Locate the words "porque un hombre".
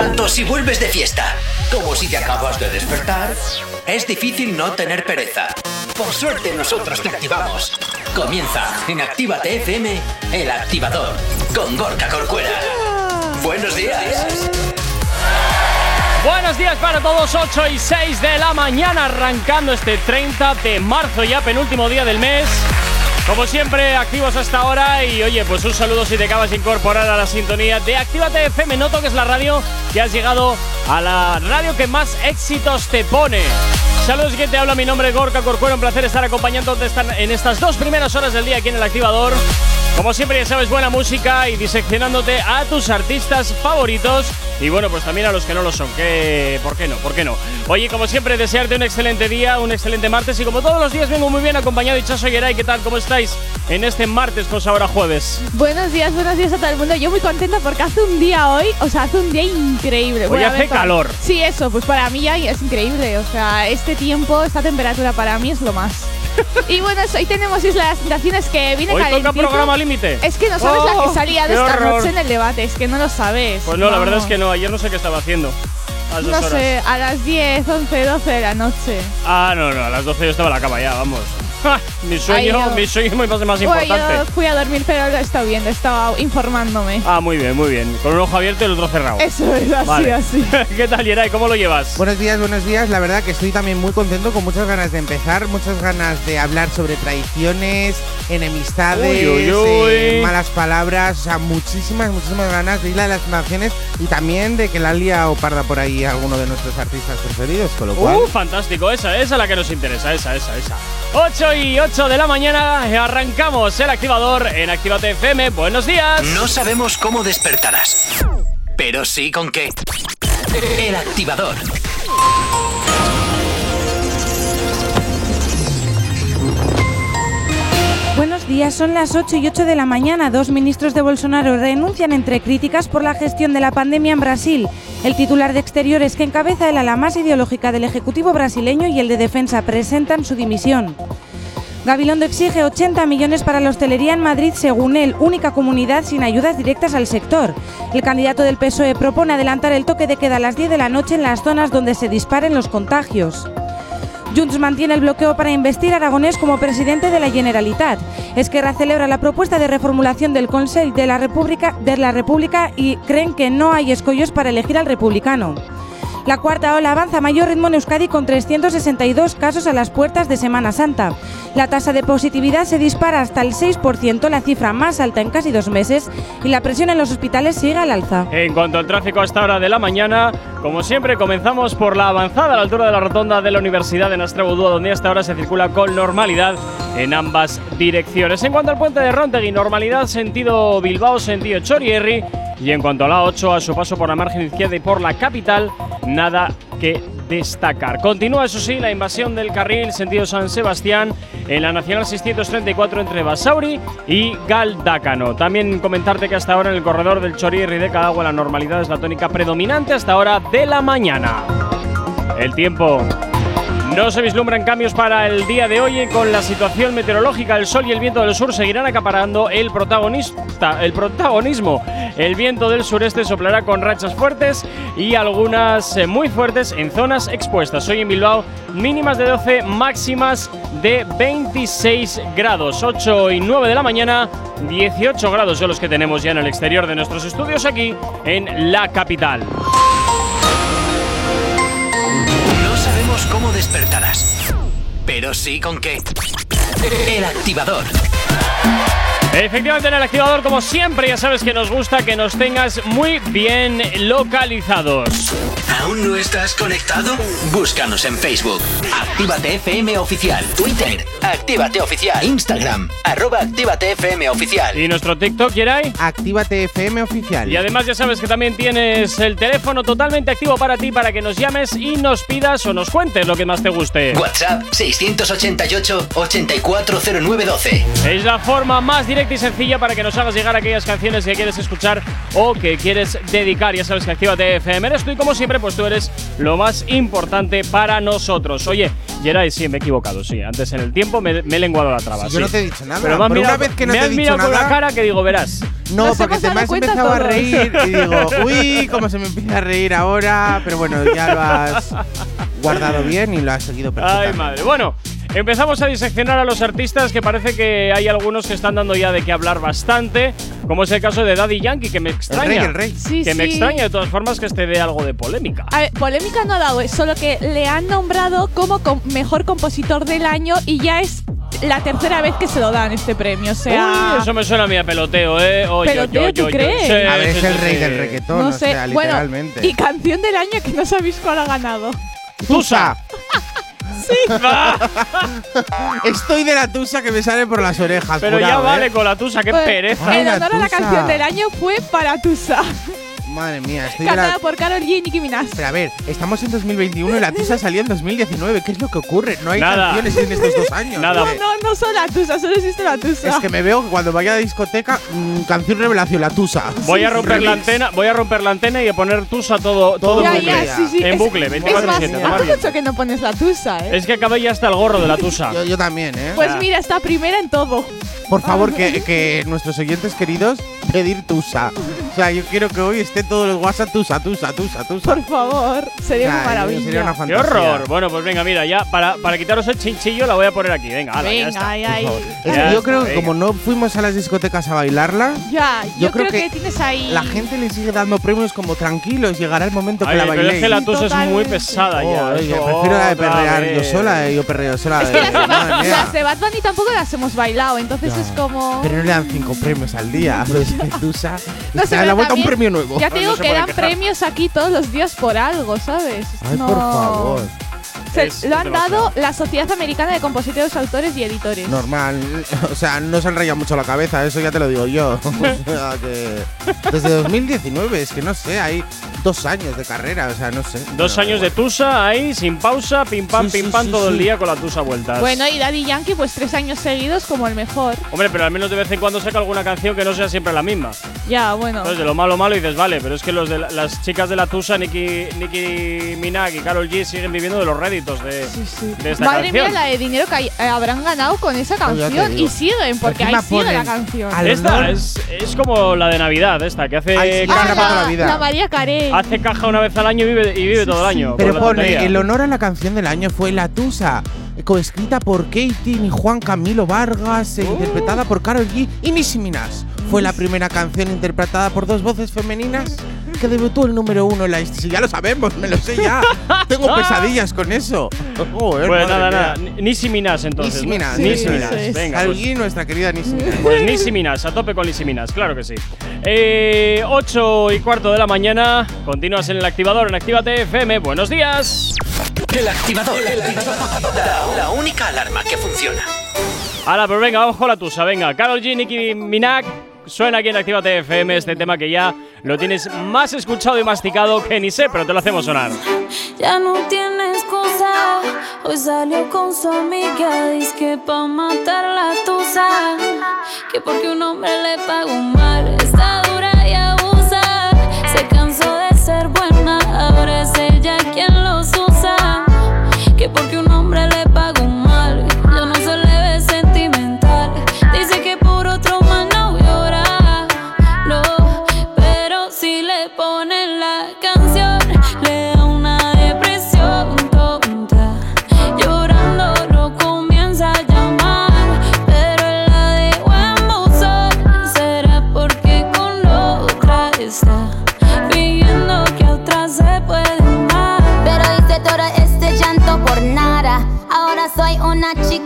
503.80-504.50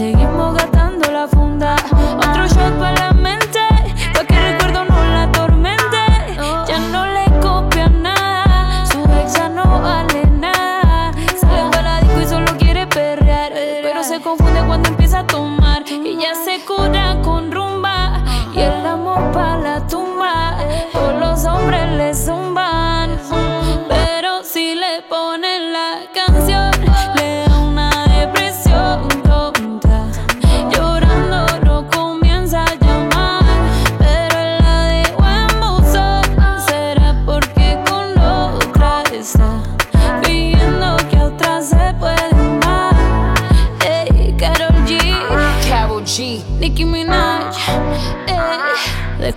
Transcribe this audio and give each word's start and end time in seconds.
you 0.00 0.29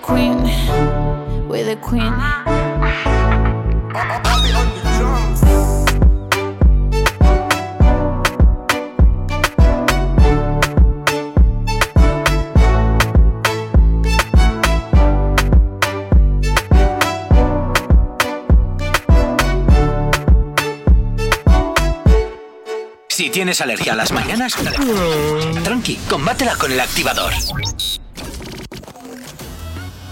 Queen, 0.03 0.38
we're 1.48 1.63
the 1.63 1.77
Queen. 1.77 2.13
Si 23.07 23.29
tienes 23.29 23.62
alergia 23.62 23.93
a 23.93 23.95
las 23.95 24.12
mañanas, 24.12 24.53
tranqui, 25.63 25.95
combátela 26.10 26.57
con 26.57 26.74
el 26.74 26.81
activador. 26.81 27.31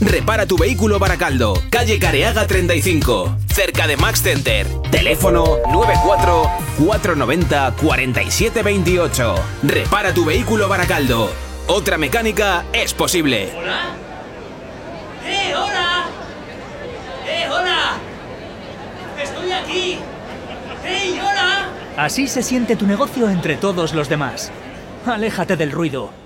Repara 0.00 0.46
tu 0.46 0.58
vehículo 0.58 0.98
Baracaldo, 0.98 1.54
calle 1.70 1.98
Careaga 1.98 2.46
35, 2.46 3.36
cerca 3.46 3.86
de 3.86 3.96
Max 3.96 4.22
Center. 4.22 4.66
Teléfono 4.90 5.56
94 5.72 6.50
490 6.78 7.74
4728. 7.80 9.34
Repara 9.62 10.12
tu 10.12 10.24
vehículo 10.24 10.68
Baracaldo. 10.68 11.30
Otra 11.66 11.96
mecánica 11.96 12.64
es 12.72 12.92
posible. 12.92 13.52
¿Hola? 13.56 13.94
¡Eh, 15.24 15.54
hola! 15.56 16.04
¡Eh, 17.26 17.48
hola! 17.50 17.98
¡Estoy 19.22 19.52
aquí! 19.52 19.98
¡Hey, 20.84 21.18
hola! 21.20 21.68
Así 21.96 22.28
se 22.28 22.42
siente 22.42 22.76
tu 22.76 22.86
negocio 22.86 23.30
entre 23.30 23.56
todos 23.56 23.94
los 23.94 24.08
demás. 24.10 24.52
Aléjate 25.06 25.56
del 25.56 25.72
ruido. 25.72 26.25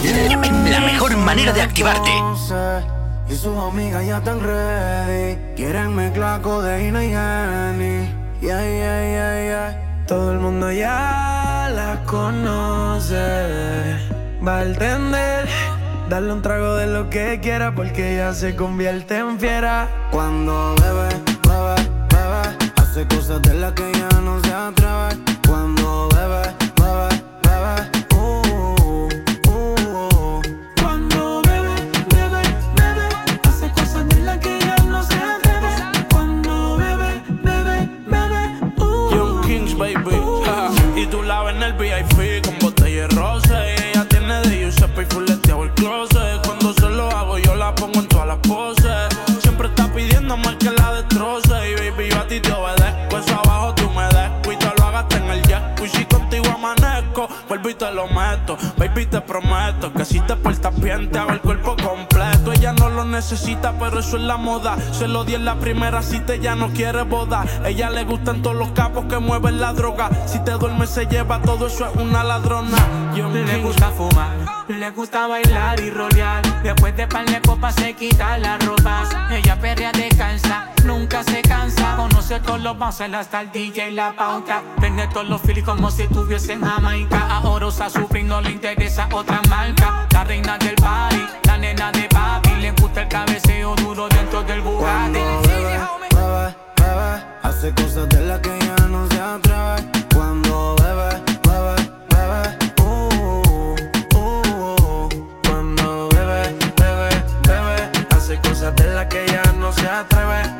La 0.00 0.80
mejor 0.80 1.16
manera 1.16 1.52
de 1.52 1.60
activarte. 1.60 2.10
Y 3.28 3.34
sus 3.34 3.56
amigas 3.58 4.06
ya 4.06 4.18
están 4.18 4.40
ready. 4.40 5.36
Quieren 5.56 5.98
y 5.98 6.02
Henny. 7.14 8.08
Yeah, 8.40 8.62
yeah, 8.62 9.02
yeah, 9.02 9.44
yeah. 9.44 10.04
Todo 10.06 10.32
el 10.32 10.38
mundo 10.38 10.70
ya 10.70 11.68
la 11.74 12.04
conoce. 12.06 13.16
Va 14.46 14.58
a 14.58 14.62
entender. 14.62 15.48
Darle 16.08 16.32
un 16.32 16.42
trago 16.42 16.76
de 16.76 16.86
lo 16.86 17.10
que 17.10 17.40
quiera 17.42 17.74
porque 17.74 18.14
ella 18.14 18.32
se 18.34 18.54
convierte 18.54 19.18
en 19.18 19.40
fiera. 19.40 19.88
Cuando 20.12 20.76
bebe, 20.80 21.08
bebe, 21.42 21.74
bebe. 22.08 22.72
Hace 22.76 23.04
cosas 23.08 23.42
de 23.42 23.54
las 23.54 23.72
que 23.72 23.90
ya 23.92 24.20
no 24.20 24.40
se 24.40 24.54
atreve. 24.54 25.27
Amanezco, 57.68 57.68
vuelvo 57.68 57.70
y 57.70 57.74
te 57.74 57.90
lo 57.92 58.06
meto. 58.08 58.56
Baby, 58.76 59.06
te 59.06 59.20
prometo 59.20 59.92
que 59.92 60.04
si 60.04 60.20
te 60.20 60.36
portas 60.36 60.80
bien, 60.80 61.10
te 61.10 61.18
hago 61.18 61.30
el 61.30 61.40
cuerpo 61.40 61.76
completo. 61.76 62.52
Ella 62.52 62.72
no 62.72 62.88
lo 62.88 63.04
necesita, 63.04 63.72
pero 63.78 64.00
eso 64.00 64.16
es 64.16 64.22
la 64.22 64.36
moda. 64.36 64.76
Se 64.92 65.08
lo 65.08 65.24
di 65.24 65.34
en 65.34 65.44
la 65.44 65.56
primera 65.56 66.02
cita, 66.02 66.34
ella 66.34 66.54
no 66.54 66.68
quiere 66.68 67.02
boda. 67.02 67.44
Ella 67.64 67.90
le 67.90 68.04
gustan 68.04 68.42
todos 68.42 68.56
los 68.56 68.70
capos 68.72 69.04
que 69.06 69.18
mueven 69.18 69.60
la 69.60 69.72
droga. 69.72 70.10
Si 70.26 70.38
te 70.40 70.52
duermes, 70.52 70.90
se 70.90 71.06
lleva 71.06 71.40
todo 71.42 71.66
eso, 71.66 71.86
es 71.86 71.96
una 71.96 72.24
ladrona. 72.24 72.78
Yo 73.14 73.28
Le 73.28 73.62
gusta 73.62 73.90
fumar, 73.90 74.57
le 74.68 74.90
gusta 74.90 75.26
bailar 75.26 75.80
y 75.80 75.90
rolear. 75.90 76.42
Después 76.62 76.96
de 76.96 77.06
par 77.06 77.24
de 77.26 77.40
copas 77.40 77.74
se 77.74 77.94
quita 77.94 78.38
las 78.38 78.64
ropas. 78.64 79.08
Ella 79.30 79.58
perrea 79.60 79.92
descansa, 79.92 80.70
nunca 80.84 81.22
se 81.24 81.42
cansa. 81.42 81.96
Conoce 81.96 82.40
todos 82.40 82.60
los 82.60 82.78
bouncers 82.78 83.14
hasta 83.14 83.40
el 83.42 83.50
DJ 83.52 83.90
y 83.90 83.94
la 83.94 84.12
pauta. 84.12 84.62
Vende 84.80 85.06
todos 85.08 85.28
los 85.28 85.40
filis 85.42 85.64
como 85.64 85.90
si 85.90 86.02
estuviese 86.02 86.52
en 86.52 86.62
Jamaica. 86.62 87.26
Ahora 87.30 87.66
usa 87.66 87.88
su 87.88 88.08
no 88.24 88.40
le 88.40 88.50
interesa 88.50 89.08
otra 89.12 89.40
marca. 89.48 90.06
La 90.12 90.24
reina 90.24 90.58
del 90.58 90.74
party, 90.74 91.22
la 91.44 91.58
nena 91.58 91.90
de 91.92 92.08
papi. 92.08 92.50
Le 92.60 92.72
gusta 92.72 93.02
el 93.02 93.08
cabeceo 93.08 93.74
duro 93.76 94.08
dentro 94.08 94.42
del 94.42 94.60
Bugatti. 94.60 95.18
bebe, 95.18 96.54
bebe, 96.76 97.24
hace 97.42 97.72
cosas 97.74 98.08
de 98.08 98.20
las 98.20 98.40
que 98.40 98.67
ya 109.98 110.57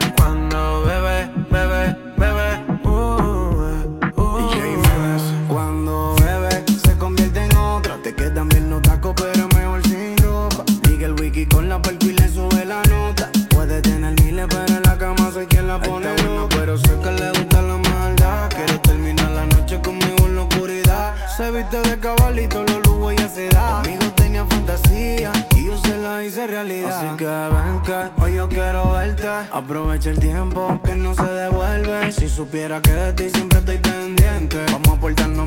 Aprovecha 29.58 30.10
el 30.10 30.20
tiempo 30.20 30.80
que 30.84 30.94
no 30.94 31.16
se 31.16 31.24
devuelve. 31.24 32.12
Si 32.12 32.28
supiera 32.28 32.80
que 32.80 32.92
de 32.92 33.12
ti 33.12 33.28
siempre 33.28 33.58
estoy 33.58 33.78
pendiente. 33.78 34.64
Vamos 34.70 34.96
a 34.96 35.00
portarnos 35.00 35.37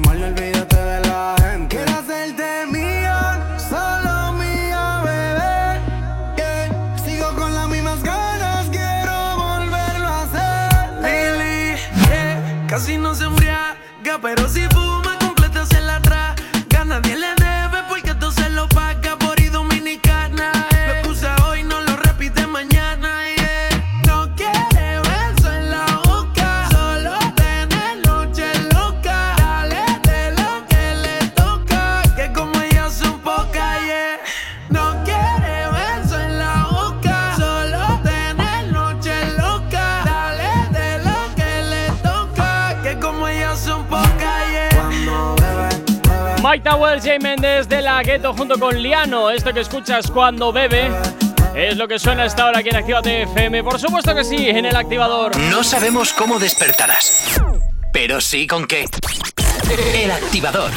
Mike 46.52 46.70
Towers, 46.70 47.06
Jay 47.06 47.18
Méndez 47.18 47.70
de 47.70 47.82
la 47.82 48.04
Gueto 48.04 48.34
junto 48.34 48.60
con 48.60 48.78
Liano. 48.78 49.30
Esto 49.30 49.54
que 49.54 49.62
escuchas 49.62 50.12
cuando 50.12 50.52
bebe 50.52 50.92
es 51.56 51.78
lo 51.78 51.88
que 51.88 51.98
suena 51.98 52.26
hasta 52.26 52.44
ahora 52.44 52.60
aquí 52.60 52.68
en 52.68 52.76
Actívate 52.76 53.22
FM. 53.22 53.64
Por 53.64 53.80
supuesto 53.80 54.14
que 54.14 54.26
sí, 54.26 54.50
en 54.50 54.66
el 54.66 54.76
activador. 54.76 55.38
No 55.38 55.64
sabemos 55.64 56.12
cómo 56.12 56.40
despertarás, 56.40 57.42
pero 57.94 58.20
sí 58.20 58.48
con 58.48 58.68
qué. 58.68 58.84
El 59.94 60.12
activador. 60.12 60.72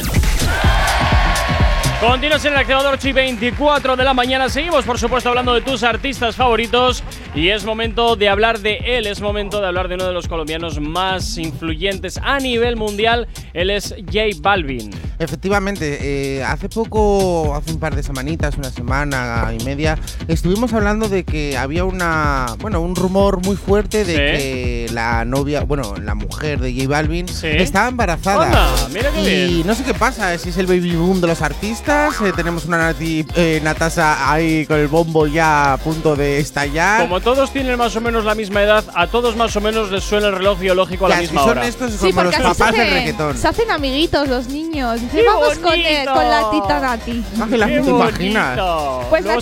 Continuas 2.01 2.45
en 2.45 2.53
el 2.53 2.59
activador 2.61 2.97
Chi 2.97 3.11
24 3.11 3.97
de 3.97 4.05
la 4.05 4.15
mañana. 4.15 4.49
Seguimos, 4.49 4.85
por 4.85 5.01
supuesto, 5.01 5.31
hablando 5.31 5.55
de 5.55 5.63
tus 5.63 5.83
artistas 5.83 6.37
favoritos. 6.37 7.03
Y 7.35 7.49
es 7.49 7.65
momento 7.65 8.15
de 8.15 8.29
hablar 8.29 8.61
de 8.61 8.77
él. 8.85 9.07
Es 9.09 9.21
momento 9.21 9.61
de 9.61 9.67
hablar 9.67 9.89
de 9.89 9.97
uno 9.97 10.07
de 10.07 10.13
los 10.13 10.29
colombianos 10.29 10.79
más 10.81 11.37
influyentes 11.37 12.19
a 12.23 12.39
nivel 12.39 12.77
mundial. 12.77 13.27
Él 13.53 13.71
es 13.71 13.93
J 14.07 14.21
Balvin. 14.41 14.91
Efectivamente, 15.19 15.99
eh, 16.39 16.45
hace 16.45 16.69
poco, 16.69 17.55
hace 17.55 17.73
un 17.73 17.81
par 17.81 17.97
de 17.97 18.03
semanitas, 18.05 18.57
una 18.57 18.71
semana 18.71 19.53
y 19.59 19.65
media, 19.65 19.99
estuvimos 20.29 20.73
hablando 20.73 21.09
de 21.09 21.25
que 21.25 21.57
había 21.57 21.85
una, 21.85 22.47
bueno, 22.61 22.81
un 22.81 22.95
rumor 22.95 23.41
muy 23.45 23.57
fuerte 23.57 24.05
de 24.05 24.15
Sí. 24.15 24.19
que 24.19 24.87
la 24.93 25.25
novia, 25.25 25.63
bueno, 25.63 25.95
la 26.03 26.15
mujer 26.15 26.61
de 26.61 26.73
J 26.73 26.89
Balvin 26.89 27.27
estaba 27.43 27.89
embarazada. 27.89 28.47
Anda, 28.47 28.89
mira 28.93 29.11
qué 29.13 29.21
y 29.23 29.55
bien. 29.55 29.67
no 29.67 29.75
sé 29.75 29.83
qué 29.85 29.95
pasa, 29.95 30.37
si 30.39 30.51
es 30.51 30.57
el 30.59 30.67
baby 30.67 30.95
boom 30.95 31.21
de 31.21 31.27
los 31.29 31.43
artistas, 31.43 32.15
eh, 32.21 32.33
tenemos 32.35 32.65
una 32.67 32.79
Nati, 32.79 33.25
eh, 33.37 33.61
Natasha 33.63 34.31
ahí 34.33 34.67
con 34.67 34.79
el 34.79 34.89
bombo 34.89 35.27
ya 35.27 35.75
a 35.75 35.77
punto 35.79 36.15
de 36.17 36.39
estallar. 36.39 37.03
Como 37.03 37.21
todos 37.25 37.51
tienen 37.53 37.77
más 37.79 37.97
o 37.97 38.01
menos 38.01 38.25
la 38.25 38.35
misma 38.35 38.63
edad, 38.63 38.85
a 38.95 39.07
todos 39.07 39.35
más 39.37 39.57
o 39.57 39.61
menos 39.61 39.91
les 39.91 40.05
suena 40.05 40.29
el 40.29 40.35
reloj 40.37 40.59
biológico 40.59 41.07
a 41.07 41.09
la 41.09 41.15
Ya, 41.17 41.21
si 41.23 41.27
misma 41.29 41.41
son 41.41 41.51
hora. 41.51 41.67
estos 41.67 41.93
Sí, 41.93 41.99
como 42.13 42.23
los 42.25 42.35
porque 42.35 42.37
así 42.49 42.59
papás 42.61 42.75
se, 42.77 42.81
del 42.83 42.91
reggaetón. 42.95 43.39
se 43.39 43.49
hacen 43.49 43.71
amiguitos 43.71 44.29
los 44.29 44.47
niños. 44.49 45.01
Dicen, 45.01 45.21
¡Qué 45.21 45.27
vamos 45.27 45.59
con, 45.59 45.75
eh, 45.75 46.05
con 46.13 46.29
la 46.29 46.51
tita 46.51 46.81
Nati. 46.81 47.13
¡Qué 47.13 47.59
¿te 47.83 47.91
imaginas? 47.91 48.61
Pues 49.11 49.25
Luego 49.25 49.41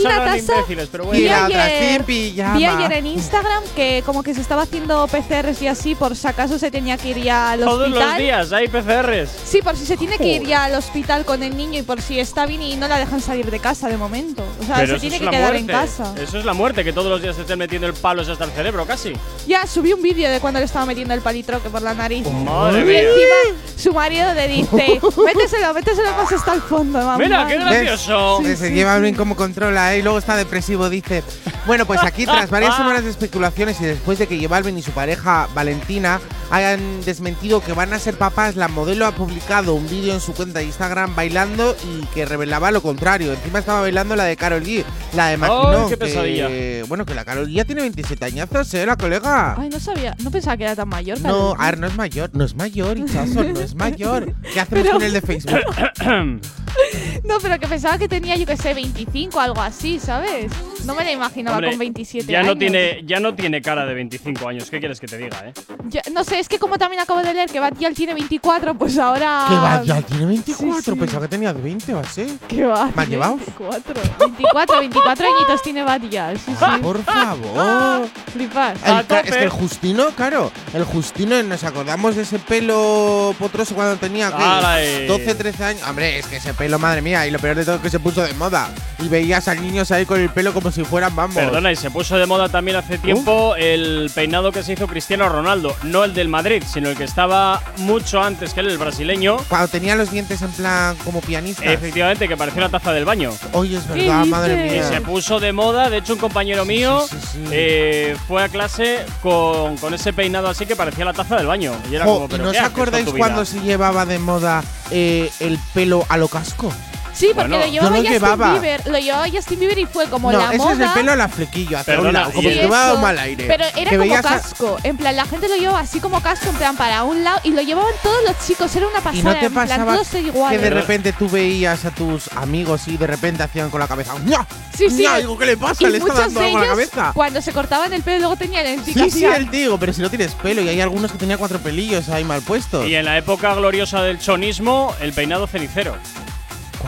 pero 0.90 1.05
bueno. 1.05 1.18
vi 1.21 1.29
ayer-. 1.29 2.05
Vi 2.07 2.40
ayer 2.40 2.92
en 2.92 3.07
Instagram 3.07 3.62
que 3.75 4.03
como 4.07 4.23
que 4.23 4.35
se 4.35 4.40
estaba 4.40 4.62
haciendo 4.62 5.07
PCRs 5.09 5.61
y 5.62 5.66
así 5.66 5.95
por 5.95 6.16
si 6.16 6.27
acaso 6.29 6.59
se 6.59 6.71
tenía 6.71 6.97
que 6.97 7.09
ir 7.11 7.18
ya 7.23 7.51
al 7.53 7.61
Todos 7.61 7.88
hospital. 7.88 8.09
los 8.09 8.16
días 8.18 8.53
hay 8.53 8.68
PCRs. 8.68 9.31
Sí, 9.45 9.61
por 9.62 9.77
si 9.77 9.87
se 9.87 9.97
tiene 9.97 10.18
que 10.18 10.29
ir 10.29 10.47
ya 10.47 10.64
al 10.64 10.75
hospital 10.75 11.25
con 11.25 11.42
el 11.42 11.57
niño 11.57 11.81
y 11.81 11.83
por 11.83 12.01
si 12.01 12.21
está 12.21 12.47
bien 12.47 12.62
y 12.62 12.77
no 12.77 12.87
la 12.88 12.99
dejan 12.99 13.21
salir 13.21 13.51
de 13.51 13.59
casa 13.59 13.88
de 13.88 13.97
momento. 13.97 14.45
O 14.61 14.64
sea, 14.64 14.77
Pero 14.77 14.87
se 14.88 14.92
eso 14.95 15.01
tiene 15.01 15.16
es 15.16 15.21
que 15.21 15.25
la 15.27 15.31
quedar 15.33 15.57
en 15.57 15.66
muerte. 15.66 15.73
casa. 15.73 16.14
Eso 16.23 16.38
es 16.38 16.45
la 16.45 16.53
muerte, 16.55 16.85
que 16.85 16.92
todos 16.92 17.09
los 17.11 17.21
días 17.21 17.35
se 17.37 17.42
estén 17.42 17.59
metiendo 17.59 17.72
el 17.77 17.95
palo 17.95 18.23
hasta 18.23 18.45
el 18.45 18.51
cerebro, 18.51 18.87
casi. 18.87 19.13
Ya 19.47 19.67
subí 19.67 19.93
un 19.93 20.03
vídeo 20.03 20.31
de 20.31 20.41
cuando 20.41 20.59
le 20.61 20.67
estaba 20.67 20.87
metiendo 20.87 21.15
el 21.15 21.21
palitroque 21.21 21.69
por 21.71 21.83
la 21.83 21.95
nariz. 21.95 22.27
Madre 22.31 22.83
y 22.83 22.85
mía. 22.85 23.01
encima 23.01 23.63
su 23.77 23.93
marido 23.93 24.33
le 24.35 24.47
dice, 24.49 25.01
méteselo, 25.25 25.75
méteselo 25.75 26.13
más 26.13 26.31
hasta 26.33 26.55
el 26.55 26.63
fondo, 26.63 26.99
mamá. 26.99 27.19
Mira, 27.19 27.47
qué 27.49 27.57
gracioso. 27.57 28.41
Se 28.57 28.73
lleva 28.73 28.99
bien 28.99 29.15
cómo 29.15 29.35
controla, 29.35 29.95
¿eh? 29.95 29.99
Y 29.99 30.03
luego 30.03 30.19
está 30.19 30.37
depresivo, 30.37 30.89
dice. 30.89 31.23
Bueno, 31.67 31.87
pues 31.87 32.03
aquí, 32.05 32.25
tras 32.27 32.51
varias 32.51 32.77
semanas 32.77 33.05
de 33.05 33.11
especulaciones 33.11 33.81
y 33.81 33.85
después 33.85 34.19
de 34.19 34.27
que 34.27 34.37
J 34.37 34.49
Balvin 34.49 34.79
y 34.79 34.83
su 34.83 34.93
pareja 34.93 35.49
Valentina 35.55 36.21
hayan 36.51 37.03
desmentido 37.05 37.63
que 37.63 37.73
van 37.73 37.93
a 37.93 37.99
ser 37.99 38.15
papás, 38.17 38.57
la 38.57 38.69
modelo 38.69 39.07
ha 39.07 39.13
publicado 39.13 39.75
un 39.75 39.89
vídeo 39.89 40.13
en 40.13 40.21
su 40.21 40.35
cuenta 40.35 40.59
de 40.59 40.67
Instagram 40.67 41.15
bailando 41.17 41.75
y 41.85 42.05
que 42.07 42.25
revelaba 42.27 42.71
lo 42.71 42.83
contrario. 42.83 43.33
Encima 43.33 43.59
estaba 43.61 43.81
bailando 43.81 44.15
la 44.17 44.25
de 44.25 44.37
Carol 44.37 44.63
G, 44.63 44.85
la 45.15 45.29
de 45.29 45.39
Maquinón. 45.39 45.85
qué 45.85 45.91
que- 45.91 45.97
pesadilla. 45.97 46.49
bueno, 46.87 47.07
que 47.07 47.15
la 47.15 47.25
Carol 47.25 47.49
G 47.49 47.62
ya 47.62 47.66
tiene 47.66 47.83
27 47.83 48.25
añazos, 48.25 48.75
¿eh? 48.75 48.85
La 48.87 48.96
colega. 48.96 49.55
Ay, 49.59 49.68
no 49.68 49.79
sabía, 49.79 50.16
no 50.22 50.31
pensaba 50.31 50.57
que 50.57 50.64
era 50.64 50.75
tan 50.77 50.88
mayor. 50.88 51.20
No, 51.20 51.55
a 51.59 51.66
ver, 51.66 51.79
no 51.79 51.87
es 51.87 51.94
mayor, 51.96 52.31
no 52.33 52.44
es 52.44 52.55
mayor, 52.57 52.98
Ichazo, 52.98 53.44
no 53.44 53.61
es 53.61 53.75
mayor. 53.77 54.35
¿Qué 54.53 54.61
hacemos 54.61 54.83
Pero- 54.85 54.92
con 54.94 55.03
el 55.03 55.12
de 55.12 55.20
Facebook? 55.20 55.61
No, 57.25 57.39
pero 57.41 57.59
que 57.59 57.69
pensaba 57.69 57.99
que 57.99 58.09
tenía, 58.09 58.37
yo 58.37 58.45
que 58.47 58.57
sé, 58.57 58.75
25 58.75 59.39
algo 59.41 59.61
así, 59.61 59.99
¿sabes? 60.01 60.51
No 60.85 60.95
me 60.95 61.05
la 61.05 61.13
imaginaba 61.13 61.57
Hombre, 61.59 61.71
con 61.71 61.79
27 61.79 62.31
ya 62.31 62.41
años. 62.41 62.49
no 62.55 62.59
tiene 62.59 63.03
ya 63.07 63.21
no 63.21 63.35
tiene 63.35 63.63
cara 63.63 63.87
de 63.87 63.95
25 63.95 64.49
años. 64.49 64.69
¿Qué 64.69 64.81
quieres 64.81 64.99
que 64.99 65.07
te 65.07 65.17
diga, 65.19 65.39
eh? 65.47 65.53
Ya- 65.89 66.03
no 66.13 66.25
sé, 66.25 66.41
es 66.41 66.49
que 66.49 66.59
como 66.59 66.79
también 66.79 67.01
acabo 67.01 67.23
de 67.23 67.33
leer 67.33 67.49
que 67.49 67.61
Batial 67.61 67.95
tiene 67.95 68.15
24, 68.15 68.75
pues 68.75 68.99
ahora. 68.99 69.47
Que 69.81 69.87
ya 69.87 70.03
tiene 70.03 70.27
24. 70.27 70.83
Sí, 70.83 70.91
sí. 70.91 70.97
Pensaba 70.99 71.23
que 71.23 71.29
tenía 71.29 71.53
de 71.55 71.61
20 71.63 71.95
o 71.95 72.01
así. 72.01 72.39
¿Qué 72.49 72.65
va? 72.65 72.91
¿Me 72.95 73.03
has 73.03 73.09
llevado? 73.09 73.37
24. 73.37 73.95
24, 74.19 74.79
24 74.81 75.27
añitos 75.37 75.63
tiene 75.63 75.83
Batial. 75.85 76.39
Sí, 76.39 76.53
sí. 76.59 76.81
Por 76.83 77.03
favor. 77.05 78.09
Flipas. 78.33 78.79
Es 79.25 79.31
que 79.31 79.43
el 79.45 79.51
Justino, 79.51 80.09
claro, 80.17 80.51
el 80.75 80.85
Justino, 80.85 81.41
nos 81.45 81.63
acordamos 81.65 82.17
de 82.17 82.23
ese 82.23 82.39
pelo 82.41 83.35
potroso 83.39 83.75
cuando 83.75 83.97
tenía 83.97 84.29
¿qué? 84.37 84.43
Ala, 84.43 84.83
eh. 84.83 85.07
12, 85.07 85.35
13 85.35 85.65
años. 85.65 85.83
Hombre, 85.89 86.19
es 86.19 86.27
que 86.27 86.37
ese 86.37 86.53
pelo, 86.55 86.62
madre 86.79 87.03
mía, 87.03 87.27
y 87.27 87.31
lo 87.31 87.38
peor 87.38 87.57
de 87.57 87.64
todo 87.64 87.77
es 87.77 87.83
que 87.83 87.90
se 87.90 88.01
puso 88.01 88.22
de 88.22 88.33
moda. 88.35 88.68
Y 88.98 89.09
veías 89.09 89.48
a 89.48 89.55
niños 89.55 89.90
ahí 89.90 90.07
con 90.07 90.20
el 90.20 90.29
pelo 90.31 90.53
como 90.53 90.70
si 90.70 90.85
fueran, 90.85 91.14
vamos. 91.16 91.37
Perdona, 91.37 91.72
y 91.72 91.77
se 91.77 91.90
puso 91.90 92.16
de 92.16 92.27
moda 92.27 92.48
también 92.48 92.77
hace 92.77 92.98
tiempo 92.98 93.55
el 93.57 94.11
peinado 94.14 94.53
que 94.53 94.62
se 94.62 94.72
hizo 94.75 94.87
Cristiano 94.87 95.29
Ronaldo. 95.29 95.75
No 95.83 96.05
el 96.05 96.14
del 96.14 96.29
Madrid, 96.29 96.62
sino 96.66 96.88
el 96.88 96.96
que 96.96 97.05
estaba 97.05 97.61
mucho 97.79 98.22
antes 98.22 98.55
que 98.55 98.61
él, 98.61 98.68
el 98.68 98.79
brasileño. 98.79 99.38
Cuando 99.48 99.68
tenía 99.68 99.96
los 99.96 100.11
dientes 100.11 100.40
en 100.42 100.51
plan 100.53 100.96
como 101.05 101.20
pianista. 101.20 101.64
Efectivamente, 101.64 102.29
que 102.29 102.37
parecía 102.37 102.62
una 102.62 102.70
taza 102.70 102.92
del 102.92 103.05
baño. 103.05 103.33
Oye, 103.53 103.77
es 103.77 103.88
verdad, 103.88 104.25
madre 104.27 104.66
Y 104.66 104.70
mía. 104.70 104.88
se 104.88 105.01
puso 105.01 105.40
de 105.40 105.53
moda. 105.53 105.90
De 105.90 105.98
hecho, 105.98 106.14
un 106.14 106.18
compañero 106.20 106.64
mío 106.64 107.05
eh, 107.51 108.16
fue 108.29 108.42
a 108.42 108.48
clase 108.48 109.05
con, 109.20 109.77
con 109.79 109.94
ese 109.94 110.12
peinado 110.12 110.48
así 110.48 110.66
que 110.66 110.77
parecía 110.77 111.05
la 111.05 111.12
taza 111.12 111.37
del 111.37 111.46
baño. 111.46 111.72
Y 111.90 111.94
era 111.96 112.05
Jo, 112.05 112.14
como, 112.14 112.27
¿y 112.27 112.29
¿pero 112.29 112.44
¿No 112.44 112.53
qué 112.53 112.59
os 112.59 112.64
acordáis 112.64 113.07
cuando 113.16 113.44
se 113.44 113.61
llevaba 113.61 114.07
de 114.07 114.18
moda 114.18 114.62
eh, 114.92 115.31
el 115.40 115.59
pelo 115.74 116.05
a 116.09 116.16
lo 116.16 116.28
casco? 116.28 116.72
Sí, 117.14 117.27
porque 117.35 117.48
Bueno, 117.48 117.59
lo 117.59 117.66
llevaba 117.70 117.90
lo 117.90 117.96
Justin 117.96 118.12
llevaba. 118.12 118.53
Bieber. 118.53 118.87
Lo 118.88 118.98
llevaba 118.98 119.27
Justin 119.29 119.59
Bieber 119.61 119.79
y 119.79 119.87
fue 119.87 120.07
como 120.07 120.33
no, 120.33 120.38
la 120.38 120.48
ese 120.48 120.57
moda. 120.59 120.72
es 120.72 120.79
el 120.81 120.88
pelo 120.90 121.12
a 121.12 121.16
la 121.16 121.29
flequillo, 121.29 121.79
hacia 121.79 121.92
un 121.94 121.98
Perdona, 121.98 122.20
lado, 122.20 122.33
como 122.33 122.48
y 122.48 122.53
si 122.53 122.59
eso. 122.59 122.68
dado 122.68 122.98
mal 122.98 123.18
aire. 123.18 123.44
Pero 123.46 123.64
era 123.64 123.75
Que 123.75 123.85
como 123.98 124.01
veías 124.01 124.25
a- 124.25 124.29
casco. 124.40 124.77
En 124.83 124.96
plan, 124.96 125.14
la 125.16 125.25
gente 125.27 125.48
lo 125.48 125.57
llevaba 125.57 125.81
así 125.81 126.01
como 126.01 126.20
casco, 126.22 126.48
en 126.48 126.57
plan, 126.57 126.77
para 126.77 127.05
un 127.05 127.22
lado. 127.22 127.38
Y 127.44 127.51
lo 127.51 127.61
llevaban 127.62 127.92
todos 128.03 128.16
los 128.27 128.46
chicos. 128.46 128.75
Era 128.75 128.87
una 128.88 129.01
pasada. 129.01 129.18
¿Y 129.18 129.22
no 129.22 129.33
te 129.35 129.46
en 129.46 129.53
plan, 129.53 129.68
pasaba 129.68 129.92
todos 129.94 130.09
que 130.09 130.20
iguales. 130.20 130.61
de 130.62 130.70
repente 130.70 131.12
tú 131.12 131.29
veías 131.29 131.85
a 131.85 131.90
tus 131.90 132.29
amigos 132.37 132.88
y 132.88 132.96
de 132.96 133.07
repente 133.07 133.42
hacían 133.42 133.68
con 133.70 133.81
la 133.81 133.88
cabeza 133.88 134.14
¡Ña! 134.25 134.46
Sí, 134.77 134.88
sí. 134.88 135.03
¡Ña! 135.03 135.18
Digo, 135.18 135.37
¿qué 135.37 135.46
le 135.46 135.57
pasa? 135.59 135.85
Y 135.85 135.90
Le 135.90 135.98
está 135.98 136.12
muchos 136.14 136.18
dando 136.35 136.40
algo 136.40 136.57
a 136.57 136.61
la 136.62 136.66
cabeza. 136.68 137.11
Cuando 137.14 137.42
se 137.42 137.53
cortaban 137.53 137.92
el 137.92 138.03
pelo, 138.03 138.18
luego 138.20 138.37
tenían 138.37 138.64
el 138.66 138.83
Sí, 138.85 139.11
sí, 139.11 139.25
el 139.25 139.51
digo, 139.51 139.79
pero 139.79 139.92
si 139.92 140.01
no 140.01 140.09
tienes 140.09 140.33
pelo 140.35 140.62
y 140.62 140.68
hay 140.70 140.81
algunos 140.81 141.12
que 141.12 141.18
tenían 141.18 141.38
cuatro 141.38 141.59
pelillos 141.59 142.09
ahí 142.09 142.25
mal 142.25 142.40
puestos. 142.42 142.87
Y 142.88 142.94
en 142.94 143.05
la 143.05 143.18
época 143.18 143.55
gloriosa 143.55 144.03
del 144.03 144.18
chonismo, 144.18 144.94
el 145.01 145.12
peinado 145.12 145.46
cenicero. 145.46 145.96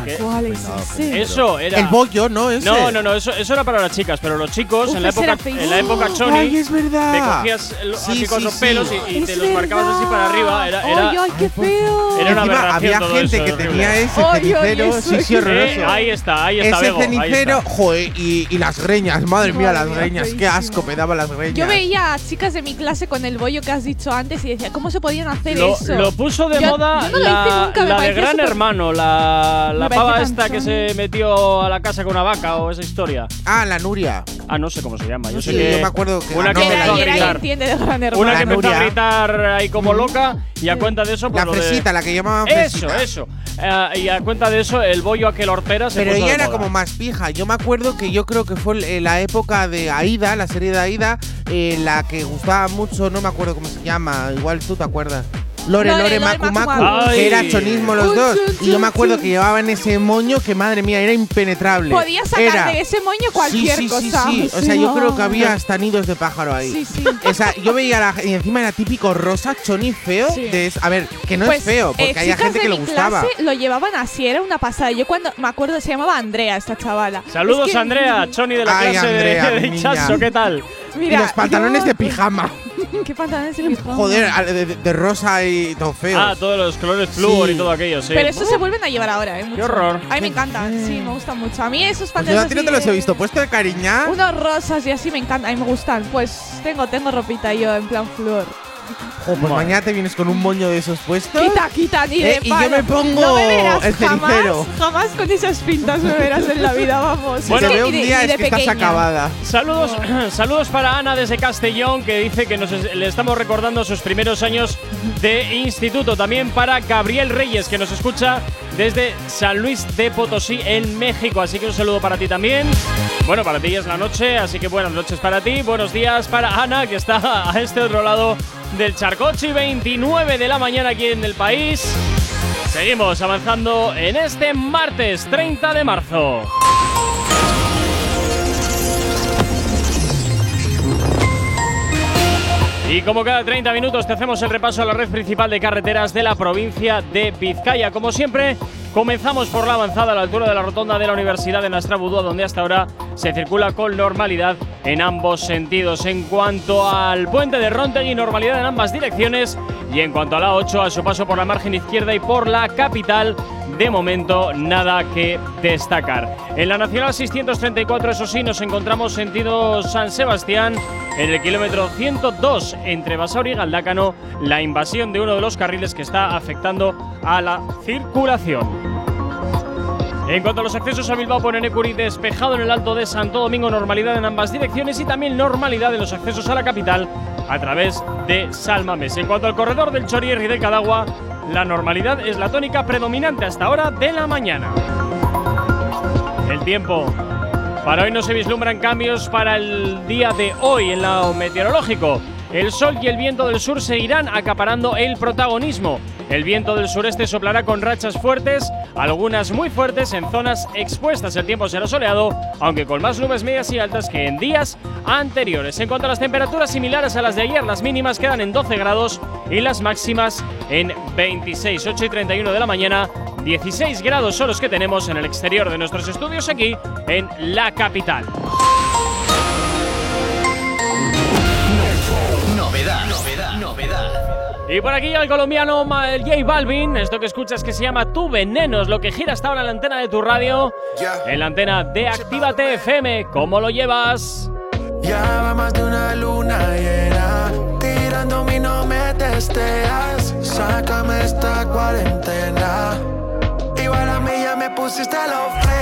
¿Qué? 0.04 0.14
¿Cuál 0.16 0.46
es 0.46 0.60
ese? 0.90 1.22
Eso 1.22 1.58
era. 1.58 1.78
El 1.78 1.86
bollo, 1.88 2.28
¿no? 2.28 2.50
Ese. 2.50 2.64
No, 2.66 2.90
no, 2.90 3.02
no, 3.02 3.14
eso, 3.14 3.32
eso 3.32 3.52
era 3.52 3.64
para 3.64 3.80
las 3.80 3.92
chicas, 3.92 4.18
pero 4.20 4.36
los 4.36 4.50
chicos 4.50 4.90
Uf, 4.90 4.96
en 4.96 5.02
la 5.02 5.08
época 5.10 5.36
en 5.46 5.70
la 5.70 5.78
época 5.78 6.08
choni 6.12 6.38
Ay, 6.38 6.56
es 6.56 6.70
verdad. 6.70 7.12
te 7.12 7.20
cogías 7.20 7.74
Sí, 8.04 8.12
así 8.12 8.26
con 8.26 8.38
sí, 8.38 8.44
los 8.44 8.54
sí. 8.54 8.60
pelos 8.60 8.88
y, 9.08 9.16
y 9.18 9.20
te 9.24 9.36
los 9.36 9.48
marcabas 9.50 9.96
así 9.96 10.04
para 10.06 10.30
arriba, 10.30 10.68
era 10.68 10.90
era, 10.90 11.10
¡Ay, 11.10 11.16
ay, 11.22 11.30
qué 11.38 11.48
feo! 11.48 12.18
era 12.18 12.32
una 12.32 12.42
Encima 12.44 12.74
había 12.74 12.98
todo 12.98 13.14
gente 13.14 13.36
eso, 13.36 13.44
que 13.44 13.52
tenía 13.52 13.96
ese 13.96 14.22
Ay, 14.24 14.40
cenicero, 14.40 14.84
eso 14.84 15.08
sí, 15.10 15.14
es 15.16 15.26
sí, 15.26 15.36
horroroso. 15.36 15.64
Eh, 15.80 15.84
ahí 15.84 16.10
está, 16.10 16.46
ahí 16.46 16.60
está 16.60 16.76
ese 16.76 16.86
Bego, 16.86 17.00
cenicero, 17.00 17.58
está. 17.58 17.70
joder, 17.70 18.12
y, 18.18 18.46
y 18.50 18.58
las 18.58 18.78
greñas, 18.78 19.22
madre 19.24 19.52
mía, 19.52 19.72
las 19.72 19.86
mía, 19.86 19.96
greñas, 19.96 20.28
qué 20.36 20.46
asco 20.46 20.82
me 20.82 20.96
daba 20.96 21.14
las 21.14 21.30
greñas. 21.30 21.54
Yo 21.56 21.66
veía 21.66 22.14
a 22.14 22.18
chicas 22.18 22.52
de 22.52 22.62
mi 22.62 22.74
clase 22.74 23.06
con 23.06 23.24
el 23.24 23.38
bollo 23.38 23.60
que 23.62 23.72
has 23.72 23.84
dicho 23.84 24.10
antes 24.12 24.44
y 24.44 24.50
decía, 24.50 24.70
¿cómo 24.72 24.90
se 24.90 25.00
podían 25.00 25.28
hacer 25.28 25.56
eso? 25.58 25.94
lo 25.94 26.12
puso 26.12 26.48
de 26.48 26.60
moda 26.60 27.00
yo 27.02 27.08
no 27.10 27.18
lo 27.18 27.18
hice 27.18 27.30
la, 27.30 27.64
nunca, 27.66 27.82
me 27.82 27.88
la 27.88 28.00
de 28.00 28.12
Gran 28.14 28.40
Hermano, 28.40 28.92
la, 28.92 29.72
la 29.88 29.96
pava 29.96 30.22
esta 30.22 30.48
que 30.50 30.60
se 30.60 30.92
metió 30.96 31.62
a 31.62 31.68
la 31.68 31.80
casa 31.80 32.02
con 32.04 32.12
una 32.12 32.22
vaca 32.22 32.56
o 32.56 32.70
esa 32.70 32.82
historia. 32.82 33.26
Ah, 33.44 33.64
la 33.64 33.78
Nuria. 33.78 34.24
Ah, 34.48 34.58
no 34.58 34.68
sé 34.70 34.82
cómo 34.82 34.98
se 34.98 35.06
llama. 35.06 35.30
Yo 35.30 35.40
sé 35.40 35.50
Sí, 35.52 35.56
que 35.56 35.72
yo 35.72 35.78
me 35.78 35.84
acuerdo 35.86 36.20
que 36.20 36.34
una 36.34 36.52
ganó 36.52 36.60
que 36.60 36.66
Que 36.68 36.74
empezó 36.74 36.96
era, 36.96 37.12
a 37.12 37.16
gritar. 37.16 37.40
de. 37.40 38.16
Una 38.16 38.36
que 38.36 38.42
empezó 38.42 38.68
a 38.74 38.78
gritar 38.80 39.40
ahí 39.46 39.68
como 39.68 39.92
loca 39.94 40.36
y 40.60 40.68
a 40.68 40.78
cuenta 40.78 41.04
de 41.04 41.14
eso 41.14 41.30
pues 41.30 41.40
La 41.40 41.46
lo 41.46 41.52
de- 41.52 41.62
fresita, 41.62 41.92
la 41.92 42.02
que 42.02 42.14
llamaban 42.14 42.48
Eso, 42.48 42.78
fresita. 42.88 43.02
eso. 43.02 43.28
Eh, 43.62 44.00
y 44.00 44.08
a 44.08 44.20
cuenta 44.20 44.50
de 44.50 44.60
eso, 44.60 44.82
el 44.82 45.00
bollo 45.02 45.28
aquel 45.28 45.48
hortera 45.48 45.88
se 45.90 46.00
Pero 46.00 46.12
puso 46.12 46.24
ella 46.24 46.28
de 46.28 46.34
era 46.34 46.46
moda. 46.46 46.56
como 46.58 46.70
más 46.70 46.90
fija. 46.90 47.30
Yo 47.30 47.46
me 47.46 47.54
acuerdo 47.54 47.96
que 47.96 48.10
yo 48.10 48.26
creo 48.26 48.44
que 48.44 48.56
fue 48.56 48.78
eh, 48.96 49.00
la 49.00 49.20
época 49.20 49.68
de 49.68 49.90
Aida, 49.90 50.34
la 50.36 50.46
serie 50.48 50.72
de 50.72 50.78
Aida, 50.78 51.18
eh, 51.50 51.78
la 51.80 52.02
que 52.02 52.24
gustaba 52.24 52.68
mucho, 52.68 53.10
no 53.10 53.20
me 53.20 53.28
acuerdo 53.28 53.54
cómo 53.54 53.66
se 53.68 53.82
llama, 53.82 54.30
igual 54.36 54.58
tú 54.60 54.74
te 54.76 54.84
acuerdas. 54.84 55.24
Lore, 55.66 55.90
Lore, 55.90 56.20
Macu, 56.20 56.52
Macu, 56.52 56.70
Ay. 57.08 57.20
era 57.20 57.48
chonismo 57.48 57.94
los 57.94 58.08
Uy, 58.08 58.16
dos. 58.16 58.36
chu, 58.58 58.64
Y 58.66 58.70
yo 58.72 58.78
me 58.78 58.86
acuerdo 58.86 59.18
que 59.18 59.28
llevaban 59.28 59.70
ese 59.70 59.98
moño 59.98 60.38
que, 60.40 60.54
madre 60.54 60.82
mía, 60.82 61.00
era 61.00 61.12
impenetrable. 61.12 61.90
Podías 61.90 62.28
sacar 62.28 62.42
Era- 62.44 62.66
de 62.66 62.80
ese 62.82 63.00
moño 63.00 63.30
cualquier 63.32 63.76
sí, 63.76 63.88
sí, 63.88 64.00
sí, 64.00 64.10
cosa. 64.10 64.24
Sí, 64.30 64.50
O 64.52 64.60
sea, 64.60 64.74
yo 64.74 64.92
creo 64.94 65.16
que 65.16 65.22
había 65.22 65.52
hasta 65.54 65.78
nidos 65.78 66.06
de 66.06 66.16
pájaro 66.16 66.54
ahí. 66.54 66.70
Sí, 66.72 66.84
sí. 66.84 67.04
O 67.24 67.32
sea, 67.34 67.54
yo 67.62 67.72
veía 67.72 67.98
la, 68.00 68.14
y 68.22 68.34
encima 68.34 68.60
era 68.60 68.72
típico 68.72 69.14
rosa, 69.14 69.56
choni 69.64 69.92
feo. 69.92 70.28
Sí. 70.34 70.42
de 70.44 70.66
es- 70.66 70.82
a 70.82 70.88
ver, 70.90 71.06
que 71.26 71.36
no 71.38 71.46
Pues, 71.46 71.58
es 71.58 71.64
feo, 71.64 71.88
porque 71.88 72.04
eh, 72.04 72.14
había 72.18 72.22
chicas 72.34 72.38
gente 72.40 72.58
de 72.58 72.62
que 72.64 72.68
le 72.68 72.74
mi 72.78 72.84
gustaba. 72.84 73.20
clase 73.22 73.42
lo 73.42 73.52
llevaban 73.54 73.94
así, 73.94 74.26
era 74.26 74.42
una 74.42 74.58
pasada. 74.58 74.90
Yo 74.90 75.06
cuando 75.06 75.32
me 75.38 75.48
acuerdo 75.48 75.80
se 75.80 75.88
llamaba 75.88 76.18
Andrea 76.18 76.56
esta 76.56 76.76
chavala. 76.76 77.22
Saludos 77.32 77.68
Es 77.68 77.72
que- 77.72 77.78
Andrea, 77.78 78.28
Choni 78.30 78.56
de 78.56 78.64
la 78.64 78.78
Ay, 78.78 78.90
clase 78.92 79.06
de- 79.06 79.40
Andrea, 79.40 79.70
de, 79.70 79.80
Chaso. 79.80 80.18
¿qué 80.18 80.30
tal? 80.30 80.62
Mira, 80.96 81.16
y 81.16 81.22
los 81.22 81.32
pantalones 81.32 81.80
yo- 81.82 81.86
de 81.88 81.94
pijama. 81.94 82.50
¿Qué 83.04 83.14
pantalones 83.14 83.56
de 83.56 83.64
pijama? 83.68 83.94
Joder, 83.94 84.46
de, 84.46 84.66
de- 84.66 84.76
de 84.76 84.92
rosa 84.92 85.44
y 85.44 85.74
todo 85.74 85.92
feo. 85.92 86.18
Ah, 86.18 86.34
todos 86.38 86.56
los 86.58 86.76
colores 86.76 87.08
flúor 87.10 87.48
Sí. 87.48 87.54
y 87.54 87.56
todo 87.58 87.70
aquello, 87.70 88.02
sí. 88.02 88.12
Pero 88.14 88.28
eso 88.28 88.44
se 88.44 88.56
vuelven 88.56 88.82
a 88.84 88.88
llevar 88.88 89.10
ahora, 89.10 89.40
¿eh? 89.40 89.44
Mucho. 89.44 89.64
horror. 89.64 90.00
A 90.10 90.14
mí 90.14 90.20
me 90.20 90.26
encanta, 90.28 90.68
sí, 90.70 91.00
me 91.04 91.10
gustan 91.10 91.38
mucho. 91.38 91.62
A 91.62 91.70
mí 91.70 91.82
esos 91.84 91.98
Pues 91.98 92.08
yo 92.10 92.14
pantalones. 92.14 92.44
a 92.46 92.48
ti 92.48 92.54
no 92.54 92.64
te 92.64 92.70
los 92.70 92.82
he 92.86 92.90
de- 92.90 92.96
visto 92.96 93.14
puesto 93.14 93.40
de 93.40 93.48
cariña. 93.48 94.06
Unos 94.08 94.40
rosas 94.40 94.86
y 94.86 94.90
así 94.90 95.10
me 95.10 95.18
encantan, 95.18 95.50
a 95.50 95.54
mí 95.54 95.60
me 95.60 95.66
gustan. 95.66 96.04
Pues 96.12 96.60
tengo, 96.62 96.86
tengo 96.86 97.10
ropita 97.10 97.52
yo 97.54 97.74
en 97.74 97.86
plan 97.88 98.06
flor. 98.16 98.44
Jo, 99.26 99.34
pues 99.36 99.52
mañana 99.52 99.80
te 99.80 99.92
vienes 99.94 100.14
con 100.14 100.28
un 100.28 100.38
moño 100.38 100.68
de 100.68 100.76
esos 100.78 100.98
puestos. 100.98 101.40
Quita, 101.40 101.70
quita, 101.70 102.06
ni 102.06 102.20
de 102.22 102.32
Eh, 102.34 102.40
y 102.42 102.48
yo 102.50 102.70
me 102.70 102.84
pongo 102.84 103.20
no 103.22 103.34
me 103.36 103.46
verás 103.46 103.82
el 103.84 103.94
jamás, 103.94 104.30
cenicero. 104.30 104.66
jamás 104.78 105.06
con 105.16 105.30
esas 105.30 105.58
pintas 105.60 106.02
me 106.02 106.12
verás 106.12 106.44
en 106.50 106.62
la 106.62 106.74
vida, 106.74 107.00
vamos. 107.00 107.48
Bueno, 107.48 107.68
te 107.68 107.74
veo 107.74 107.86
un 107.86 107.92
de- 107.92 108.02
día 108.02 108.18
ni 108.18 108.24
es 108.24 108.30
de 108.32 108.36
que 108.36 108.44
estás 108.44 108.68
acabada. 108.68 109.30
Saludos, 109.42 109.96
saludos 110.30 110.68
para 110.68 110.98
Ana 110.98 111.16
desde 111.16 111.38
Castellón 111.38 112.02
que 112.04 112.20
dice 112.20 112.44
que 112.46 112.58
nos 112.58 112.70
es- 112.72 112.94
le 112.94 113.06
estamos 113.06 113.38
recordando 113.38 113.82
sus 113.84 114.00
primeros 114.00 114.42
años 114.42 114.76
de 115.22 115.54
instituto. 115.54 116.16
También 116.16 116.50
para 116.50 116.80
Gabriel 116.80 117.30
Reyes 117.30 117.68
que 117.68 117.78
nos 117.78 117.90
escucha 117.92 118.40
desde 118.76 119.14
San 119.26 119.58
Luis 119.58 119.86
de 119.96 120.10
Potosí 120.10 120.60
en 120.64 120.98
México. 120.98 121.40
Así 121.40 121.58
que 121.58 121.66
un 121.66 121.72
saludo 121.72 122.00
para 122.00 122.16
ti 122.16 122.28
también. 122.28 122.68
Bueno, 123.26 123.44
para 123.44 123.60
ti 123.60 123.74
es 123.74 123.86
la 123.86 123.96
noche, 123.96 124.38
así 124.38 124.58
que 124.58 124.68
buenas 124.68 124.92
noches 124.92 125.18
para 125.20 125.40
ti. 125.40 125.62
Buenos 125.62 125.92
días 125.92 126.28
para 126.28 126.62
Ana 126.62 126.86
que 126.86 126.96
está 126.96 127.50
a 127.50 127.60
este 127.60 127.80
otro 127.80 128.02
lado 128.02 128.36
del 128.76 128.94
Charcochi, 128.94 129.52
29 129.52 130.38
de 130.38 130.48
la 130.48 130.58
mañana 130.58 130.90
aquí 130.90 131.06
en 131.06 131.24
el 131.24 131.34
país. 131.34 131.94
Seguimos 132.70 133.20
avanzando 133.22 133.94
en 133.94 134.16
este 134.16 134.52
martes 134.52 135.26
30 135.30 135.74
de 135.74 135.84
marzo. 135.84 136.42
Y 142.94 143.02
como 143.02 143.24
cada 143.24 143.42
30 143.42 143.72
minutos 143.72 144.06
te 144.06 144.12
hacemos 144.12 144.40
el 144.42 144.50
repaso 144.50 144.82
a 144.82 144.84
la 144.84 144.92
red 144.92 145.08
principal 145.08 145.50
de 145.50 145.58
carreteras 145.58 146.14
de 146.14 146.22
la 146.22 146.36
provincia 146.36 147.02
de 147.02 147.32
Vizcaya. 147.32 147.90
Como 147.90 148.12
siempre, 148.12 148.56
comenzamos 148.92 149.48
por 149.48 149.66
la 149.66 149.74
avanzada 149.74 150.12
a 150.12 150.14
la 150.14 150.20
altura 150.20 150.48
de 150.48 150.54
la 150.54 150.62
rotonda 150.62 150.96
de 150.96 151.08
la 151.08 151.12
Universidad 151.12 151.60
de 151.60 151.70
Nastrabudúa, 151.70 152.22
donde 152.22 152.44
hasta 152.44 152.60
ahora 152.60 152.86
se 153.16 153.32
circula 153.32 153.72
con 153.72 153.96
normalidad 153.96 154.54
en 154.84 155.02
ambos 155.02 155.40
sentidos. 155.40 156.06
En 156.06 156.22
cuanto 156.22 156.88
al 156.88 157.26
puente 157.26 157.58
de 157.58 157.68
Rontegui, 157.68 158.14
normalidad 158.14 158.60
en 158.60 158.66
ambas 158.66 158.92
direcciones. 158.92 159.58
Y 159.92 159.98
en 159.98 160.12
cuanto 160.12 160.36
a 160.36 160.40
la 160.40 160.54
8, 160.54 160.82
a 160.82 160.88
su 160.88 161.02
paso 161.02 161.26
por 161.26 161.36
la 161.36 161.44
margen 161.44 161.74
izquierda 161.74 162.14
y 162.14 162.20
por 162.20 162.46
la 162.46 162.68
capital, 162.68 163.34
de 163.78 163.90
momento 163.90 164.52
nada 164.54 165.04
que 165.14 165.38
destacar. 165.62 166.36
En 166.56 166.68
la 166.68 166.78
Nacional 166.78 167.12
634, 167.12 168.10
eso 168.12 168.26
sí, 168.26 168.42
nos 168.42 168.60
encontramos 168.60 169.12
sentido 169.12 169.82
San 169.82 170.10
Sebastián 170.10 170.74
en 171.18 171.30
el 171.30 171.42
kilómetro 171.42 171.88
102 171.88 172.76
entre 172.84 173.16
Basauri 173.16 173.52
y 173.52 173.54
Galdácano, 173.54 174.14
la 174.40 174.62
invasión 174.62 175.12
de 175.12 175.20
uno 175.20 175.34
de 175.34 175.40
los 175.40 175.56
carriles 175.56 175.94
que 175.94 176.02
está 176.02 176.36
afectando 176.36 176.94
a 177.22 177.40
la 177.40 177.60
circulación. 177.84 178.94
En 180.28 180.42
cuanto 180.42 180.62
a 180.62 180.64
los 180.64 180.74
accesos 180.74 181.10
a 181.10 181.16
Bilbao 181.16 181.40
por 181.40 181.54
Enecuri, 181.54 181.92
despejado 181.92 182.54
en 182.54 182.62
el 182.62 182.70
Alto 182.70 182.94
de 182.94 183.04
Santo 183.04 183.40
Domingo, 183.40 183.70
normalidad 183.70 184.16
en 184.16 184.24
ambas 184.24 184.52
direcciones 184.52 184.98
y 184.98 185.04
también 185.04 185.36
normalidad 185.36 185.92
en 185.92 186.00
los 186.00 186.14
accesos 186.14 186.48
a 186.48 186.54
la 186.54 186.64
capital 186.64 187.06
a 187.46 187.58
través 187.58 188.02
de 188.26 188.50
Salmames. 188.50 189.18
En 189.18 189.26
cuanto 189.26 189.46
al 189.46 189.54
corredor 189.54 189.90
del 189.90 190.06
Chorier 190.06 190.40
y 190.40 190.46
del 190.46 190.60
Cadagua, 190.60 191.04
la 191.52 191.64
normalidad 191.64 192.26
es 192.26 192.36
la 192.38 192.50
tónica 192.50 192.86
predominante 192.86 193.44
hasta 193.44 193.66
ahora 193.66 193.90
de 193.90 194.12
la 194.12 194.26
mañana. 194.26 194.72
El 196.50 196.60
tiempo. 196.60 197.06
Para 197.84 198.04
hoy 198.04 198.10
no 198.10 198.22
se 198.22 198.32
vislumbran 198.32 198.78
cambios 198.78 199.28
para 199.28 199.56
el 199.56 200.06
día 200.06 200.32
de 200.32 200.52
hoy 200.60 200.90
en 200.90 201.02
lo 201.02 201.34
meteorológico. 201.34 202.20
El 202.52 202.72
sol 202.72 202.98
y 203.02 203.08
el 203.08 203.16
viento 203.16 203.46
del 203.48 203.60
sur 203.60 203.80
seguirán 203.80 204.28
acaparando 204.28 204.96
el 204.96 205.16
protagonismo. 205.16 206.00
El 206.30 206.42
viento 206.42 206.74
del 206.74 206.88
sureste 206.88 207.26
soplará 207.26 207.64
con 207.64 207.82
rachas 207.82 208.20
fuertes, 208.20 208.70
algunas 208.96 209.52
muy 209.52 209.70
fuertes 209.70 210.12
en 210.12 210.28
zonas 210.30 210.66
expuestas. 210.74 211.36
El 211.36 211.46
tiempo 211.46 211.68
será 211.68 211.86
soleado, 211.86 212.30
aunque 212.60 212.86
con 212.86 213.02
más 213.02 213.18
nubes 213.18 213.44
medias 213.44 213.70
y 213.72 213.78
altas 213.78 214.08
que 214.08 214.26
en 214.26 214.38
días 214.38 214.78
anteriores. 215.04 215.78
En 215.80 215.88
cuanto 215.88 216.06
a 216.06 216.10
las 216.10 216.18
temperaturas 216.18 216.70
similares 216.70 217.16
a 217.16 217.22
las 217.22 217.36
de 217.36 217.42
ayer, 217.42 217.62
las 217.62 217.82
mínimas 217.82 218.18
quedan 218.18 218.40
en 218.40 218.52
12 218.52 218.76
grados 218.76 219.20
y 219.50 219.60
las 219.60 219.80
máximas 219.80 220.44
en 220.70 220.92
26, 221.16 221.86
8 221.86 222.04
y 222.04 222.08
31 222.08 222.52
de 222.52 222.60
la 222.60 222.66
mañana. 222.66 223.08
16 223.44 224.02
grados 224.02 224.36
son 224.36 224.48
los 224.48 224.60
que 224.60 224.70
tenemos 224.70 225.08
en 225.08 225.18
el 225.18 225.26
exterior 225.26 225.68
de 225.68 225.76
nuestros 225.76 226.08
estudios 226.08 226.48
aquí 226.48 226.74
en 227.06 227.28
la 227.38 227.72
capital. 227.72 228.24
Y 234.66 234.80
por 234.80 234.94
aquí 234.94 235.14
el 235.14 235.28
colombiano 235.28 235.84
J 235.84 236.44
Balvin, 236.44 236.96
esto 236.96 237.20
que 237.20 237.26
escuchas 237.26 237.62
que 237.62 237.72
se 237.72 237.82
llama 237.82 238.12
Tu 238.12 238.30
Veneno, 238.30 238.80
es 238.80 238.88
lo 238.88 238.98
que 238.98 239.12
gira 239.12 239.34
hasta 239.34 239.48
ahora 239.48 239.60
en 239.60 239.66
la 239.66 239.72
antena 239.72 239.98
de 239.98 240.08
tu 240.08 240.22
radio, 240.22 240.72
en 241.26 241.38
la 241.38 241.46
antena 241.46 241.84
de 241.84 242.08
Actívate 242.08 242.74
FM, 242.74 243.26
¿cómo 243.30 243.60
lo 243.60 243.68
llevas? 243.68 244.50
Ya 245.02 245.20
va 245.42 245.54
más 245.54 245.72
de 245.74 245.84
una 245.84 246.14
luna 246.14 246.58
llena, 246.76 247.52
tirándome 247.78 248.56
y 248.56 248.60
no 248.60 248.86
me 248.86 249.12
testeas, 249.14 250.34
sácame 250.40 251.20
esta 251.20 251.66
cuarentena, 251.66 252.98
igual 253.76 254.08
a 254.08 254.20
mí 254.20 254.32
ya 254.42 254.56
me 254.56 254.70
pusiste 254.70 255.16
los 255.28 255.73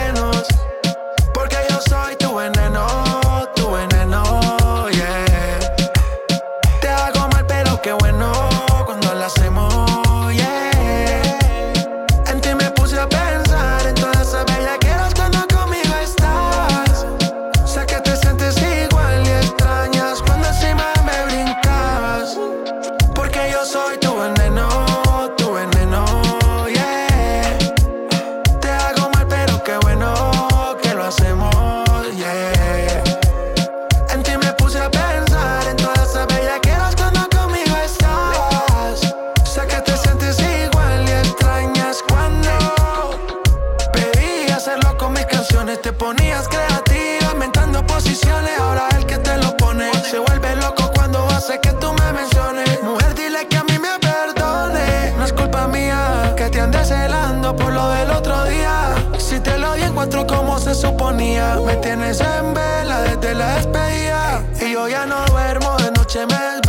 suponía. 60.82 61.56
Me 61.64 61.76
tienes 61.76 62.20
en 62.20 62.54
vela 62.54 63.02
desde 63.02 63.34
la 63.34 63.56
despedida. 63.56 64.44
Y 64.60 64.72
yo 64.72 64.88
ya 64.88 65.06
no 65.06 65.24
duermo, 65.26 65.76
de 65.76 65.90
noche 65.92 66.26
me 66.26 66.61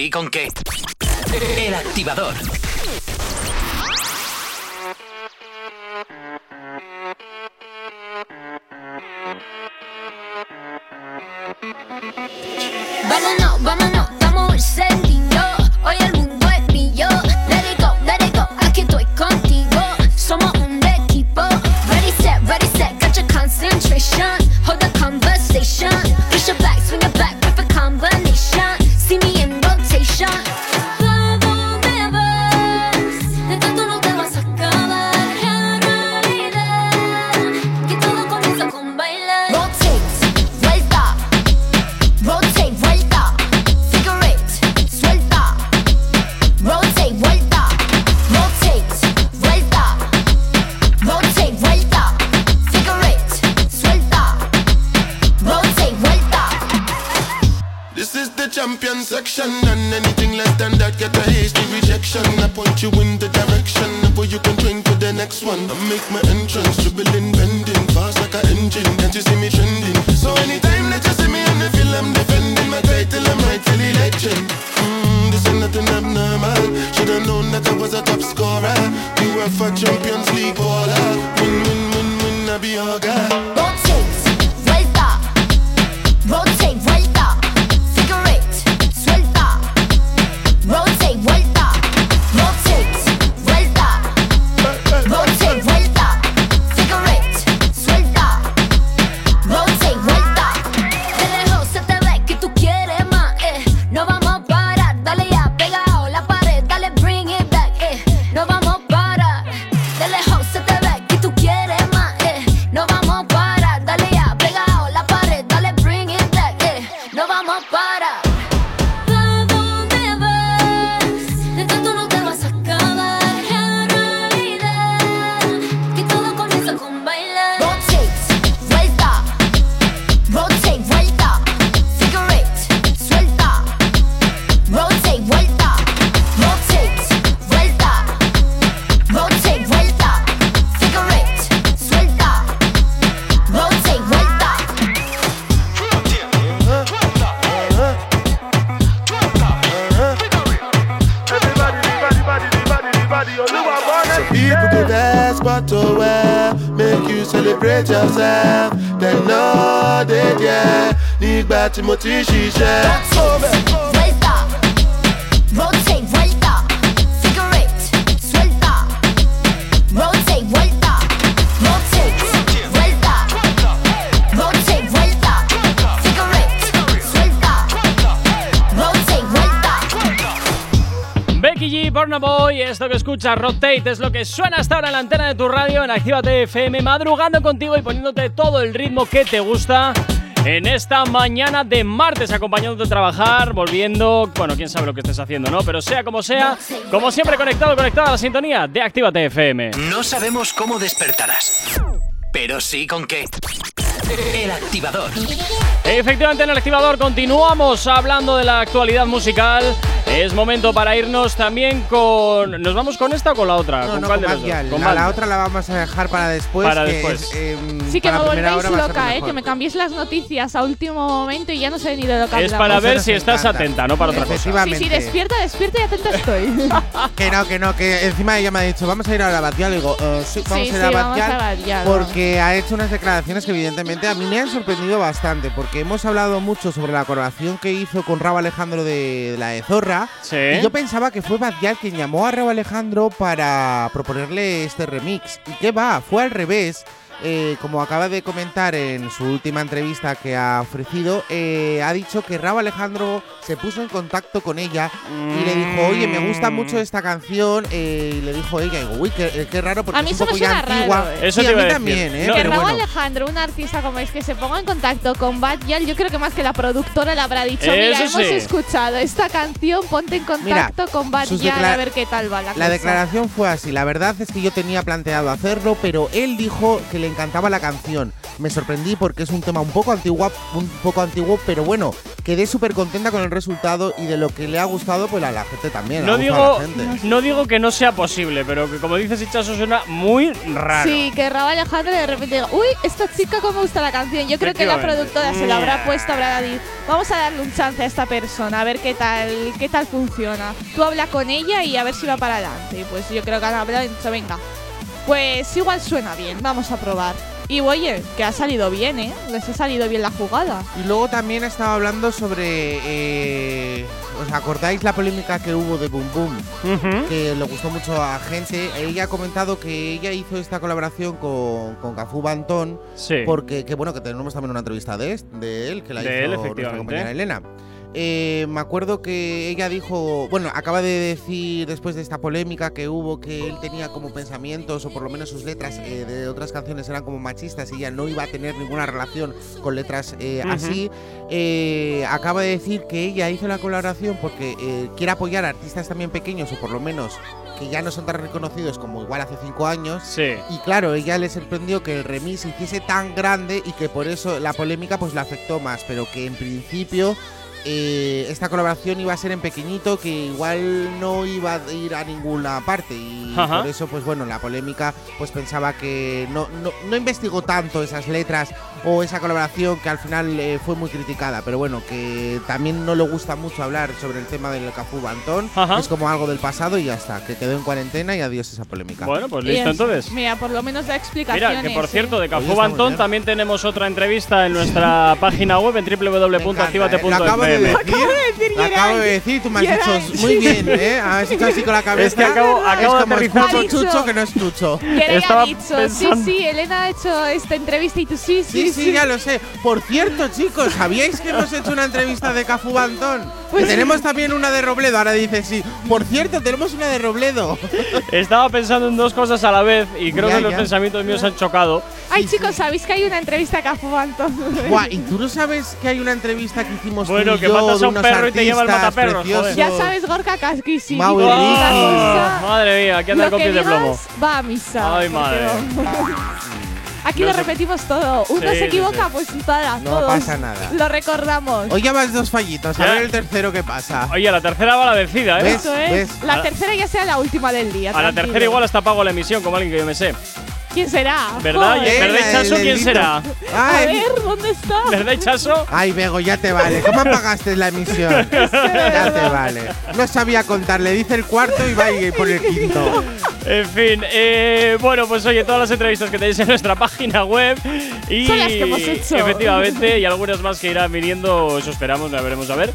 ¿Sí? 0.00 0.08
¿Con 0.08 0.30
qué? 0.30 0.48
Esto 183.20 183.28
que 183.28 183.32
escuchas, 183.32 183.38
Rotate, 183.38 183.90
es 183.90 183.98
lo 183.98 184.10
que 184.10 184.24
suena 184.24 184.56
hasta 184.58 184.76
ahora 184.76 184.88
en 184.88 184.92
la 184.92 184.98
antena 185.00 185.28
de 185.28 185.34
tu 185.34 185.48
radio 185.48 185.84
en 185.84 185.90
Actívate 185.90 186.44
FM, 186.44 186.80
madrugando 186.80 187.42
contigo 187.42 187.76
y 187.76 187.82
poniéndote 187.82 188.30
todo 188.30 188.62
el 188.62 188.72
ritmo 188.72 189.04
que 189.04 189.24
te 189.24 189.40
gusta. 189.40 189.92
En 190.44 190.66
esta 190.66 191.04
mañana 191.04 191.62
de 191.62 191.84
martes, 191.84 192.32
acompañándote 192.32 192.84
a 192.84 192.86
trabajar, 192.88 193.52
volviendo, 193.52 194.30
bueno, 194.34 194.56
quién 194.56 194.70
sabe 194.70 194.86
lo 194.86 194.94
que 194.94 195.00
estés 195.00 195.18
haciendo, 195.18 195.50
¿no? 195.50 195.60
Pero 195.62 195.82
sea 195.82 196.02
como 196.02 196.22
sea, 196.22 196.56
como 196.90 197.10
siempre 197.10 197.36
conectado, 197.36 197.76
conectada 197.76 198.08
a 198.08 198.10
la 198.12 198.18
sintonía 198.18 198.66
de 198.66 198.80
Actívate 198.80 199.26
FM. 199.26 199.72
No 199.90 200.02
sabemos 200.02 200.54
cómo 200.54 200.78
despertarás, 200.78 201.78
pero 202.32 202.58
sí 202.58 202.86
con 202.86 203.06
qué. 203.06 203.26
El 204.34 204.50
activador. 204.50 205.10
Efectivamente, 205.84 206.44
en 206.44 206.50
el 206.50 206.56
activador 206.56 206.96
continuamos 206.96 207.86
hablando 207.86 208.36
de 208.38 208.44
la 208.44 208.60
actualidad 208.60 209.04
musical. 209.04 209.62
Es 210.10 210.34
momento 210.34 210.72
para 210.74 210.96
irnos 210.96 211.36
también 211.36 211.82
con. 211.82 212.60
¿Nos 212.62 212.74
vamos 212.74 212.98
con 212.98 213.12
esta 213.12 213.32
o 213.32 213.34
con 213.36 213.46
la 213.48 213.54
otra? 213.56 213.86
No, 213.86 213.92
¿Con 213.92 214.00
no, 214.02 214.06
cuál 214.08 214.20
con 214.20 214.22
de 214.22 214.26
las 214.28 214.36
Bad 214.36 214.40
dos? 214.40 214.46
Gyal. 214.46 214.68
Con 214.70 214.80
La, 214.94 215.08
otra 215.08 215.26
la 215.26 215.36
vamos 215.36 215.70
a 215.70 215.74
dejar 215.78 216.08
para 216.08 216.28
después. 216.28 216.66
Para 216.68 216.84
que 216.84 216.92
después. 216.92 217.22
es, 217.22 217.34
em, 217.34 217.90
Sí, 217.90 218.00
que 218.00 218.10
me 218.12 218.18
volvéis 218.18 218.64
loca, 218.70 219.10
lo 219.10 219.16
eh, 219.16 219.22
que 219.24 219.32
me 219.32 219.42
cambiéis 219.42 219.74
las 219.76 219.92
noticias 219.92 220.54
a 220.56 220.62
último 220.62 221.08
momento 221.08 221.52
y 221.52 221.60
ya 221.60 221.70
no 221.70 221.78
sé 221.78 221.96
ni 221.96 222.06
de 222.06 222.18
lo 222.20 222.28
que 222.28 222.44
Es 222.44 222.52
para 222.52 222.80
ver 222.80 223.00
si 223.00 223.12
estás 223.12 223.40
encanta. 223.40 223.58
atenta, 223.58 223.88
no 223.88 223.96
para 223.96 224.10
otra 224.12 224.24
cosa. 224.26 224.64
Sí, 224.64 224.74
sí, 224.74 224.88
despierta, 224.88 225.36
despierta 225.40 225.80
y 225.80 225.82
atenta 225.84 226.10
estoy. 226.10 226.68
Que 227.16 227.30
no, 227.30 227.46
que 227.46 227.58
no, 227.58 227.74
que 227.76 228.06
encima 228.06 228.38
ella 228.38 228.50
me 228.50 228.58
ha 228.60 228.62
dicho, 228.62 228.86
vamos 228.86 229.06
a 229.08 229.14
ir 229.14 229.22
a 229.22 229.30
la 229.30 229.40
Batial. 229.40 229.72
Digo, 229.74 229.96
"Eh, 230.00 230.22
sí, 230.26 230.42
vamos 230.48 230.66
Sí, 230.68 230.74
a 230.74 230.76
ir 230.76 230.80
sí, 230.80 230.86
a 230.86 230.90
vamos 230.90 231.18
Batial. 231.18 231.32
a 231.32 231.36
Batial, 231.38 231.84
Porque 231.86 232.40
ha 232.40 232.54
hecho 232.56 232.74
unas 232.74 232.90
declaraciones 232.90 233.44
que, 233.44 233.50
evidentemente, 233.52 234.06
a 234.08 234.14
mí 234.14 234.24
me 234.26 234.40
han 234.40 234.48
sorprendido 234.48 234.98
bastante. 234.98 235.50
Porque 235.50 235.80
hemos 235.80 236.04
hablado 236.04 236.40
mucho 236.40 236.72
sobre 236.72 236.92
la 236.92 237.04
colaboración 237.04 237.58
que 237.58 237.72
hizo 237.72 238.02
con 238.04 238.20
Rabo 238.20 238.38
Alejandro 238.38 238.84
de, 238.84 239.32
de 239.32 239.38
la 239.38 239.48
de 239.48 239.62
Zorra. 239.62 240.08
Sí. 240.22 240.36
Y 240.36 240.62
yo 240.62 240.70
pensaba 240.70 241.10
que 241.10 241.22
fue 241.22 241.38
Batial 241.38 241.76
quien 241.80 241.96
llamó 241.96 242.26
a 242.26 242.30
Rabo 242.30 242.50
Alejandro 242.50 243.10
para 243.10 243.90
proponerle 243.92 244.64
este 244.64 244.86
remix. 244.86 245.40
¿Y 245.46 245.52
qué 245.54 245.72
va? 245.72 246.00
Fue 246.00 246.22
al 246.22 246.30
revés. 246.30 246.84
Eh, 247.22 247.56
como 247.60 247.82
acaba 247.82 248.08
de 248.08 248.22
comentar 248.22 248.74
en 248.74 249.10
su 249.10 249.24
última 249.24 249.60
entrevista 249.60 250.14
que 250.14 250.36
ha 250.36 250.60
ofrecido, 250.62 251.22
eh, 251.28 251.82
ha 251.84 251.92
dicho 251.92 252.22
que 252.22 252.38
Rabo 252.38 252.58
Alejandro 252.60 253.22
se 253.46 253.56
puso 253.56 253.82
en 253.82 253.88
contacto 253.88 254.40
con 254.40 254.58
ella 254.58 254.90
y 255.10 255.44
le 255.44 255.54
dijo, 255.54 255.86
oye, 255.88 256.06
me 256.06 256.18
gusta 256.26 256.50
mucho 256.50 256.78
esta 256.78 257.02
canción. 257.02 257.66
eh, 257.70 258.14
y 258.16 258.20
le 258.22 258.32
dijo 258.32 258.60
ella, 258.60 258.80
digo, 258.80 258.94
uy, 258.98 259.10
qué, 259.10 259.46
qué 259.50 259.60
raro, 259.60 259.84
porque 259.84 259.98
A 260.00 260.02
mí 260.02 260.10
es 260.10 260.16
un 260.20 260.22
eso 260.22 260.26
poco 260.26 260.34
me 260.38 260.40
ya 260.40 260.58
antigua. 260.60 260.96
raro, 261.02 261.10
eh. 261.10 261.28
Eso 261.28 261.40
sí, 261.40 261.46
te 261.46 261.52
a 261.52 261.56
mí 261.56 261.68
también. 261.68 262.14
¿eh? 262.14 262.26
No, 262.26 262.34
que 262.34 262.42
Raúl 262.44 262.62
bueno. 262.62 262.78
Alejandro, 262.78 263.26
un 263.28 263.38
artista 263.38 263.82
como 263.82 263.98
es 263.98 264.10
que 264.10 264.22
se 264.22 264.34
ponga 264.34 264.58
en 264.58 264.64
contacto 264.64 265.14
con 265.14 265.40
Bad 265.40 265.58
Gyal, 265.66 265.86
yo 265.86 265.94
creo 265.96 266.10
que 266.10 266.18
más 266.18 266.32
que 266.34 266.42
la 266.42 266.52
productora 266.52 267.14
le 267.14 267.20
habrá 267.20 267.44
dicho, 267.44 267.70
mira, 267.70 267.90
Eso 268.02 268.18
hemos 268.18 268.28
sí. 268.30 268.34
escuchado 268.34 268.96
esta 268.96 269.28
canción, 269.28 269.82
ponte 269.90 270.16
en 270.16 270.24
contacto 270.24 270.86
con 270.88 271.10
Bad 271.10 271.28
declara- 271.28 271.74
a 271.74 271.76
ver 271.76 271.90
qué 271.90 272.06
tal 272.06 272.32
va 272.32 272.40
la, 272.42 272.48
La 272.48 272.54
cosa. 272.54 272.68
declaración 272.70 273.28
fue 273.28 273.48
así. 273.48 273.70
La 273.72 273.84
verdad 273.84 274.14
es 274.20 274.30
que 274.32 274.40
yo 274.40 274.50
tenía 274.50 274.82
planteado 274.82 275.30
hacerlo, 275.30 275.76
pero 275.82 276.08
él 276.12 276.36
dijo 276.36 276.80
que 276.90 276.98
le 276.98 277.09
encantaba 277.10 277.50
la 277.50 277.60
canción. 277.60 278.12
Me 278.38 278.48
sorprendí 278.50 278.96
porque 278.96 279.22
es 279.24 279.30
un 279.30 279.40
tema 279.42 279.60
un 279.60 279.70
poco 279.70 279.92
antiguo, 279.92 280.30
un 280.54 280.66
poco 280.82 281.02
antiguo, 281.02 281.38
pero 281.44 281.62
bueno, 281.64 281.92
quedé 282.24 282.46
súper 282.46 282.72
contenta 282.74 283.10
con 283.10 283.22
el 283.22 283.30
resultado 283.30 283.92
y 283.98 284.06
de 284.06 284.16
lo 284.16 284.28
que 284.30 284.48
le 284.48 284.58
ha 284.58 284.64
gustado, 284.64 285.08
pues 285.08 285.22
a 285.22 285.30
la 285.30 285.44
gente 285.44 285.70
también. 285.70 286.06
No 286.06 286.16
digo, 286.16 286.58
no 287.02 287.20
digo 287.20 287.46
que 287.46 287.58
no 287.58 287.70
sea 287.70 287.92
posible, 287.92 288.44
pero 288.44 288.70
que 288.70 288.78
como 288.78 288.96
dices, 288.96 289.20
Hichazo 289.20 289.54
suena 289.56 289.82
muy 289.86 290.32
raro. 290.54 290.90
Sí, 290.90 291.12
que 291.14 291.28
Raúl 291.28 291.50
Alejandro 291.52 291.92
de 291.92 292.06
repente 292.06 292.36
diga, 292.36 292.48
uy, 292.52 292.66
esta 292.82 293.12
chica 293.14 293.40
cómo 293.40 293.60
gusta 293.60 293.80
la 293.82 293.92
canción. 293.92 294.28
Yo 294.28 294.38
creo 294.38 294.54
que 294.54 294.66
la 294.66 294.80
productora 294.80 295.34
se 295.34 295.46
la 295.46 295.56
habrá 295.56 295.76
Nah. 295.78 295.84
puesto, 295.84 296.12
habrá 296.12 296.40
dicho, 296.40 296.60
vamos 296.88 297.10
a 297.10 297.16
darle 297.18 297.40
un 297.42 297.52
chance 297.54 297.82
a 297.82 297.86
esta 297.86 298.06
persona, 298.06 298.60
a 298.60 298.64
ver 298.64 298.78
qué 298.80 298.94
tal, 298.94 299.30
qué 299.58 299.68
tal 299.68 299.86
funciona. 299.86 300.52
Tú 300.74 300.82
habla 300.82 301.06
con 301.06 301.30
ella 301.30 301.62
y 301.64 301.76
a 301.76 301.84
ver 301.84 301.94
si 301.94 302.06
va 302.06 302.16
para 302.16 302.36
adelante. 302.36 302.84
Pues 302.90 303.08
yo 303.10 303.22
creo 303.22 303.38
que 303.40 303.46
han 303.46 303.54
hablado 303.54 303.84
y 303.84 303.88
dicho, 303.88 304.10
venga, 304.10 304.38
pues 305.06 305.56
igual 305.56 305.80
suena 305.80 306.14
bien, 306.14 306.38
vamos 306.42 306.70
a 306.70 306.76
probar. 306.76 307.14
Y 307.48 307.58
oye, 307.60 308.00
que 308.16 308.22
ha 308.22 308.30
salido 308.30 308.70
bien, 308.70 309.00
¿eh? 309.00 309.12
Les 309.28 309.48
ha 309.48 309.52
salido 309.54 309.88
bien 309.88 310.02
la 310.02 310.10
jugada. 310.12 310.62
Y 310.80 310.86
luego 310.86 311.08
también 311.08 311.42
estaba 311.42 311.74
hablando 311.74 312.12
sobre. 312.12 312.78
eh, 312.84 313.84
¿Os 314.24 314.30
acordáis 314.32 314.84
la 314.84 314.92
polémica 314.92 315.38
que 315.40 315.52
hubo 315.54 315.76
de 315.78 315.88
Boom 315.88 316.04
Boom? 316.14 317.06
Que 317.08 317.34
le 317.34 317.44
gustó 317.46 317.70
mucho 317.70 318.00
a 318.00 318.20
gente. 318.20 318.70
Ella 318.78 319.04
ha 319.04 319.06
comentado 319.08 319.58
que 319.58 319.94
ella 319.94 320.12
hizo 320.12 320.36
esta 320.36 320.60
colaboración 320.60 321.16
con, 321.16 321.74
con 321.76 321.94
Cafú 321.96 322.22
Bantón. 322.22 322.78
Sí. 322.94 323.22
Porque, 323.26 323.64
que 323.64 323.74
bueno, 323.74 323.92
que 323.94 324.00
tenemos 324.00 324.32
también 324.32 324.50
una 324.50 324.60
entrevista 324.60 324.96
de, 324.96 325.18
de 325.40 325.72
él, 325.72 325.82
que 325.82 325.92
la 325.94 326.02
De 326.02 326.06
hizo 326.22 326.24
él, 326.34 326.40
nuestra 326.40 326.76
compañera 326.76 327.10
Elena. 327.10 327.42
Eh, 327.94 328.46
me 328.48 328.60
acuerdo 328.60 329.02
que 329.02 329.48
ella 329.48 329.68
dijo, 329.68 330.28
bueno, 330.30 330.50
acaba 330.54 330.80
de 330.80 330.88
decir 330.90 331.66
después 331.66 331.94
de 331.96 332.02
esta 332.02 332.18
polémica 332.18 332.72
que 332.72 332.88
hubo 332.88 333.20
que 333.20 333.48
él 333.48 333.56
tenía 333.60 333.88
como 333.88 334.12
pensamientos 334.12 334.84
o 334.84 334.90
por 334.90 335.02
lo 335.02 335.10
menos 335.10 335.28
sus 335.28 335.44
letras 335.44 335.78
eh, 335.78 336.04
de 336.04 336.28
otras 336.28 336.52
canciones 336.52 336.88
eran 336.88 337.02
como 337.02 337.18
machistas 337.18 337.72
y 337.72 337.76
ella 337.76 337.90
no 337.90 338.06
iba 338.08 338.22
a 338.22 338.26
tener 338.28 338.54
ninguna 338.56 338.86
relación 338.86 339.34
con 339.62 339.74
letras 339.74 340.14
eh, 340.20 340.42
Ujú. 340.44 340.52
así. 340.52 340.90
Eh, 341.30 342.04
acaba 342.08 342.42
de 342.42 342.50
decir 342.50 342.84
que 342.88 343.04
ella 343.06 343.28
hizo 343.30 343.48
la 343.48 343.58
colaboración 343.58 344.18
porque 344.20 344.54
eh, 344.60 344.90
quiere 344.96 345.12
apoyar 345.12 345.44
a 345.44 345.48
artistas 345.50 345.88
también 345.88 346.10
pequeños 346.10 346.52
o 346.52 346.60
por 346.60 346.70
lo 346.70 346.80
menos 346.80 347.18
que 347.58 347.68
ya 347.68 347.82
no 347.82 347.90
son 347.90 348.06
tan 348.06 348.16
reconocidos 348.16 348.78
como 348.78 349.02
igual 349.02 349.20
hace 349.20 349.34
cinco 349.44 349.66
años. 349.66 350.02
Sí. 350.04 350.32
Y 350.48 350.58
claro, 350.58 350.94
ella 350.94 351.18
le 351.18 351.28
sorprendió 351.28 351.82
que 351.82 351.98
el 351.98 352.04
remix 352.04 352.40
se 352.40 352.48
hiciese 352.48 352.80
tan 352.80 353.14
grande 353.14 353.62
y 353.64 353.72
que 353.72 353.88
por 353.88 354.06
eso 354.06 354.40
la 354.40 354.52
polémica 354.52 354.98
pues 354.98 355.12
la 355.12 355.20
afectó 355.22 355.60
más, 355.60 355.84
pero 355.86 356.06
que 356.10 356.24
en 356.26 356.34
principio 356.34 357.16
eh, 357.64 358.26
esta 358.30 358.48
colaboración 358.48 359.00
iba 359.00 359.12
a 359.12 359.16
ser 359.16 359.32
en 359.32 359.40
pequeñito, 359.40 359.98
que 359.98 360.08
igual 360.08 360.98
no 361.00 361.26
iba 361.26 361.54
a 361.54 361.72
ir 361.72 361.94
a 361.94 362.04
ninguna 362.04 362.60
parte 362.64 362.94
y 362.94 363.34
Ajá. 363.36 363.58
por 363.60 363.66
eso 363.70 363.86
pues 363.86 364.04
bueno, 364.04 364.24
la 364.26 364.38
polémica 364.38 364.94
pues 365.18 365.30
pensaba 365.30 365.72
que 365.74 366.26
no, 366.30 366.48
no, 366.62 366.72
no 366.88 366.96
investigó 366.96 367.42
tanto 367.42 367.82
esas 367.82 368.08
letras 368.08 368.50
o 368.84 369.02
esa 369.02 369.20
colaboración 369.20 369.78
que 369.80 369.88
al 369.90 369.98
final 369.98 370.40
eh, 370.40 370.58
fue 370.64 370.74
muy 370.74 370.88
criticada, 370.88 371.42
pero 371.44 371.58
bueno, 371.58 371.82
que 371.88 372.40
también 372.46 372.86
no 372.86 372.94
le 372.94 373.02
gusta 373.02 373.36
mucho 373.36 373.62
hablar 373.62 373.90
sobre 374.00 374.18
el 374.20 374.26
tema 374.26 374.50
del 374.50 374.72
Cafú 374.72 375.00
Bantón, 375.00 375.50
Ajá. 375.54 375.78
es 375.78 375.86
como 375.88 376.08
algo 376.08 376.26
del 376.26 376.38
pasado 376.38 376.78
y 376.78 376.84
ya 376.84 376.94
está, 376.94 377.24
que 377.26 377.36
quedó 377.36 377.52
en 377.52 377.62
cuarentena 377.62 378.16
y 378.16 378.20
adiós 378.22 378.50
esa 378.52 378.64
polémica. 378.64 379.04
Bueno, 379.04 379.28
pues 379.28 379.44
listo 379.44 379.64
es- 379.68 379.70
entonces. 379.80 380.10
Mira, 380.12 380.36
por 380.36 380.50
lo 380.50 380.62
menos 380.62 380.86
da 380.86 380.96
explicaciones. 380.96 381.58
Mira, 381.58 381.62
que 381.62 381.74
por 381.74 381.84
¿eh? 381.84 381.88
cierto, 381.88 382.18
de 382.20 382.28
Cafú 382.30 382.54
Bantón 382.54 382.96
también 382.96 383.22
tenemos 383.22 383.64
otra 383.66 383.86
entrevista 383.86 384.46
en 384.46 384.54
nuestra 384.54 385.16
página 385.20 385.58
web 385.58 385.76
en 385.76 385.84
Me 385.84 387.49
¿eh? 387.54 387.72
Lo 387.72 387.78
acabo 387.78 388.06
de 388.12 388.32
decir. 388.32 388.56
Lo 388.56 388.64
acabo 388.64 388.98
de 388.98 389.10
decir, 389.10 389.42
tú 389.42 389.50
me 389.50 389.60
has 389.60 389.78
dicho 389.78 390.20
muy 390.22 390.36
bien, 390.36 390.66
¿eh? 390.68 391.00
Has 391.00 391.30
hecho 391.30 391.46
así 391.46 391.62
con 391.62 391.72
la 391.74 391.82
cabeza. 391.82 392.06
Es 392.08 392.14
que 392.14 392.24
acabo- 392.24 392.60
acabo 392.66 392.76
de 392.76 392.82
es 392.82 393.02
como 393.04 393.14
aterrizar. 393.14 393.42
escucho 393.44 393.56
Ha 393.58 393.60
dicho- 393.62 393.84
chucho 393.84 394.04
que 394.04 394.14
no 394.14 394.20
es 394.22 394.34
chucho. 394.34 394.80
Estaba 395.08 395.42
ha 395.42 395.44
dicho, 395.46 395.58
pensando- 395.76 396.16
sí, 396.16 396.22
sí, 396.24 396.46
Elena 396.46 396.82
ha 396.84 396.90
hecho 396.90 397.26
esta 397.26 397.54
entrevista 397.54 398.00
y 398.00 398.06
tú 398.06 398.16
sí, 398.16 398.42
sí, 398.44 398.70
Sí, 398.70 398.72
sí, 398.72 398.92
ya 398.92 399.06
lo 399.06 399.18
sé. 399.18 399.40
Por 399.62 399.80
cierto, 399.82 400.28
chicos, 400.28 400.72
¿sabíais 400.74 401.20
que 401.20 401.30
hemos 401.30 401.52
hecho 401.52 401.72
una 401.72 401.84
entrevista 401.84 402.32
de 402.32 402.44
Cafú 402.44 402.72
Bantón? 402.72 403.30
Pues 403.50 403.64
Que 403.64 403.70
tenemos 403.72 404.00
también 404.00 404.32
una 404.32 404.50
de 404.52 404.62
Robledo. 404.62 404.98
Ahora 404.98 405.12
dice 405.12 405.42
sí. 405.42 405.62
Por 405.88 406.04
cierto, 406.04 406.40
tenemos 406.40 406.72
una 406.72 406.86
de 406.86 406.98
Robledo. 406.98 407.58
Estaba 408.12 408.48
pensando 408.48 408.88
en 408.88 408.96
dos 408.96 409.12
cosas 409.12 409.42
a 409.44 409.50
la 409.50 409.62
vez 409.62 409.88
y 409.98 410.12
creo 410.12 410.28
Ya, 410.28 410.36
que 410.36 410.40
los 410.42 410.50
ya. 410.52 410.56
pensamientos 410.58 411.04
míos 411.04 411.22
han 411.24 411.34
chocado. 411.36 411.82
Ay, 412.10 412.26
chicos, 412.26 412.54
¿sabéis 412.54 412.86
que 412.86 412.92
hay 412.92 413.04
una 413.04 413.18
entrevista 413.18 413.58
a 413.58 413.62
Cafú 413.62 413.90
Bantón? 413.90 414.36
Buah, 414.68 414.86
¿y 414.90 414.98
tú 414.98 415.18
no 415.18 415.28
sabes 415.28 415.76
que 415.82 415.88
hay 415.88 416.00
una 416.00 416.12
entrevista 416.12 416.64
que 416.66 416.74
hicimos 416.74 417.06
tú 417.08 417.12
Bueno, 417.14 417.34
y 417.34 417.39
que 417.40 417.46
yo 417.48 417.54
matas 417.54 417.80
de 417.80 417.86
a 417.86 417.88
un 417.88 417.94
perro 417.94 418.28
y 418.28 418.32
te 418.32 418.44
lleva 418.44 418.62
el 418.62 418.68
preciosos? 419.22 419.56
ya 419.56 419.70
sabes, 419.76 420.06
Gorka 420.06 420.36
Ricky. 420.36 420.96
cosa, 420.96 422.40
Madre 422.42 422.84
mía, 422.84 422.98
aquí 422.98 423.10
anda 423.10 423.30
copias 423.30 423.54
de 423.54 423.62
plomo. 423.62 423.98
va 424.22 424.38
a 424.38 424.42
misa. 424.42 424.98
Ay, 424.98 425.08
madre. 425.08 425.40
vamos. 425.46 426.10
Aquí 427.02 427.20
No 427.22 427.28
lo 427.28 427.32
repetimos 427.32 427.80
todo. 427.84 428.26
Uno 428.28 428.50
Sí, 428.50 428.58
se 428.58 428.64
equivoca, 428.66 429.06
sí. 429.06 429.10
pues 429.14 429.26
para 429.46 429.78
No 429.78 429.88
todos. 429.90 430.06
pasa 430.06 430.36
nada. 430.36 430.70
Lo 430.74 430.86
recordamos. 430.86 431.68
Hoy 431.70 431.80
ya 431.80 431.92
vas 431.94 432.12
dos 432.12 432.28
fallitos. 432.28 432.78
A 432.78 432.84
ver 432.84 433.02
el 433.04 433.10
tercero 433.10 433.50
qué 433.52 433.64
pasa. 433.64 434.06
Oye, 434.12 434.30
la 434.30 434.42
tercera 434.42 434.76
va 434.76 434.82
a 434.82 434.86
la 434.88 434.92
vencida, 434.96 435.40
¿eh? 435.40 435.44
¿Ves? 435.44 435.54
Eso 435.56 435.74
es. 435.74 435.90
¿Ves? 435.92 436.10
La 436.24 436.42
tercera 436.42 436.74
ya 436.74 436.86
sea 436.86 437.06
la 437.06 437.16
última 437.16 437.52
del 437.52 437.72
día. 437.72 437.90
A 437.90 437.94
la 437.94 438.00
tranquilo. 438.12 438.24
tercera 438.26 438.44
igual 438.44 438.64
hasta 438.64 438.82
pago 438.82 439.02
la 439.02 439.12
emisión, 439.12 439.42
como 439.42 439.56
alguien 439.56 439.72
que 439.72 439.78
yo 439.78 439.86
me 439.86 439.94
sé. 439.94 440.14
¿Quién 440.72 440.88
será? 440.88 441.30
¿Verdad? 441.42 441.76
Joder. 441.78 442.00
¿Verdad, 442.00 442.20
la 442.20 442.32
Chaso? 442.32 442.54
¿Quién 442.56 442.78
será? 442.78 443.16
A 443.16 443.22
Ay, 443.76 443.86
ver, 443.86 444.22
¿dónde 444.22 444.50
está? 444.50 444.82
¿Verdad, 444.90 445.18
Chaso? 445.18 445.66
Ay, 445.70 445.90
Bego, 445.92 446.20
ya 446.20 446.36
te 446.36 446.52
vale. 446.52 446.80
¿Cómo 446.80 447.00
apagaste 447.00 447.56
la 447.56 447.68
emisión? 447.68 448.28
ya 448.30 449.12
te 449.12 449.28
vale. 449.28 449.62
No 449.96 450.06
sabía 450.06 450.44
contar, 450.44 450.80
le 450.80 450.92
dice 450.92 451.14
el 451.14 451.24
cuarto 451.24 451.68
y 451.68 451.74
va 451.74 451.90
y 451.90 452.12
por 452.12 452.28
el 452.28 452.40
quinto. 452.40 453.04
En 453.46 453.66
fin, 453.66 454.04
eh, 454.12 454.76
bueno, 454.80 455.06
pues 455.08 455.24
oye, 455.24 455.42
todas 455.44 455.60
las 455.62 455.70
entrevistas 455.70 456.10
que 456.10 456.18
tenéis 456.18 456.38
en 456.40 456.46
nuestra 456.46 456.74
página 456.74 457.24
web 457.24 457.58
y 458.08 458.26
Son 458.26 458.38
las 458.38 458.48
que 458.48 458.60
hemos 458.60 458.80
hecho. 458.82 459.16
efectivamente 459.16 459.98
y 459.98 460.04
algunas 460.04 460.40
más 460.42 460.60
que 460.60 460.70
irán 460.70 460.92
viniendo, 460.92 461.58
eso 461.58 461.70
esperamos, 461.70 462.10
la 462.12 462.20
veremos 462.20 462.50
a 462.50 462.56
ver. 462.56 462.72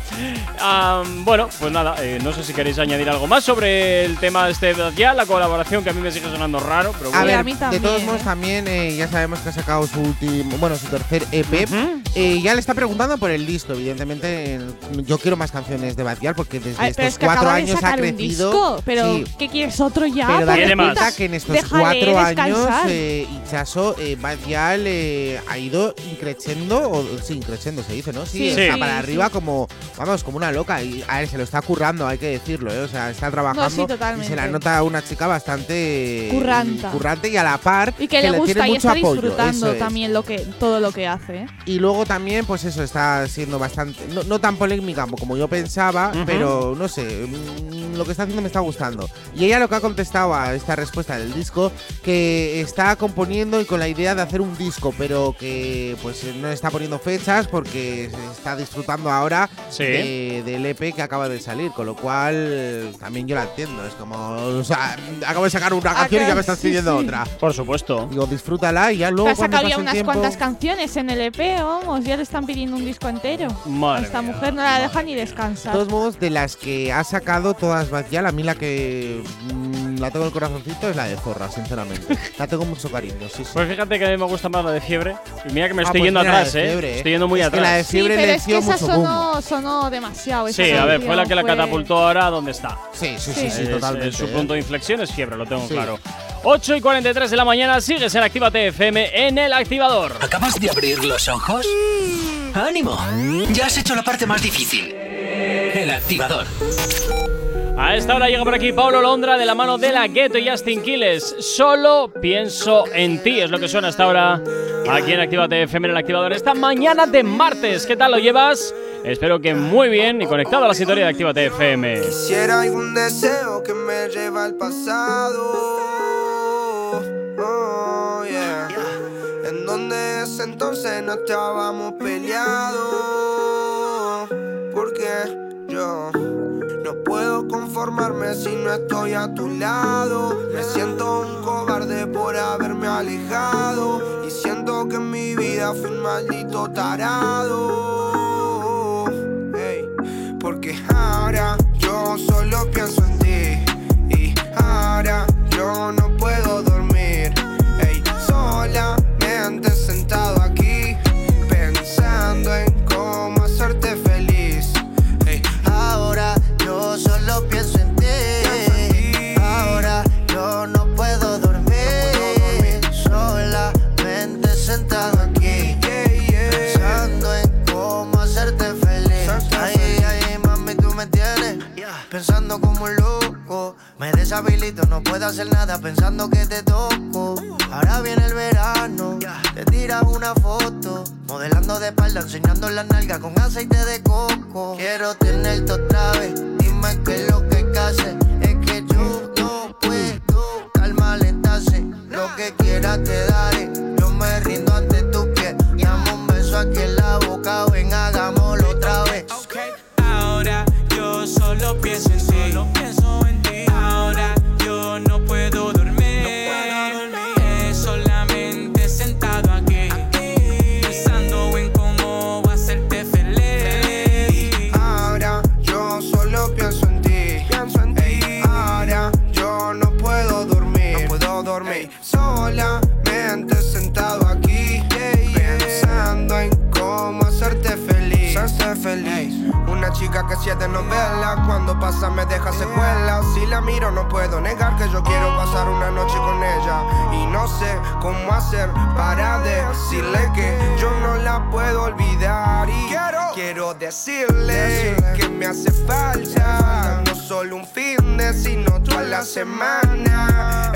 Am, 0.59 1.23
bueno, 1.23 1.49
pues 1.59 1.71
nada, 1.71 1.95
eh, 1.99 2.17
no 2.23 2.33
sé 2.33 2.43
si 2.43 2.51
queréis 2.51 2.79
añadir 2.79 3.07
algo 3.11 3.27
más 3.27 3.43
sobre 3.43 4.05
el 4.05 4.17
tema 4.17 4.47
de 4.47 4.53
este 4.53 4.75
ya, 4.97 5.13
la 5.13 5.27
colaboración 5.27 5.83
que 5.83 5.91
a 5.91 5.93
mí 5.93 6.01
me 6.01 6.11
sigue 6.11 6.29
sonando 6.31 6.59
raro, 6.59 6.93
pero 6.97 7.09
A 7.09 7.11
bueno. 7.11 7.25
ver, 7.27 7.35
a 7.35 7.43
mí 7.43 7.53
de 7.53 7.59
también, 7.59 7.83
todos 7.85 8.03
modos 8.03 8.21
también 8.23 8.67
eh, 8.67 8.95
ya 8.95 9.07
sabemos 9.07 9.39
que 9.39 9.49
ha 9.49 9.53
sacado 9.53 9.85
su 9.87 9.99
último, 10.01 10.57
bueno, 10.57 10.75
su 10.77 10.87
tercer 10.87 11.23
EP. 11.31 11.67
Eh, 12.15 12.39
ya 12.41 12.53
le 12.53 12.59
está 12.61 12.73
preguntando 12.73 13.17
por 13.17 13.29
el 13.29 13.45
disco, 13.45 13.73
evidentemente. 13.73 14.59
Yo 15.05 15.17
quiero 15.17 15.35
más 15.37 15.51
canciones 15.51 15.95
de 15.97 16.03
Batial 16.03 16.33
porque 16.35 16.59
desde 16.59 16.81
Ay, 16.81 16.91
estos 16.91 17.05
es 17.05 17.17
que 17.17 17.25
cuatro 17.25 17.49
años 17.49 17.83
ha 17.83 17.95
crecido. 17.95 18.51
disco, 18.51 18.81
pero 18.85 19.15
Sí, 19.15 19.25
¿qué 19.37 19.49
quieres 19.49 19.79
otro 19.81 20.05
ya? 20.05 20.27
pero 20.27 20.45
date 20.45 20.75
cuenta 20.75 21.11
que 21.11 21.25
en 21.25 21.33
estos 21.33 21.53
Déjale 21.55 21.83
cuatro 21.83 22.19
años 22.19 22.67
eh, 22.87 23.27
Ichazo, 23.45 23.95
eh, 23.99 24.17
Batial 24.19 24.83
eh, 24.85 25.39
ha 25.49 25.57
ido 25.57 25.93
increciendo, 26.11 26.89
o 26.89 27.05
sí, 27.21 27.33
increciendo 27.33 27.83
se 27.83 27.93
dice, 27.93 28.13
¿no? 28.13 28.25
Sí, 28.25 28.37
Sí, 28.37 28.47
está 28.49 28.73
sí, 28.75 28.79
para 28.79 28.97
arriba 28.99 29.29
como, 29.29 29.67
vamos, 29.97 30.23
como 30.23 30.37
una 30.37 30.51
loca. 30.51 30.81
Y 30.81 31.03
a 31.07 31.19
ver, 31.19 31.27
se 31.29 31.37
lo 31.37 31.43
está 31.43 31.61
currando, 31.61 32.07
hay 32.07 32.17
que 32.17 32.27
decirlo, 32.27 32.73
¿eh? 32.73 32.79
O 32.79 32.87
sea, 32.87 33.09
está 33.09 33.29
trabajando. 33.29 33.87
totalmente. 33.87 34.25
Y 34.25 34.29
se 34.29 34.35
la 34.35 34.47
nota 34.47 34.81
una 34.83 35.03
chica 35.03 35.27
bastante 35.27 36.29
Curranta. 36.31 36.91
currante 36.91 37.29
y 37.29 37.37
a 37.37 37.43
la 37.43 37.57
par 37.57 37.74
Y 37.99 38.07
que, 38.07 38.17
le 38.17 38.21
tiene 38.23 38.37
gusta 38.39 38.67
y 38.67 38.71
mucho 38.71 38.77
está 38.77 38.91
apoyo, 38.91 39.11
disfrutando 39.21 39.71
es. 39.71 39.79
también 39.79 40.13
lo 40.13 40.23
que, 40.23 40.39
todo 40.59 40.79
lo 40.79 40.91
que 40.91 41.07
hace. 41.07 41.35
¿eh? 41.37 41.47
Y 41.65 41.79
luego 41.79 42.05
también, 42.05 42.45
pues 42.45 42.63
eso, 42.63 42.83
está 42.83 43.27
siendo 43.27 43.59
bastante. 43.59 43.99
No, 44.13 44.23
no 44.23 44.39
tan 44.39 44.55
polémica 44.57 45.05
como 45.19 45.37
yo 45.37 45.47
pensaba, 45.47 46.09
Ujú. 46.13 46.23
pero 46.25 46.75
no 46.77 46.87
sé. 46.87 47.27
mm, 47.27 47.95
Lo 47.97 48.03
que 48.05 48.11
está 48.11 48.23
haciendo 48.23 48.41
me 48.41 48.47
está 48.47 48.59
gustando. 48.59 49.09
Y 49.35 49.45
ella 49.45 49.59
lo 49.59 49.69
que 49.69 49.75
ha 49.75 49.81
contestado 49.81 50.33
a 50.35 50.53
esta 50.53 50.75
respuesta 50.75 51.17
del 51.17 51.33
disco, 51.33 51.71
que 52.03 52.61
está 52.61 52.95
componiendo 52.95 53.59
y 53.61 53.65
con 53.65 53.79
la 53.79 53.87
idea 53.87 54.15
de 54.15 54.21
hacer 54.21 54.41
un 54.41 54.57
disco, 54.57 54.93
pero 54.97 55.35
que 55.39 55.95
pues 56.01 56.23
no 56.35 56.49
está 56.49 56.69
poniendo 56.71 56.99
fechas 56.99 57.47
porque 57.47 58.09
está 58.31 58.55
disfrutando 58.55 59.09
ahora 59.09 59.49
Sí. 59.69 59.83
de- 59.83 60.43
del 60.45 60.65
EP 60.65 60.93
que 60.93 61.01
acaba 61.01 61.29
de 61.29 61.39
salir, 61.39 61.71
con 61.71 61.85
lo 61.85 61.95
cual 61.95 62.91
también 62.99 63.27
yo 63.27 63.35
la 63.35 63.43
entiendo. 63.43 63.85
Es 63.85 63.93
como, 63.93 64.15
o 64.15 64.63
sea, 64.63 64.97
acabo 65.25 65.45
de 65.45 65.49
sacar 65.51 65.73
una 65.73 65.93
canción 65.93 66.23
y 66.23 66.27
ya 66.27 66.35
me 66.35 66.41
estás 66.41 66.59
sí, 66.59 66.67
pidiendo 66.67 66.97
sí. 66.99 67.05
otra. 67.05 67.23
Por 67.39 67.53
supuesto. 67.53 67.64
Digo, 67.65 68.25
disfrútala 68.27 68.91
y 68.91 68.97
ya 68.99 69.11
luego 69.11 69.29
ha 69.29 69.35
sacado 69.35 69.67
ya 69.67 69.77
unas 69.77 69.93
tiempo- 69.93 70.11
cuantas 70.13 70.37
canciones 70.37 70.95
en 70.97 71.09
el 71.09 71.21
EP, 71.21 71.61
vamos, 71.63 72.03
ya 72.05 72.15
le 72.17 72.23
están 72.23 72.45
pidiendo 72.45 72.75
un 72.77 72.85
disco 72.85 73.07
entero. 73.09 73.47
Madre 73.65 74.03
a 74.03 74.05
esta 74.07 74.21
mía. 74.21 74.31
mujer 74.33 74.53
no 74.53 74.61
la 74.63 74.79
deja 74.79 75.03
ni 75.03 75.13
De 75.15 75.21
descansar. 75.21 75.73
todos 75.73 75.89
modos, 75.89 76.19
de 76.19 76.29
las 76.29 76.55
que 76.55 76.91
ha 76.93 77.03
sacado 77.03 77.53
todas 77.53 77.89
Batial, 77.89 78.25
a 78.25 78.31
mí 78.31 78.43
la 78.43 78.55
que 78.55 79.21
mm, 79.53 79.97
la 79.99 80.11
tengo 80.11 80.25
en 80.25 80.27
el 80.27 80.33
corazoncito 80.33 80.89
es 80.89 80.95
la 80.95 81.05
de 81.05 81.15
Zorra, 81.17 81.49
sinceramente. 81.49 82.17
la 82.37 82.47
tengo 82.47 82.65
mucho 82.65 82.89
cariño, 82.91 83.15
sí, 83.29 83.43
sí. 83.43 83.49
Pues 83.53 83.67
fíjate 83.69 83.97
que 83.99 84.05
a 84.05 84.09
mí 84.09 84.17
me 84.17 84.25
gusta 84.25 84.49
más 84.49 84.63
la 84.65 84.71
de 84.71 84.81
fiebre. 84.81 85.15
Y 85.49 85.53
mira 85.53 85.67
que 85.67 85.73
me 85.73 85.81
Ah, 85.83 85.85
estoy 85.85 86.01
pues 86.01 86.07
yendo 86.07 86.19
atrás, 86.19 86.53
de 86.53 86.63
eh. 86.65 86.67
Fiebre, 86.69 86.93
eh. 86.93 86.97
Estoy 86.97 87.11
yendo 87.13 87.27
muy 87.27 87.39
Es 87.41 87.45
que 87.49 87.57
atrás. 87.57 87.61
la 87.63 87.77
de 87.77 87.83
sí, 87.83 87.91
Fiebre 87.91 88.15
pero 88.15 88.27
le 88.27 88.35
es 88.35 88.43
que 88.45 88.57
esa 88.57 88.71
mucho 88.73 88.85
boom. 88.87 88.95
sonó, 89.05 89.41
sonó 89.41 89.89
demasiado. 89.89 90.47
esa 90.47 90.63
Sí, 90.63 90.71
a 90.71 90.85
ver, 90.85 91.01
fue 91.01 91.15
la 91.15 91.25
que 91.25 91.35
la 91.35 91.43
catapultó 91.43 91.97
ahora 91.97 92.29
donde 92.29 92.51
está. 92.51 92.77
Sí, 92.93 93.15
sí, 93.17 93.31
sí, 93.33 93.49
Sí. 93.49 93.63
sí, 93.65 93.67
totalmente. 93.67 94.11
su 94.17 94.25
eh. 94.25 94.29
punto 94.29 94.53
de 94.53 94.59
inflexión 94.59 95.01
es 95.01 95.11
fiebre, 95.11 95.37
lo 95.37 95.45
tengo 95.45 95.67
Sí. 95.67 95.73
claro. 95.73 95.99
8 96.47 96.75
y 96.75 96.81
43 96.81 97.31
de 97.31 97.37
la 97.37 97.45
mañana, 97.45 97.54
sigues 97.79 98.13
en 98.15 98.23
Actívate 98.23 98.67
FM 98.67 99.27
en 99.27 99.37
el 99.37 99.53
activador. 99.53 100.17
¿Acabas 100.21 100.59
de 100.59 100.69
abrir 100.69 101.03
los 101.05 101.27
ojos? 101.27 101.65
¡Ánimo! 102.53 102.97
Ya 103.51 103.67
has 103.67 103.77
hecho 103.77 103.95
la 103.95 104.03
parte 104.03 104.25
más 104.25 104.41
difícil. 104.41 104.93
El 104.93 105.89
activador. 105.89 106.45
A 107.77 107.95
esta 107.95 108.15
hora 108.15 108.27
llega 108.29 108.43
por 108.43 108.55
aquí 108.55 108.71
Pablo 108.71 109.01
Londra 109.01 109.37
de 109.37 109.45
la 109.45 109.53
mano 109.53 109.77
de 109.77 109.91
la 109.91 110.07
Ghetto 110.07 110.37
y 110.37 110.49
Justin 110.49 110.81
Quiles. 110.81 111.35
Solo 111.39 112.11
pienso 112.21 112.85
en 112.93 113.21
ti, 113.21 113.39
es 113.39 113.51
lo 113.51 113.59
que 113.59 113.67
suena 113.67 113.89
hasta 113.89 114.03
ahora 114.03 114.41
aquí 114.89 115.13
en 115.13 115.19
Actívate 115.19 115.63
FM 115.63 115.87
en 115.87 115.91
el 115.91 115.97
activador. 115.97 116.33
Esta 116.33 116.53
mañana 116.53 117.05
de 117.05 117.23
martes, 117.23 117.85
¿qué 117.85 117.95
tal 117.95 118.11
lo 118.11 118.17
llevas? 118.17 118.73
Espero 119.03 119.39
que 119.39 119.53
muy 119.53 119.89
bien 119.89 120.21
y 120.21 120.25
conectado 120.25 120.65
a 120.65 120.67
la 120.69 120.73
sintonía 120.73 121.05
de 121.05 121.09
Actívate 121.11 121.45
FM. 121.47 122.01
Quisiera 122.01 122.61
algún 122.61 122.93
deseo 122.93 123.61
que 123.63 123.73
me 123.73 124.07
lleva 124.09 124.45
al 124.45 124.55
pasado. 124.55 126.14
Ese 130.25 130.43
entonces 130.43 131.01
no 131.03 131.13
estábamos 131.13 131.93
peleados. 131.93 132.81
Porque 134.73 135.07
yo 135.67 136.09
no 136.83 136.95
puedo 137.03 137.47
conformarme 137.47 138.33
si 138.33 138.55
no 138.55 138.73
estoy 138.73 139.13
a 139.13 139.31
tu 139.35 139.47
lado. 139.47 140.35
Me 140.51 140.63
siento 140.63 141.21
un 141.21 141.43
cobarde 141.43 142.07
por 142.07 142.35
haberme 142.35 142.87
alejado. 142.87 144.25
Y 144.25 144.31
siento 144.31 144.89
que 144.89 144.95
en 144.95 145.11
mi 145.11 145.35
vida 145.35 145.73
fui 145.73 145.91
un 145.91 146.01
maldito 146.01 146.71
tarado. 146.71 147.85
Ey, 149.55 149.87
Porque 150.39 150.75
ahora 150.95 151.55
yo 151.77 152.17
solo 152.17 152.65
pienso 152.71 153.05
en 153.05 153.19
ti. 153.19 153.59
Y 154.09 154.33
ahora 154.55 155.27
yo 155.51 155.91
no 155.91 156.14
Me 183.97 184.11
deshabilito, 184.11 184.85
no 184.87 185.01
puedo 185.01 185.25
hacer 185.25 185.49
nada 185.49 185.79
pensando 185.79 186.29
que 186.29 186.45
te 186.45 186.61
toco. 186.63 187.35
Ahora 187.71 188.01
viene 188.01 188.25
el 188.25 188.33
verano, 188.33 189.17
te 189.53 189.63
tiras 189.65 190.03
una 190.03 190.35
foto. 190.35 191.05
Modelando 191.27 191.79
de 191.79 191.87
espalda, 191.87 192.19
enseñando 192.19 192.69
la 192.69 192.83
nalga 192.83 193.19
con 193.19 193.39
aceite 193.39 193.85
de 193.85 194.03
coco. 194.03 194.75
Quiero 194.75 195.15
tenerte 195.15 195.71
otra 195.71 196.11
vez, 196.13 196.33
dime 196.57 196.99
qué 197.05 197.15
es 197.15 197.31
lo 197.31 197.47
que 197.47 197.71
que 197.71 197.79
hacer. 197.79 198.17
Es 198.41 198.55
que 198.65 198.85
yo 198.93 199.31
no 199.37 199.79
puedo 199.79 200.71
calmar 200.73 201.19
lentase. 201.19 201.85
Lo 202.09 202.35
que 202.35 202.53
quieras 202.57 203.01
te 203.01 203.25
daré, 203.27 203.71
yo 203.97 204.09
me 204.09 204.41
rindo 204.41 204.73
ante 204.73 205.03
tu 205.03 205.33
pies. 205.33 205.55
Dame 205.77 206.13
un 206.13 206.27
beso 206.27 206.57
aquí 206.57 206.79
en 206.79 206.97
la 206.97 207.17
boca, 207.19 207.65
ven, 207.71 207.93
hagámoslo 207.93 208.34
dormir. 231.45 231.89
Solamente 232.01 233.61
sentado 233.61 234.27
aquí. 234.27 234.83
Pensando 234.89 236.39
en 236.39 236.49
cómo 236.71 237.23
hacerte 237.23 237.77
feliz. 237.77 238.35
Hacerte 238.35 238.75
feliz. 238.81 239.53
Una 239.67 239.93
chica 239.93 240.27
que 240.27 240.35
siete 240.37 240.67
novelas. 240.67 241.39
Cuando 241.45 241.79
pasa 241.79 242.09
me 242.09 242.25
deja 242.25 242.51
secuelas. 242.51 243.23
Si 243.33 243.45
la 243.45 243.61
miro 243.61 243.91
no 243.91 244.09
puedo 244.09 244.41
negar 244.41 244.75
que 244.77 244.89
yo 244.89 245.03
quiero 245.03 245.35
pasar 245.37 245.69
una 245.69 245.91
noche 245.91 246.17
con 246.17 246.43
ella. 246.43 246.81
Y 247.13 247.27
no 247.27 247.47
sé 247.47 247.71
cómo 248.01 248.33
hacer 248.33 248.69
para 248.97 249.39
decirle 249.39 250.19
que 250.33 250.57
yo 250.81 250.89
no 251.01 251.15
la 251.17 251.49
puedo 251.51 251.83
olvidar. 251.83 252.67
Y 252.67 252.87
quiero, 253.35 253.73
decirle, 253.73 254.95
que 255.15 255.29
me 255.29 255.45
hace 255.45 255.71
falta. 255.71 257.03
No 257.05 257.15
solo 257.15 257.57
un 257.57 257.67
fin 257.67 258.17
de, 258.17 258.33
sino 258.33 258.81
toda 258.81 259.03
la 259.03 259.23
semana. 259.23 260.71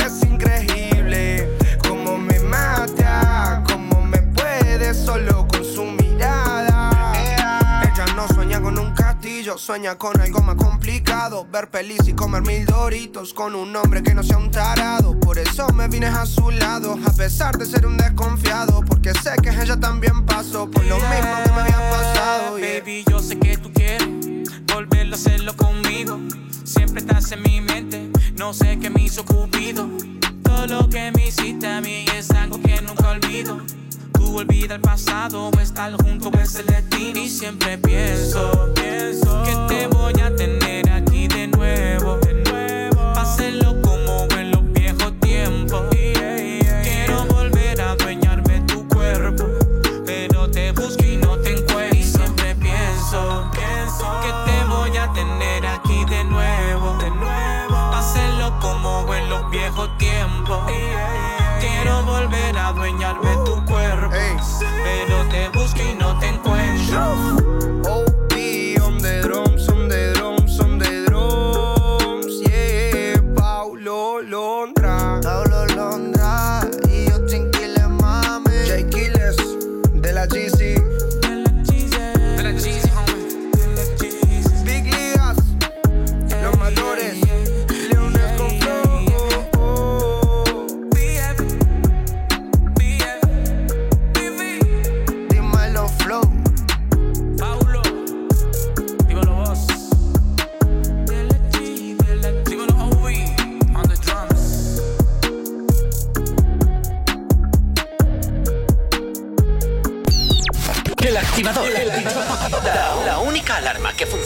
Sueña 9.60 9.97
con 9.97 10.20
algo 10.20 10.41
más 10.41 10.55
complicado. 10.55 11.45
Ver 11.51 11.70
pelis 11.70 12.07
y 12.07 12.14
comer 12.14 12.41
mil 12.43 12.66
doritos 12.66 13.34
con 13.34 13.53
un 13.53 13.76
hombre 13.76 14.01
que 14.01 14.16
no 14.16 14.24
sea 14.24 14.38
un 14.38 14.49
tarado. 14.49 15.20
Por 15.20 15.38
eso 15.38 15.68
me 15.74 15.88
vine 15.88 16.07
a 16.07 16.26
su 16.26 16.49
lado, 16.49 16.97
a 17.05 17.12
pesar 17.12 17.57
de 17.57 17.66
ser 17.66 17.86
un 17.86 17.97
desconfiado. 17.97 18.82
Porque 18.88 19.14
sé 19.14 19.32
que 19.43 19.49
ella 19.49 19.78
también 19.78 20.26
pasó 20.26 20.70
por 20.72 20.84
lo 20.86 20.95
mismo 20.95 21.43
que 21.43 21.51
me 21.51 21.62
había 21.62 21.89
pasado. 21.89 22.57
yeah. 22.57 22.80
Baby, 22.80 23.03
yo 23.10 23.20
sé 23.20 23.38
que 23.38 23.57
tú 23.57 23.72
quieres 23.74 24.07
volverlo 24.74 25.16
a 25.16 25.20
hacerlo 25.20 25.55
conmigo. 25.55 26.20
Siempre 26.64 27.01
estás 27.01 27.32
en 27.34 27.43
mi 27.43 27.60
mente. 27.62 28.10
No 28.38 28.53
sé 28.53 28.80
qué 28.80 28.89
me 28.89 29.03
hizo 29.03 29.26
Cupido. 29.26 29.89
Todo 30.43 30.68
lo 30.68 30.89
que 30.89 31.12
me 31.12 31.28
hiciste 31.28 31.68
a 31.68 31.82
mí 31.82 32.05
es 32.16 32.32
algo 32.32 32.62
que 32.62 32.82
nunca 32.82 33.10
olvido. 33.10 33.60
Olvida 34.36 34.76
el 34.76 34.82
pasado, 34.82 35.50
o 35.50 35.60
estar 35.60 35.92
junto 35.94 36.32
es 36.40 36.56
el 36.56 36.66
destino. 36.66 37.20
Y 37.20 37.30
siempre 37.30 37.78
pienso 37.78 38.74
que 38.74 39.56
te 39.68 39.88
voy 39.88 40.14
a 40.22 40.36
tener 40.36 40.89
show. 66.90 67.39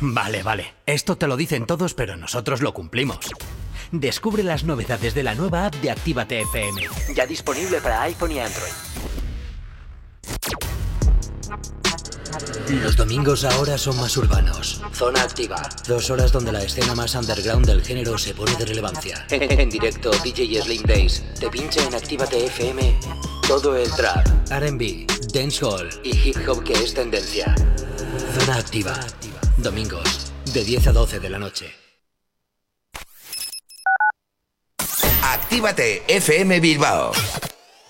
Vale, 0.00 0.42
vale. 0.42 0.74
Esto 0.86 1.16
te 1.16 1.26
lo 1.26 1.36
dicen 1.36 1.66
todos, 1.66 1.94
pero 1.94 2.16
nosotros 2.16 2.62
lo 2.62 2.72
cumplimos. 2.72 3.30
Descubre 3.92 4.42
las 4.42 4.64
novedades 4.64 5.14
de 5.14 5.22
la 5.22 5.34
nueva 5.34 5.66
app 5.66 5.74
de 5.76 5.90
Actívate 5.90 6.40
FM. 6.42 6.82
Ya 7.14 7.26
disponible 7.26 7.80
para 7.80 8.02
iPhone 8.02 8.32
y 8.32 8.40
Android. 8.40 8.72
Los 12.82 12.96
domingos 12.96 13.44
ahora 13.44 13.76
son 13.76 13.96
más 13.96 14.16
urbanos. 14.16 14.80
Zona 14.92 15.22
activa. 15.22 15.60
Dos 15.88 16.08
horas 16.10 16.30
donde 16.30 16.52
la 16.52 16.62
escena 16.62 16.94
más 16.94 17.14
underground 17.16 17.66
del 17.66 17.82
género 17.82 18.16
se 18.16 18.32
pone 18.32 18.54
de 18.56 18.64
relevancia. 18.64 19.26
En 19.30 19.68
directo, 19.68 20.10
DJ 20.22 20.62
Slim 20.62 20.82
Days 20.82 21.24
te 21.38 21.50
pincha 21.50 21.84
en 21.84 21.94
Actívate 21.94 22.46
FM 22.46 22.98
todo 23.50 23.76
el 23.76 23.90
trap, 23.90 24.24
RB, 24.48 25.06
dancehall 25.34 25.88
y 26.04 26.16
hip 26.16 26.36
hop 26.48 26.62
que 26.62 26.72
es 26.72 26.94
tendencia. 26.94 27.52
Zona 28.38 28.58
activa. 28.58 28.94
Domingos, 29.62 30.32
de 30.52 30.64
10 30.64 30.88
a 30.88 30.92
12 30.92 31.20
de 31.20 31.30
la 31.30 31.38
noche. 31.38 31.72
Actívate 35.22 36.02
FM 36.06 36.60
Bilbao 36.60 37.12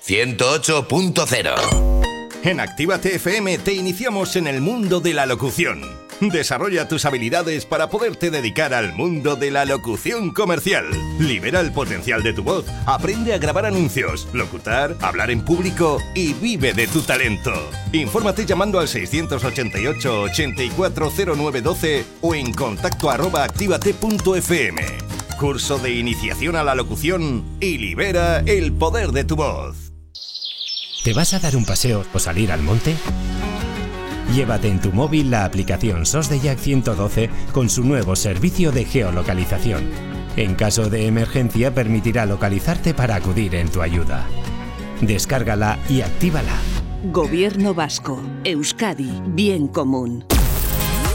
108.0 0.06 2.30
En 2.42 2.60
Actívate 2.60 3.16
FM 3.16 3.58
te 3.58 3.74
iniciamos 3.74 4.36
en 4.36 4.46
el 4.46 4.60
mundo 4.60 5.00
de 5.00 5.14
la 5.14 5.26
locución. 5.26 5.99
Desarrolla 6.32 6.86
tus 6.88 7.04
habilidades 7.04 7.64
para 7.66 7.88
poderte 7.88 8.30
dedicar 8.30 8.74
al 8.74 8.92
mundo 8.94 9.36
de 9.36 9.50
la 9.50 9.64
locución 9.64 10.32
comercial. 10.32 10.84
Libera 11.18 11.60
el 11.60 11.72
potencial 11.72 12.22
de 12.22 12.32
tu 12.32 12.42
voz, 12.42 12.66
aprende 12.86 13.32
a 13.34 13.38
grabar 13.38 13.66
anuncios, 13.66 14.28
locutar, 14.32 14.96
hablar 15.00 15.30
en 15.30 15.44
público 15.44 15.98
y 16.14 16.34
vive 16.34 16.74
de 16.74 16.86
tu 16.86 17.00
talento. 17.02 17.52
Infórmate 17.92 18.44
llamando 18.44 18.78
al 18.78 18.88
688 18.88 20.22
840912 20.22 22.04
o 22.20 22.34
en 22.34 22.52
contacto. 22.52 23.10
Curso 25.38 25.78
de 25.78 25.90
iniciación 25.92 26.56
a 26.56 26.62
la 26.62 26.74
locución 26.74 27.44
y 27.60 27.78
libera 27.78 28.40
el 28.40 28.72
poder 28.72 29.12
de 29.12 29.24
tu 29.24 29.36
voz. 29.36 29.92
¿Te 31.02 31.14
vas 31.14 31.32
a 31.32 31.38
dar 31.38 31.56
un 31.56 31.64
paseo 31.64 32.04
o 32.12 32.18
salir 32.18 32.52
al 32.52 32.60
monte? 32.60 32.94
Llévate 34.34 34.68
en 34.68 34.80
tu 34.80 34.92
móvil 34.92 35.30
la 35.30 35.44
aplicación 35.44 36.06
SOS 36.06 36.28
de 36.28 36.38
Jack 36.38 36.58
112 36.58 37.30
con 37.52 37.68
su 37.68 37.82
nuevo 37.82 38.14
servicio 38.14 38.70
de 38.70 38.84
geolocalización. 38.84 39.90
En 40.36 40.54
caso 40.54 40.88
de 40.88 41.06
emergencia 41.06 41.74
permitirá 41.74 42.26
localizarte 42.26 42.94
para 42.94 43.16
acudir 43.16 43.56
en 43.56 43.68
tu 43.68 43.82
ayuda. 43.82 44.24
Descárgala 45.00 45.78
y 45.88 46.02
actívala. 46.02 46.54
Gobierno 47.12 47.74
Vasco, 47.74 48.22
Euskadi, 48.44 49.10
Bien 49.26 49.66
Común. 49.66 50.24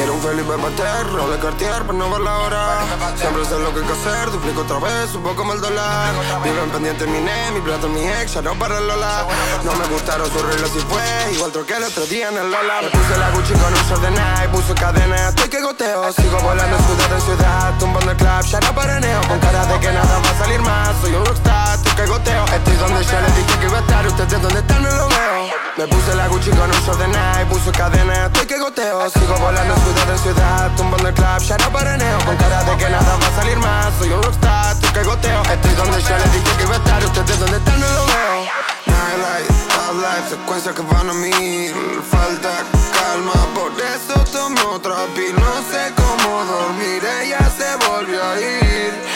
Quiero 0.00 0.14
un 0.14 0.22
Felipe 0.22 0.56
Pater, 0.56 1.12
Rolex 1.12 1.42
Cartier 1.42 1.82
para 1.84 1.92
no 1.92 2.08
ver 2.08 2.20
la 2.22 2.38
hora. 2.38 2.78
Siempre 3.20 3.44
sé 3.44 3.58
lo 3.60 3.68
que 3.74 3.80
hay 3.80 3.86
que 3.86 3.92
hacer, 3.92 4.30
duplico 4.30 4.62
otra 4.62 4.78
vez, 4.78 5.14
un 5.14 5.22
poco 5.22 5.36
como 5.36 5.52
el 5.52 5.60
dólar. 5.60 6.14
Viven 6.42 6.70
pendiente 6.70 7.06
mi 7.06 7.20
ne, 7.20 7.50
mi 7.52 7.60
plato, 7.60 7.86
mi 7.86 8.08
ex, 8.08 8.32
ya 8.32 8.40
no 8.40 8.54
para 8.54 8.78
el 8.78 8.86
Lola. 8.86 9.26
No 9.62 9.74
me 9.74 9.86
gustaron 9.88 10.26
sus 10.32 10.40
reglas 10.40 10.70
y 10.74 10.80
fue 10.88 11.04
igual 11.34 11.52
troqué 11.52 11.76
el 11.76 11.84
otro 11.84 12.06
día 12.06 12.30
en 12.30 12.38
el 12.38 12.50
Lola. 12.50 12.80
Me 12.80 12.88
puse 12.88 13.18
la 13.18 13.30
Gucci 13.32 13.52
con 13.52 13.74
un 13.74 13.82
short 13.90 14.00
de 14.00 14.10
Nike, 14.10 14.48
puso 14.52 14.74
cadena, 14.74 15.28
estoy 15.28 15.48
que 15.50 15.60
goteo. 15.60 16.12
Sigo 16.14 16.38
volando 16.40 16.78
ciudad 16.78 17.12
en 17.12 17.20
ciudad, 17.20 17.74
tumbando 17.78 18.10
el 18.10 18.16
club, 18.16 18.40
ya 18.40 18.60
no 18.60 18.74
paraneo. 18.74 19.20
Con 19.28 19.38
cara 19.40 19.66
de 19.66 19.80
que 19.80 19.92
nada 19.92 20.18
va 20.24 20.30
a 20.30 20.38
salir 20.38 20.60
más, 20.60 20.96
soy 21.02 21.12
un 21.12 21.26
rockstar, 21.26 21.74
estoy 21.76 21.92
que 21.92 22.06
goteo. 22.06 22.44
Estoy 22.46 22.76
donde 22.76 23.04
ya 23.04 23.20
les 23.20 23.36
dije 23.36 23.58
que 23.60 23.66
iba 23.66 23.76
a 23.76 23.80
estar, 23.82 24.06
ustedes 24.06 24.40
donde 24.40 24.60
están 24.60 24.82
no 24.82 24.90
lo 24.92 25.08
veo. 25.08 25.50
Me 25.76 25.86
puse 25.86 26.14
la 26.14 26.26
Gucci 26.28 26.50
con 26.50 26.70
un 26.70 26.80
short 26.84 26.98
de 26.98 27.08
Nike, 27.08 27.46
puso 27.50 27.70
cadena, 27.72 28.26
estoy 28.26 28.46
que 28.46 28.58
goteo. 28.58 29.10
Sigo 29.10 29.36
volando 29.36 29.74
ciudad 29.76 29.89
en 29.90 30.18
ciudad, 30.18 30.70
tumbando 30.76 31.08
el 31.08 31.14
club, 31.14 31.38
ya 31.40 31.56
no 31.58 31.72
paraneo. 31.72 32.18
Con 32.24 32.36
cara 32.36 32.64
de 32.64 32.76
que 32.76 32.88
nada 32.88 33.16
va 33.16 33.26
a 33.26 33.36
salir 33.36 33.58
más, 33.58 33.92
soy 33.98 34.10
un 34.10 34.22
rockstar, 34.22 34.72
estoy 34.74 34.90
que 34.90 35.02
goteo. 35.04 35.42
Estoy 35.42 35.74
donde 35.74 36.02
ya 36.02 36.18
les 36.18 36.32
dije 36.32 36.56
que 36.56 36.62
iba 36.62 36.74
a 36.74 36.78
estar, 36.78 37.04
ustedes 37.04 37.40
donde 37.40 37.56
están 37.56 37.80
no 37.80 37.86
lo 37.86 38.06
veo. 38.06 38.60
Nightlife, 38.86 39.52
top 39.74 39.96
life, 39.96 40.28
secuencias 40.30 40.74
que 40.74 40.82
van 40.82 41.10
a 41.10 41.12
mil 41.12 41.74
Falta 42.10 42.64
calma, 42.92 43.32
por 43.54 43.72
eso 43.72 44.14
tomé 44.32 44.60
otra 44.62 44.96
pil 45.14 45.34
No 45.34 45.54
sé 45.70 45.92
cómo 45.96 46.44
dormir, 46.44 47.02
ella 47.22 47.50
se 47.56 47.76
volvió 47.86 48.22
a 48.24 48.40
ir 48.40 49.09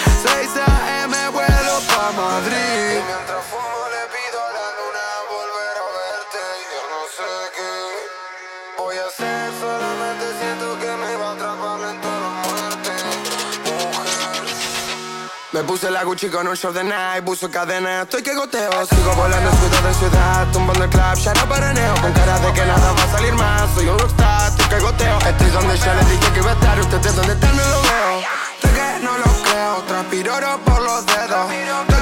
puse 15.75 15.91
la 15.91 16.05
Gucci 16.05 16.29
con 16.29 16.47
un 16.47 16.55
short 16.55 16.77
de 16.77 16.85
Nike, 16.85 17.23
puso 17.25 17.51
cadena, 17.51 18.03
estoy 18.03 18.23
que 18.23 18.33
goteo 18.33 18.71
Sigo 18.87 19.13
volando 19.17 19.51
ciudad 19.51 19.83
de 19.83 19.95
ciudad, 19.95 20.47
tumbando 20.53 20.85
el 20.85 20.91
club, 20.91 21.15
ya 21.17 21.35
no 21.35 21.49
paraneo. 21.49 21.95
Con 22.01 22.13
cara 22.13 22.39
de 22.39 22.53
que 22.53 22.65
nada 22.65 22.93
va 22.93 23.03
a 23.03 23.11
salir 23.11 23.33
más, 23.33 23.69
soy 23.75 23.89
un 23.89 23.99
rockstar, 23.99 24.51
estoy 24.51 24.67
que 24.67 24.79
goteo. 24.79 25.19
Estoy 25.19 25.51
donde 25.51 25.77
ya 25.77 25.95
les 25.95 26.11
dije 26.11 26.33
que 26.33 26.39
iba 26.39 26.51
a 26.53 26.55
estar, 26.55 26.79
ustedes 26.79 27.17
donde 27.17 27.33
están 27.33 27.57
no 27.57 27.65
lo 27.65 27.83
veo. 27.83 28.21
Sé 28.63 28.69
que 28.69 29.05
no 29.05 29.19
lo 29.19 29.43
creo, 29.43 29.83
transpiro 29.89 30.61
por 30.65 30.81
los 30.81 31.07
dedos 31.07 31.94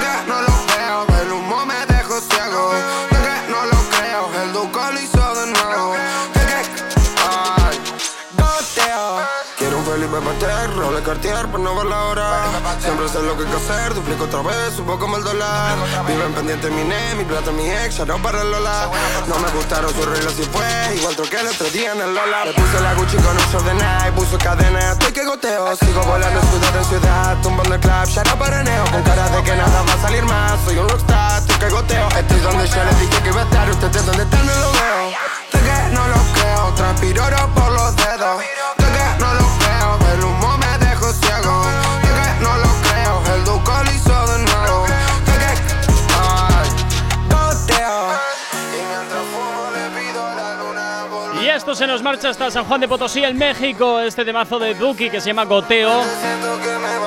Para 11.20 11.58
no 11.58 11.76
ver 11.76 11.86
la 11.86 12.04
hora. 12.04 12.42
Siempre 12.80 13.06
sé 13.06 13.20
lo 13.20 13.36
que 13.36 13.44
hay 13.44 13.50
que 13.50 13.56
hacer, 13.56 13.92
duplico 13.92 14.24
otra 14.24 14.40
vez, 14.40 14.78
un 14.78 14.86
poco 14.86 15.14
el 15.14 15.22
dólar. 15.22 15.76
Viven 16.06 16.32
pendiente 16.32 16.70
mi 16.70 16.84
ne, 16.84 17.14
mi 17.16 17.24
plata, 17.24 17.52
mi 17.52 17.68
ex, 17.68 17.98
ya 17.98 18.06
no 18.06 18.16
para 18.22 18.40
el 18.40 18.50
Lola. 18.50 18.88
No 19.28 19.38
me 19.38 19.50
gustaron 19.50 19.92
sus 19.92 20.06
reglas 20.06 20.32
y 20.38 20.44
fue 20.44 20.96
igual 20.96 21.14
troqué 21.14 21.40
el 21.40 21.48
otro 21.48 21.68
día 21.68 21.92
en 21.92 22.00
el 22.00 22.14
Lola. 22.14 22.46
Me 22.46 22.54
puse 22.54 22.80
la 22.80 22.94
Gucci 22.94 23.16
con 23.18 23.36
un 23.36 23.44
short 23.52 23.66
de 23.66 23.74
Nike, 23.74 24.12
puso 24.16 24.38
cadena, 24.38 24.92
estoy 24.92 25.12
que 25.12 25.24
goteo. 25.26 25.76
Sigo 25.76 26.02
volando 26.02 26.40
ciudad 26.40 26.76
en 26.76 26.84
ciudad, 26.86 27.36
tumbando 27.42 27.74
el 27.74 27.80
club, 27.80 28.04
ya 28.06 28.22
no 28.24 28.38
paraneo 28.38 28.84
Con 28.90 29.02
cara 29.02 29.28
de 29.28 29.42
que 29.42 29.54
nada 29.54 29.82
va 29.82 29.92
a 29.92 30.00
salir 30.00 30.22
más, 30.24 30.60
soy 30.64 30.78
un 30.78 30.88
rockstar, 30.88 31.42
estoy 31.42 31.56
que 31.56 31.68
goteo. 31.68 32.08
Estoy 32.08 32.40
donde 32.40 32.66
yo 32.66 32.84
les 32.84 33.00
dije 33.00 33.22
que 33.22 33.28
iba 33.28 33.42
a 33.42 33.44
estar, 33.44 33.68
ustedes 33.68 34.06
donde 34.06 34.22
están 34.22 34.46
no 34.46 34.54
lo 34.54 34.72
veo. 34.72 35.10
Sé 35.52 35.58
que 35.58 35.94
no 35.94 36.08
lo 36.08 36.16
creo, 36.32 36.74
transpiro 36.74 37.24
oro 37.26 37.50
por 37.54 37.70
los 37.70 37.96
dedos 37.96 38.81
esto 51.72 51.84
se 51.84 51.90
nos 51.90 52.02
marcha 52.02 52.28
hasta 52.28 52.50
San 52.50 52.64
Juan 52.64 52.82
de 52.82 52.88
Potosí, 52.88 53.24
en 53.24 53.38
México. 53.38 53.98
Este 54.00 54.26
temazo 54.26 54.58
de 54.58 54.74
Duki 54.74 55.08
que 55.08 55.20
se 55.20 55.28
llama 55.28 55.44
Goteo. 55.44 56.02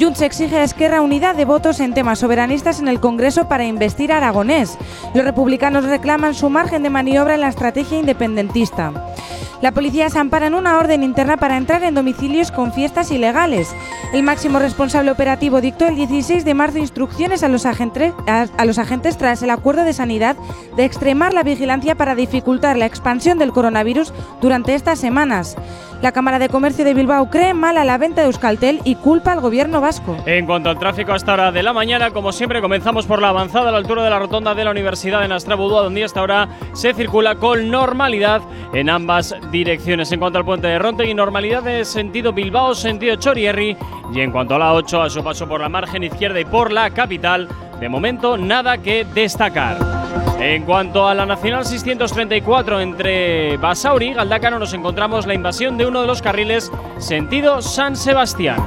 Junts 0.00 0.22
exige 0.22 0.56
a 0.58 0.64
Esquerra 0.64 1.02
unidad 1.02 1.36
de 1.36 1.44
votos 1.44 1.78
en 1.80 1.94
temas 1.94 2.18
soberanistas 2.18 2.80
en 2.80 2.88
el 2.88 3.00
Congreso 3.00 3.48
para 3.48 3.64
investir 3.64 4.10
a 4.10 4.16
Aragonés. 4.16 4.76
Los 5.14 5.24
republicanos 5.24 5.84
reclaman 5.84 6.34
su 6.34 6.50
margen 6.50 6.82
de 6.82 6.90
maniobra 6.90 7.34
en 7.34 7.42
la 7.42 7.48
estrategia 7.48 7.98
independentista. 7.98 9.13
La 9.62 9.72
policía 9.72 10.10
se 10.10 10.18
ampara 10.18 10.46
en 10.46 10.54
una 10.54 10.78
orden 10.78 11.02
interna 11.02 11.36
para 11.36 11.56
entrar 11.56 11.82
en 11.82 11.94
domicilios 11.94 12.50
con 12.50 12.72
fiestas 12.72 13.10
ilegales. 13.10 13.74
El 14.12 14.22
máximo 14.22 14.58
responsable 14.58 15.10
operativo 15.10 15.60
dictó 15.60 15.86
el 15.86 15.96
16 15.96 16.44
de 16.44 16.54
marzo 16.54 16.78
instrucciones 16.78 17.42
a 17.42 17.48
los, 17.48 17.64
agentes, 17.66 19.18
tras 19.18 19.42
el 19.42 19.50
acuerdo 19.50 19.84
de 19.84 19.92
sanidad 19.92 20.36
de 20.76 20.84
extremar 20.84 21.32
la 21.32 21.42
vigilancia 21.42 21.94
para 21.94 22.14
dificultar 22.14 22.76
la 22.76 22.86
expansión 22.86 23.38
del 23.38 23.52
coronavirus 23.52 24.12
durante 24.40 24.74
estas 24.74 24.98
semanas. 24.98 25.56
La 26.02 26.12
Cámara 26.12 26.38
de 26.38 26.50
Comercio 26.50 26.84
de 26.84 26.92
Bilbao 26.92 27.30
cree 27.30 27.54
mal 27.54 27.78
a 27.78 27.84
la 27.84 27.96
venta 27.96 28.20
de 28.20 28.26
Euskaltel 28.26 28.82
y 28.84 28.96
culpa 28.96 29.32
al 29.32 29.40
gobierno 29.40 29.80
vasco. 29.80 30.16
En 30.26 30.44
cuanto 30.44 30.68
al 30.68 30.78
tráfico 30.78 31.12
a 31.12 31.16
esta 31.16 31.32
hora 31.32 31.50
de 31.50 31.62
la 31.62 31.72
mañana, 31.72 32.10
como 32.10 32.30
siempre, 32.30 32.60
comenzamos 32.60 33.06
por 33.06 33.22
la 33.22 33.30
avanzada 33.30 33.70
a 33.70 33.72
la 33.72 33.78
altura 33.78 34.04
de 34.04 34.10
la 34.10 34.18
rotonda 34.18 34.54
de 34.54 34.64
la 34.64 34.70
Universidad 34.70 35.22
de 35.22 35.28
Nastrabudúa, 35.28 35.82
donde 35.82 36.04
hasta 36.04 36.20
ahora 36.20 36.48
se 36.74 36.92
circula 36.92 37.36
con 37.36 37.70
normalidad 37.70 38.42
en 38.74 38.90
ambas 38.90 39.34
direcciones. 39.54 40.10
En 40.10 40.18
cuanto 40.18 40.38
al 40.38 40.44
puente 40.44 40.66
de 40.66 40.78
Ronte, 40.80 41.14
normalidad 41.14 41.62
de 41.62 41.84
sentido 41.84 42.32
Bilbao, 42.32 42.74
sentido 42.74 43.14
Chorierri. 43.14 43.76
Y 44.12 44.20
en 44.20 44.32
cuanto 44.32 44.56
a 44.56 44.58
la 44.58 44.72
8, 44.74 45.02
a 45.02 45.08
su 45.08 45.22
paso 45.22 45.48
por 45.48 45.60
la 45.60 45.68
margen 45.68 46.02
izquierda 46.02 46.40
y 46.40 46.44
por 46.44 46.72
la 46.72 46.90
capital, 46.90 47.48
de 47.78 47.88
momento 47.88 48.36
nada 48.36 48.78
que 48.78 49.06
destacar. 49.14 50.03
En 50.38 50.64
cuanto 50.64 51.08
a 51.08 51.14
la 51.14 51.24
Nacional 51.24 51.64
634 51.64 52.80
entre 52.80 53.56
Basauri 53.56 54.08
y 54.08 54.14
Galdácano 54.14 54.58
nos 54.58 54.74
encontramos 54.74 55.26
la 55.26 55.34
invasión 55.34 55.78
de 55.78 55.86
uno 55.86 56.00
de 56.00 56.06
los 56.06 56.20
carriles 56.20 56.70
sentido 56.98 57.62
San 57.62 57.96
Sebastián. 57.96 58.58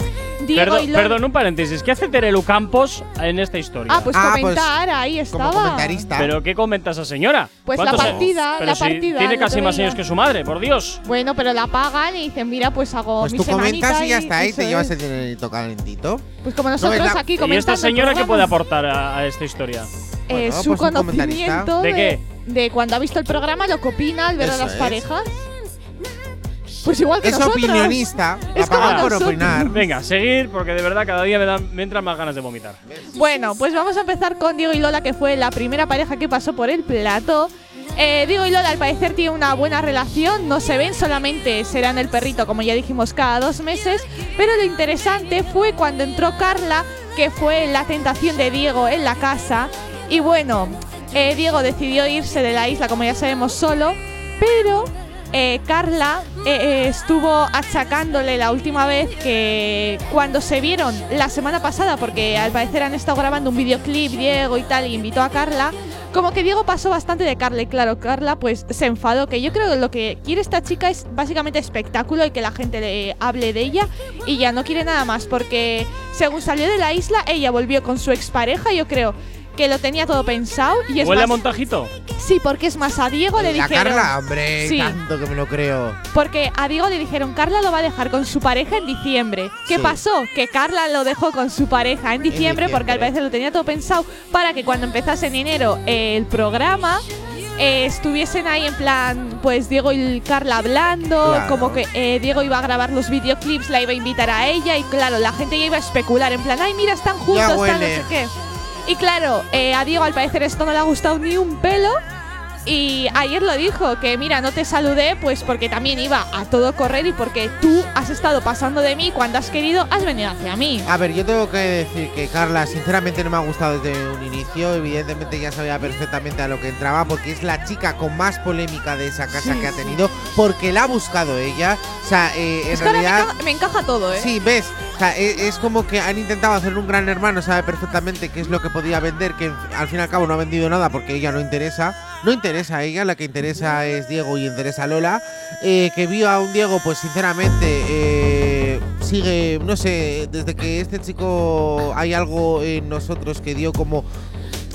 Diego 0.46 0.72
Perdón, 0.72 0.88
y 0.88 0.92
perdón, 0.92 1.24
un 1.24 1.32
paréntesis. 1.32 1.82
¿Qué 1.82 1.92
hace 1.92 2.08
Terelu 2.08 2.42
Campos 2.42 3.02
en 3.20 3.38
esta 3.38 3.58
historia? 3.58 3.92
Ah, 3.94 4.00
pues 4.02 4.16
Ah, 4.16 4.30
pues, 4.32 4.42
comentar, 4.42 4.90
ahí 4.90 5.18
estaba. 5.18 5.50
Como 5.50 5.60
comentarista. 5.62 6.18
¿Pero 6.18 6.42
qué 6.42 6.54
comenta 6.54 6.90
esa 6.92 7.04
señora? 7.04 7.48
Pues 7.64 7.78
la 7.78 7.92
partida, 7.92 8.54
Pero 8.58 8.66
la 8.70 8.74
si 8.74 8.80
partida, 8.80 9.18
Tiene 9.18 9.38
casi 9.38 9.60
más 9.60 9.78
años 9.78 9.94
que 9.94 10.04
su 10.04 10.14
madre, 10.14 10.44
por 10.44 10.60
Dios. 10.60 11.00
Bueno, 11.06 11.34
pero 11.34 11.52
la 11.52 11.66
pagan 11.66 12.16
y 12.16 12.24
dicen, 12.24 12.48
mira, 12.50 12.70
pues 12.72 12.94
hago 12.94 13.20
Pues 13.20 13.32
mi 13.32 13.38
tú 13.38 13.44
comentas 13.44 14.02
y 14.02 14.08
ya 14.08 14.18
está, 14.18 14.44
y 14.46 14.52
te 14.52 14.66
llevas 14.66 14.90
el 14.90 14.98
dinerito 14.98 15.50
calentito. 15.50 16.20
Pues 16.42 16.54
como 16.54 16.70
nosotros 16.70 16.98
No, 17.14 17.20
aquí 17.20 17.34
¿Y 17.34 17.38
comentando. 17.38 17.72
esta 17.74 17.76
señora 17.88 18.14
qué 18.14 18.24
puede 18.24 18.42
aportar 18.42 18.84
a, 18.86 19.18
a 19.18 19.26
esta 19.26 19.44
historia? 19.44 19.84
eh, 20.28 20.48
Bueno, 20.50 20.62
su 20.62 20.68
pues 20.76 20.80
conocimiento 20.80 21.82
¿De 21.82 21.92
qué? 21.94 22.20
de 22.46 22.70
cuando 22.70 22.96
ha 22.96 22.98
visto 22.98 23.18
el 23.20 23.24
programa, 23.24 23.66
lo 23.68 23.80
que 23.80 23.88
opina 23.88 24.28
al 24.28 24.36
ver 24.36 24.50
a 24.50 24.56
las 24.56 24.72
es. 24.72 24.78
parejas. 24.78 25.22
Pues 26.84 27.00
igual 27.00 27.20
que 27.22 27.28
Es 27.28 27.38
nosotros. 27.38 27.62
opinionista. 27.64 28.38
Es 28.54 28.68
como 28.68 28.82
por 28.82 28.92
nosotros. 28.94 29.22
opinar. 29.22 29.68
Venga, 29.68 30.02
seguir, 30.02 30.48
porque 30.50 30.72
de 30.72 30.82
verdad 30.82 31.06
cada 31.06 31.22
día 31.22 31.38
me, 31.38 31.44
dan, 31.46 31.74
me 31.74 31.82
entran 31.84 32.02
más 32.04 32.18
ganas 32.18 32.34
de 32.34 32.40
vomitar. 32.40 32.74
Bueno, 33.14 33.54
pues 33.54 33.72
vamos 33.74 33.96
a 33.96 34.00
empezar 34.00 34.36
con 34.38 34.56
Diego 34.56 34.72
y 34.72 34.78
Lola, 34.78 35.00
que 35.02 35.14
fue 35.14 35.36
la 35.36 35.50
primera 35.50 35.86
pareja 35.86 36.16
que 36.16 36.28
pasó 36.28 36.54
por 36.54 36.70
el 36.70 36.82
plato. 36.82 37.48
Eh, 37.98 38.24
Diego 38.26 38.46
y 38.46 38.50
Lola 38.50 38.70
al 38.70 38.78
parecer 38.78 39.14
tienen 39.14 39.34
una 39.34 39.52
buena 39.54 39.82
relación, 39.82 40.48
no 40.48 40.60
se 40.60 40.78
ven 40.78 40.94
solamente, 40.94 41.62
serán 41.64 41.98
el 41.98 42.08
perrito, 42.08 42.46
como 42.46 42.62
ya 42.62 42.74
dijimos, 42.74 43.12
cada 43.12 43.38
dos 43.40 43.60
meses. 43.60 44.02
Pero 44.36 44.56
lo 44.56 44.64
interesante 44.64 45.42
fue 45.44 45.74
cuando 45.74 46.02
entró 46.02 46.36
Carla, 46.38 46.84
que 47.16 47.30
fue 47.30 47.66
la 47.66 47.84
tentación 47.84 48.36
de 48.38 48.50
Diego 48.50 48.88
en 48.88 49.04
la 49.04 49.14
casa. 49.16 49.68
Y 50.08 50.20
bueno, 50.20 50.68
eh, 51.12 51.34
Diego 51.36 51.62
decidió 51.62 52.06
irse 52.06 52.42
de 52.42 52.52
la 52.54 52.68
isla, 52.68 52.88
como 52.88 53.04
ya 53.04 53.14
sabemos, 53.14 53.52
solo. 53.52 53.94
Pero 54.40 54.84
eh, 55.32 55.60
Carla 55.66 56.22
eh, 56.44 56.50
eh, 56.60 56.88
estuvo 56.88 57.30
achacándole 57.30 58.36
la 58.36 58.52
última 58.52 58.86
vez 58.86 59.08
que 59.16 59.98
cuando 60.12 60.40
se 60.40 60.60
vieron 60.60 60.94
la 61.10 61.28
semana 61.28 61.62
pasada, 61.62 61.96
porque 61.96 62.36
al 62.36 62.52
parecer 62.52 62.82
han 62.82 62.94
estado 62.94 63.16
grabando 63.16 63.50
un 63.50 63.56
videoclip 63.56 64.12
Diego 64.12 64.58
y 64.58 64.62
tal, 64.62 64.86
y 64.86 64.94
invitó 64.94 65.22
a 65.22 65.30
Carla, 65.30 65.72
como 66.12 66.32
que 66.32 66.42
Diego 66.42 66.64
pasó 66.64 66.90
bastante 66.90 67.24
de 67.24 67.36
Carla 67.36 67.62
y 67.62 67.66
claro, 67.66 67.98
Carla 67.98 68.38
pues 68.38 68.66
se 68.68 68.86
enfadó, 68.86 69.26
que 69.26 69.40
yo 69.40 69.52
creo 69.52 69.70
que 69.70 69.76
lo 69.76 69.90
que 69.90 70.18
quiere 70.22 70.42
esta 70.42 70.62
chica 70.62 70.90
es 70.90 71.06
básicamente 71.14 71.58
espectáculo 71.58 72.26
y 72.26 72.30
que 72.30 72.42
la 72.42 72.50
gente 72.50 72.80
le 72.80 73.16
hable 73.18 73.52
de 73.52 73.60
ella 73.62 73.88
y 74.26 74.36
ya 74.36 74.52
no 74.52 74.64
quiere 74.64 74.84
nada 74.84 75.04
más, 75.04 75.26
porque 75.26 75.86
según 76.12 76.42
salió 76.42 76.68
de 76.68 76.76
la 76.76 76.92
isla, 76.92 77.24
ella 77.26 77.50
volvió 77.50 77.82
con 77.82 77.98
su 77.98 78.10
expareja, 78.10 78.72
yo 78.72 78.86
creo 78.86 79.14
que 79.56 79.68
lo 79.68 79.78
tenía 79.78 80.06
todo 80.06 80.24
pensado 80.24 80.76
y 80.88 81.00
es 81.00 81.08
¿Huele 81.08 81.22
a 81.22 81.26
más, 81.26 81.36
montajito? 81.38 81.88
Sí, 82.18 82.40
porque 82.42 82.66
es 82.68 82.76
más, 82.76 82.98
a 82.98 83.10
Diego 83.10 83.40
le 83.42 83.52
La 83.52 83.66
dijeron... 83.68 83.92
Carla, 83.94 84.18
hombre, 84.18 84.68
Sí. 84.68 84.78
tanto 84.78 85.18
que 85.18 85.26
me 85.26 85.34
lo 85.34 85.46
creo. 85.46 85.94
Porque 86.14 86.50
a 86.56 86.68
Diego 86.68 86.88
le 86.88 86.98
dijeron, 86.98 87.32
Carla 87.34 87.60
lo 87.62 87.72
va 87.72 87.78
a 87.78 87.82
dejar 87.82 88.10
con 88.10 88.24
su 88.26 88.40
pareja 88.40 88.76
en 88.78 88.86
diciembre. 88.86 89.50
¿Qué 89.68 89.76
Sí. 89.76 89.82
pasó? 89.82 90.10
Que 90.34 90.48
Carla 90.48 90.88
lo 90.88 91.04
dejó 91.04 91.32
con 91.32 91.50
su 91.50 91.66
pareja 91.66 92.14
en 92.14 92.22
diciembre, 92.22 92.68
porque 92.68 92.92
al 92.92 92.98
diciembre. 92.98 92.98
parecer 93.00 93.22
lo 93.24 93.30
tenía 93.30 93.52
todo 93.52 93.64
pensado 93.64 94.04
para 94.30 94.52
que 94.54 94.64
cuando 94.64 94.86
empezase 94.86 95.26
en 95.26 95.34
enero 95.36 95.78
eh, 95.86 96.16
el 96.16 96.24
programa 96.26 97.00
eh, 97.58 97.84
estuviesen 97.84 98.46
ahí 98.46 98.66
en 98.66 98.74
plan, 98.74 99.38
pues 99.42 99.68
Diego 99.68 99.92
y 99.92 100.20
Carla 100.22 100.56
hablando, 100.58 101.32
Claro. 101.32 101.48
como 101.48 101.72
que 101.72 101.86
eh, 101.92 102.18
Diego 102.20 102.42
iba 102.42 102.58
a 102.58 102.62
grabar 102.62 102.90
los 102.90 103.10
videoclips, 103.10 103.68
la 103.68 103.82
iba 103.82 103.90
a 103.90 103.94
invitar 103.94 104.30
a 104.30 104.48
ella 104.48 104.78
y 104.78 104.82
claro, 104.84 105.18
la 105.18 105.32
gente 105.32 105.58
ya 105.58 105.66
iba 105.66 105.76
a 105.76 105.80
especular 105.80 106.32
en 106.32 106.40
plan, 106.42 106.58
ay 106.62 106.72
mira, 106.74 106.94
están 106.94 107.18
juntos, 107.18 107.44
tal, 107.46 107.54
no 107.56 107.60
huele. 107.60 107.96
sé 107.96 108.02
qué. 108.08 108.26
Y 108.86 108.96
claro, 108.96 109.44
eh, 109.52 109.74
a 109.74 109.84
Diego 109.84 110.04
al 110.04 110.12
parecer 110.12 110.42
esto 110.42 110.64
no 110.64 110.72
le 110.72 110.78
ha 110.78 110.82
gustado 110.82 111.18
ni 111.18 111.36
un 111.36 111.56
pelo. 111.56 111.90
Y 112.64 113.08
ayer 113.14 113.42
lo 113.42 113.56
dijo, 113.56 113.98
que 113.98 114.16
mira, 114.16 114.40
no 114.40 114.52
te 114.52 114.64
saludé 114.64 115.16
pues 115.20 115.42
porque 115.42 115.68
también 115.68 115.98
iba 115.98 116.24
a 116.32 116.44
todo 116.44 116.74
correr 116.76 117.06
y 117.06 117.12
porque 117.12 117.50
tú 117.60 117.84
has 117.96 118.08
estado 118.08 118.40
pasando 118.40 118.80
de 118.80 118.94
mí 118.94 119.10
cuando 119.12 119.38
has 119.38 119.50
querido, 119.50 119.88
has 119.90 120.04
venido 120.04 120.30
hacia 120.30 120.54
mí. 120.54 120.80
A 120.88 120.96
ver, 120.96 121.12
yo 121.12 121.26
tengo 121.26 121.50
que 121.50 121.56
decir 121.58 122.08
que 122.14 122.28
Carla, 122.28 122.66
sinceramente 122.66 123.24
no 123.24 123.30
me 123.30 123.36
ha 123.36 123.40
gustado 123.40 123.80
desde 123.80 124.08
un 124.10 124.22
inicio. 124.22 124.74
Evidentemente 124.74 125.40
ya 125.40 125.50
sabía 125.50 125.76
perfectamente 125.80 126.40
a 126.42 126.46
lo 126.48 126.60
que 126.60 126.68
entraba, 126.68 127.04
porque 127.04 127.32
es 127.32 127.42
la 127.42 127.64
chica 127.64 127.96
con 127.96 128.16
más 128.16 128.38
polémica 128.38 128.96
de 128.96 129.08
esa 129.08 129.26
casa 129.26 129.54
Sí. 129.54 129.60
que 129.60 129.66
ha 129.66 129.72
tenido, 129.72 130.08
porque 130.36 130.72
la 130.72 130.84
ha 130.84 130.86
buscado 130.86 131.36
ella. 131.38 131.76
O 132.04 132.08
sea, 132.08 132.30
eh, 132.36 132.62
en 132.66 132.72
Es 132.72 132.80
que 132.80 132.86
ahora 132.86 132.98
me 132.98 133.04
realidad. 133.04 133.24
encaja, 133.28 133.42
me 133.42 133.50
encaja 133.50 133.82
todo, 133.82 134.12
¿eh? 134.12 134.20
Sí, 134.22 134.38
ves, 134.38 134.66
o 134.94 134.98
sea, 134.98 135.16
e- 135.16 135.48
es, 135.48 135.56
como 135.58 135.84
que 135.86 136.00
han 136.00 136.16
intentado 136.16 136.54
hacer 136.54 136.76
un 136.78 136.86
gran 136.86 137.08
hermano, 137.08 137.42
sabe 137.42 137.64
perfectamente 137.64 138.28
qué 138.28 138.40
es 138.40 138.48
lo 138.48 138.60
que 138.62 138.70
podía 138.70 139.00
vender, 139.00 139.34
que 139.34 139.50
al 139.76 139.88
fin 139.88 139.98
y 139.98 140.02
al 140.02 140.08
cabo 140.08 140.28
no 140.28 140.34
ha 140.34 140.36
vendido 140.36 140.68
nada 140.70 140.90
porque 140.90 141.14
ella 141.16 141.32
no 141.32 141.40
interesa. 141.40 141.94
No 142.24 142.32
interesa 142.32 142.78
a 142.78 142.84
ella, 142.84 143.04
la 143.04 143.16
que 143.16 143.24
interesa 143.24 143.84
es 143.86 144.08
Diego 144.08 144.38
y 144.38 144.46
interesa 144.46 144.84
a 144.84 144.86
Lola. 144.86 145.22
eh, 145.62 145.90
que 145.94 146.06
vio 146.06 146.28
a 146.28 146.40
un 146.40 146.52
Diego, 146.52 146.80
pues 146.82 146.98
sinceramente, 146.98 147.82
eh, 147.88 148.80
sigue, 149.00 149.60
no 149.64 149.76
sé, 149.76 150.28
desde 150.30 150.54
que 150.54 150.80
este 150.80 151.00
chico 151.00 151.92
hay 151.94 152.14
algo 152.14 152.62
en 152.62 152.88
nosotros 152.88 153.40
que 153.40 153.54
dio 153.54 153.72
como 153.72 154.04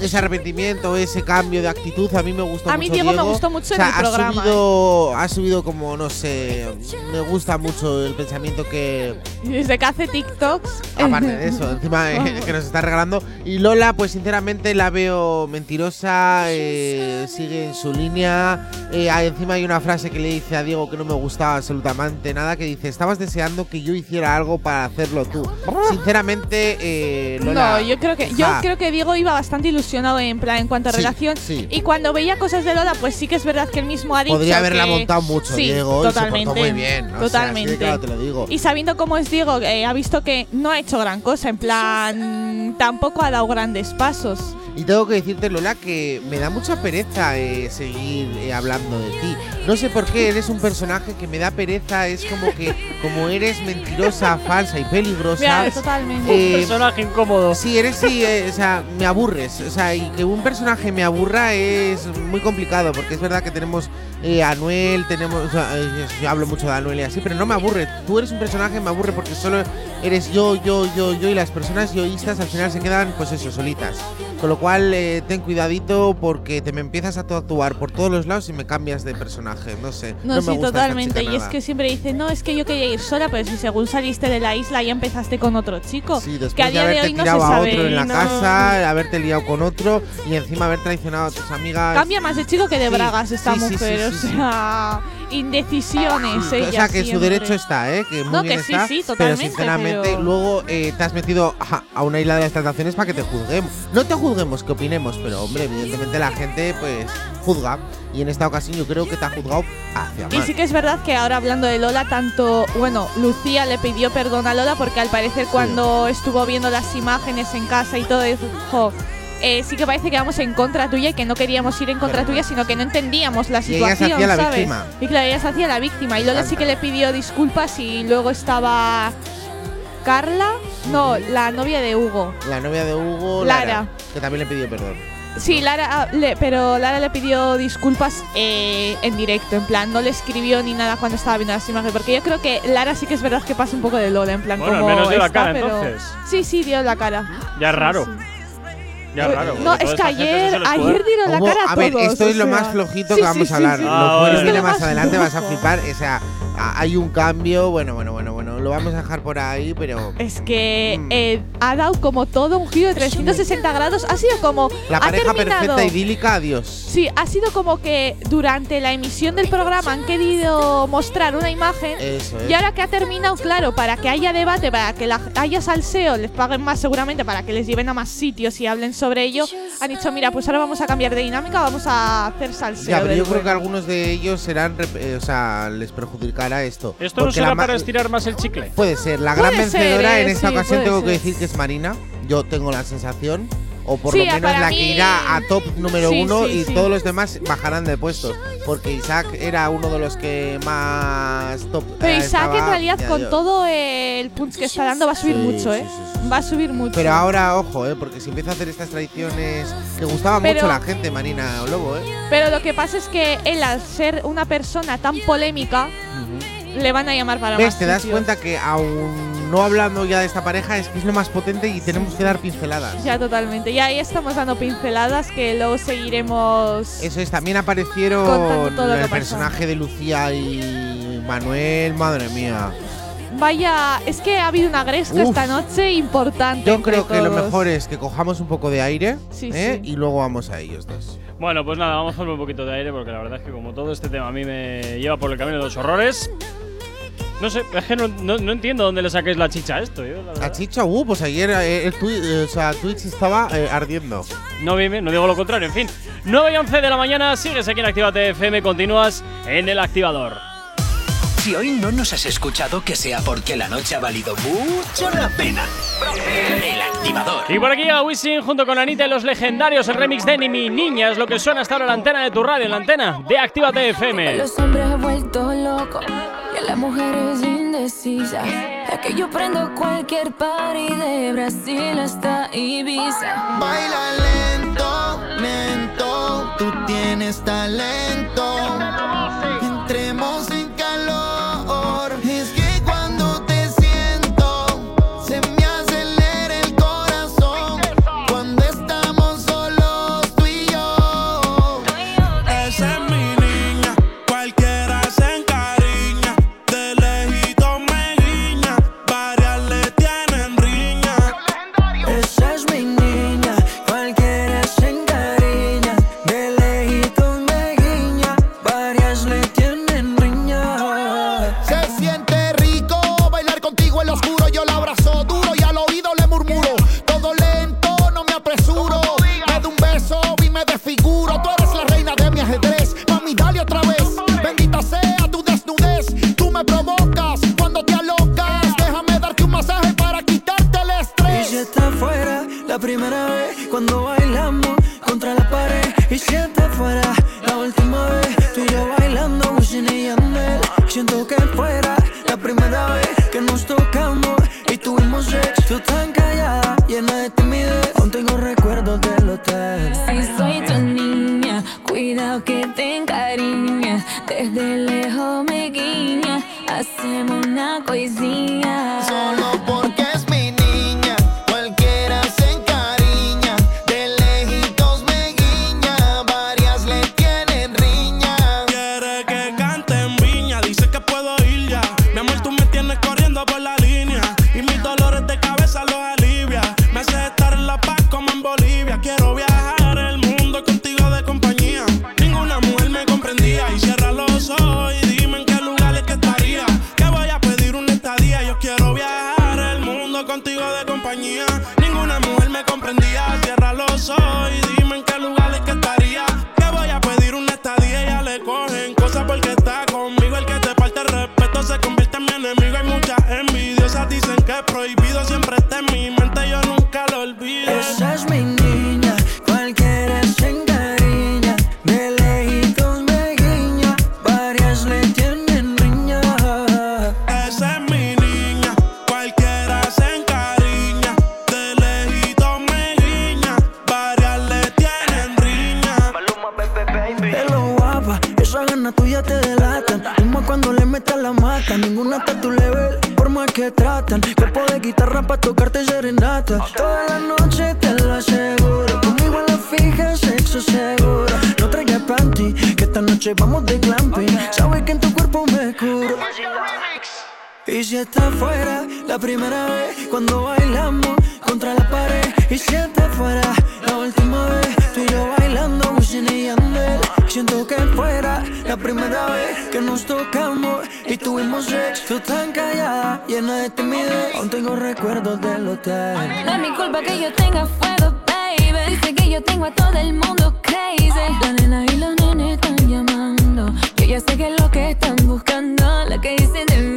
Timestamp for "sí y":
31.38-31.81, 196.45-196.63, 239.84-239.95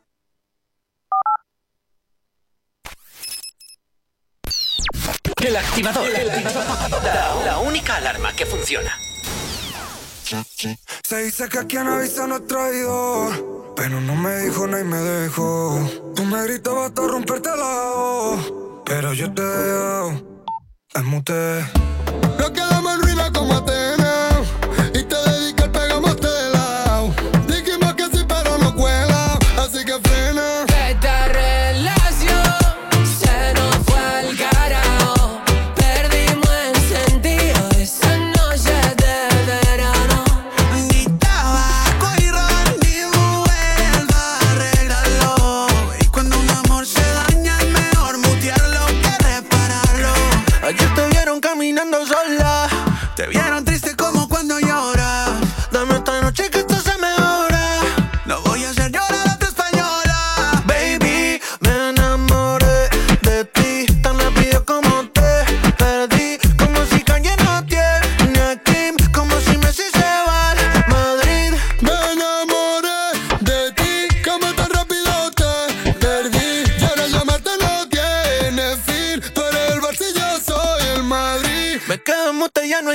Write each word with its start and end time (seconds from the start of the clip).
El 5.41 5.55
activador. 5.55 6.07
La, 7.03 7.35
la 7.45 7.57
única 7.59 7.95
alarma 7.95 8.31
que 8.33 8.45
funciona. 8.45 8.95
Se 11.03 11.23
dice 11.23 11.49
que 11.49 11.65
quien 11.67 11.87
avisa 11.87 12.27
no 12.27 12.37
es 12.37 12.47
traidor. 12.47 13.73
Pero 13.75 13.99
no 13.99 14.15
me 14.15 14.37
dijo 14.37 14.67
ni 14.67 14.83
me 14.83 14.97
dejó. 14.97 15.79
Tú 16.15 16.23
me 16.25 16.43
gritabas 16.43 16.89
hasta 16.89 17.01
romperte 17.07 17.49
la 17.49 17.91
voz. 17.95 18.53
Pero 18.85 19.13
yo 19.13 19.33
te 19.33 19.41
he 19.41 19.45
dejado. 19.45 20.23
No 22.37 22.53
quedamos 22.53 22.93
en 22.93 23.01
ruina 23.01 23.31
como. 23.33 23.51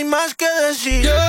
Más 0.06 0.34
que 0.34 0.46
decir. 0.66 1.02
Que 1.02 1.25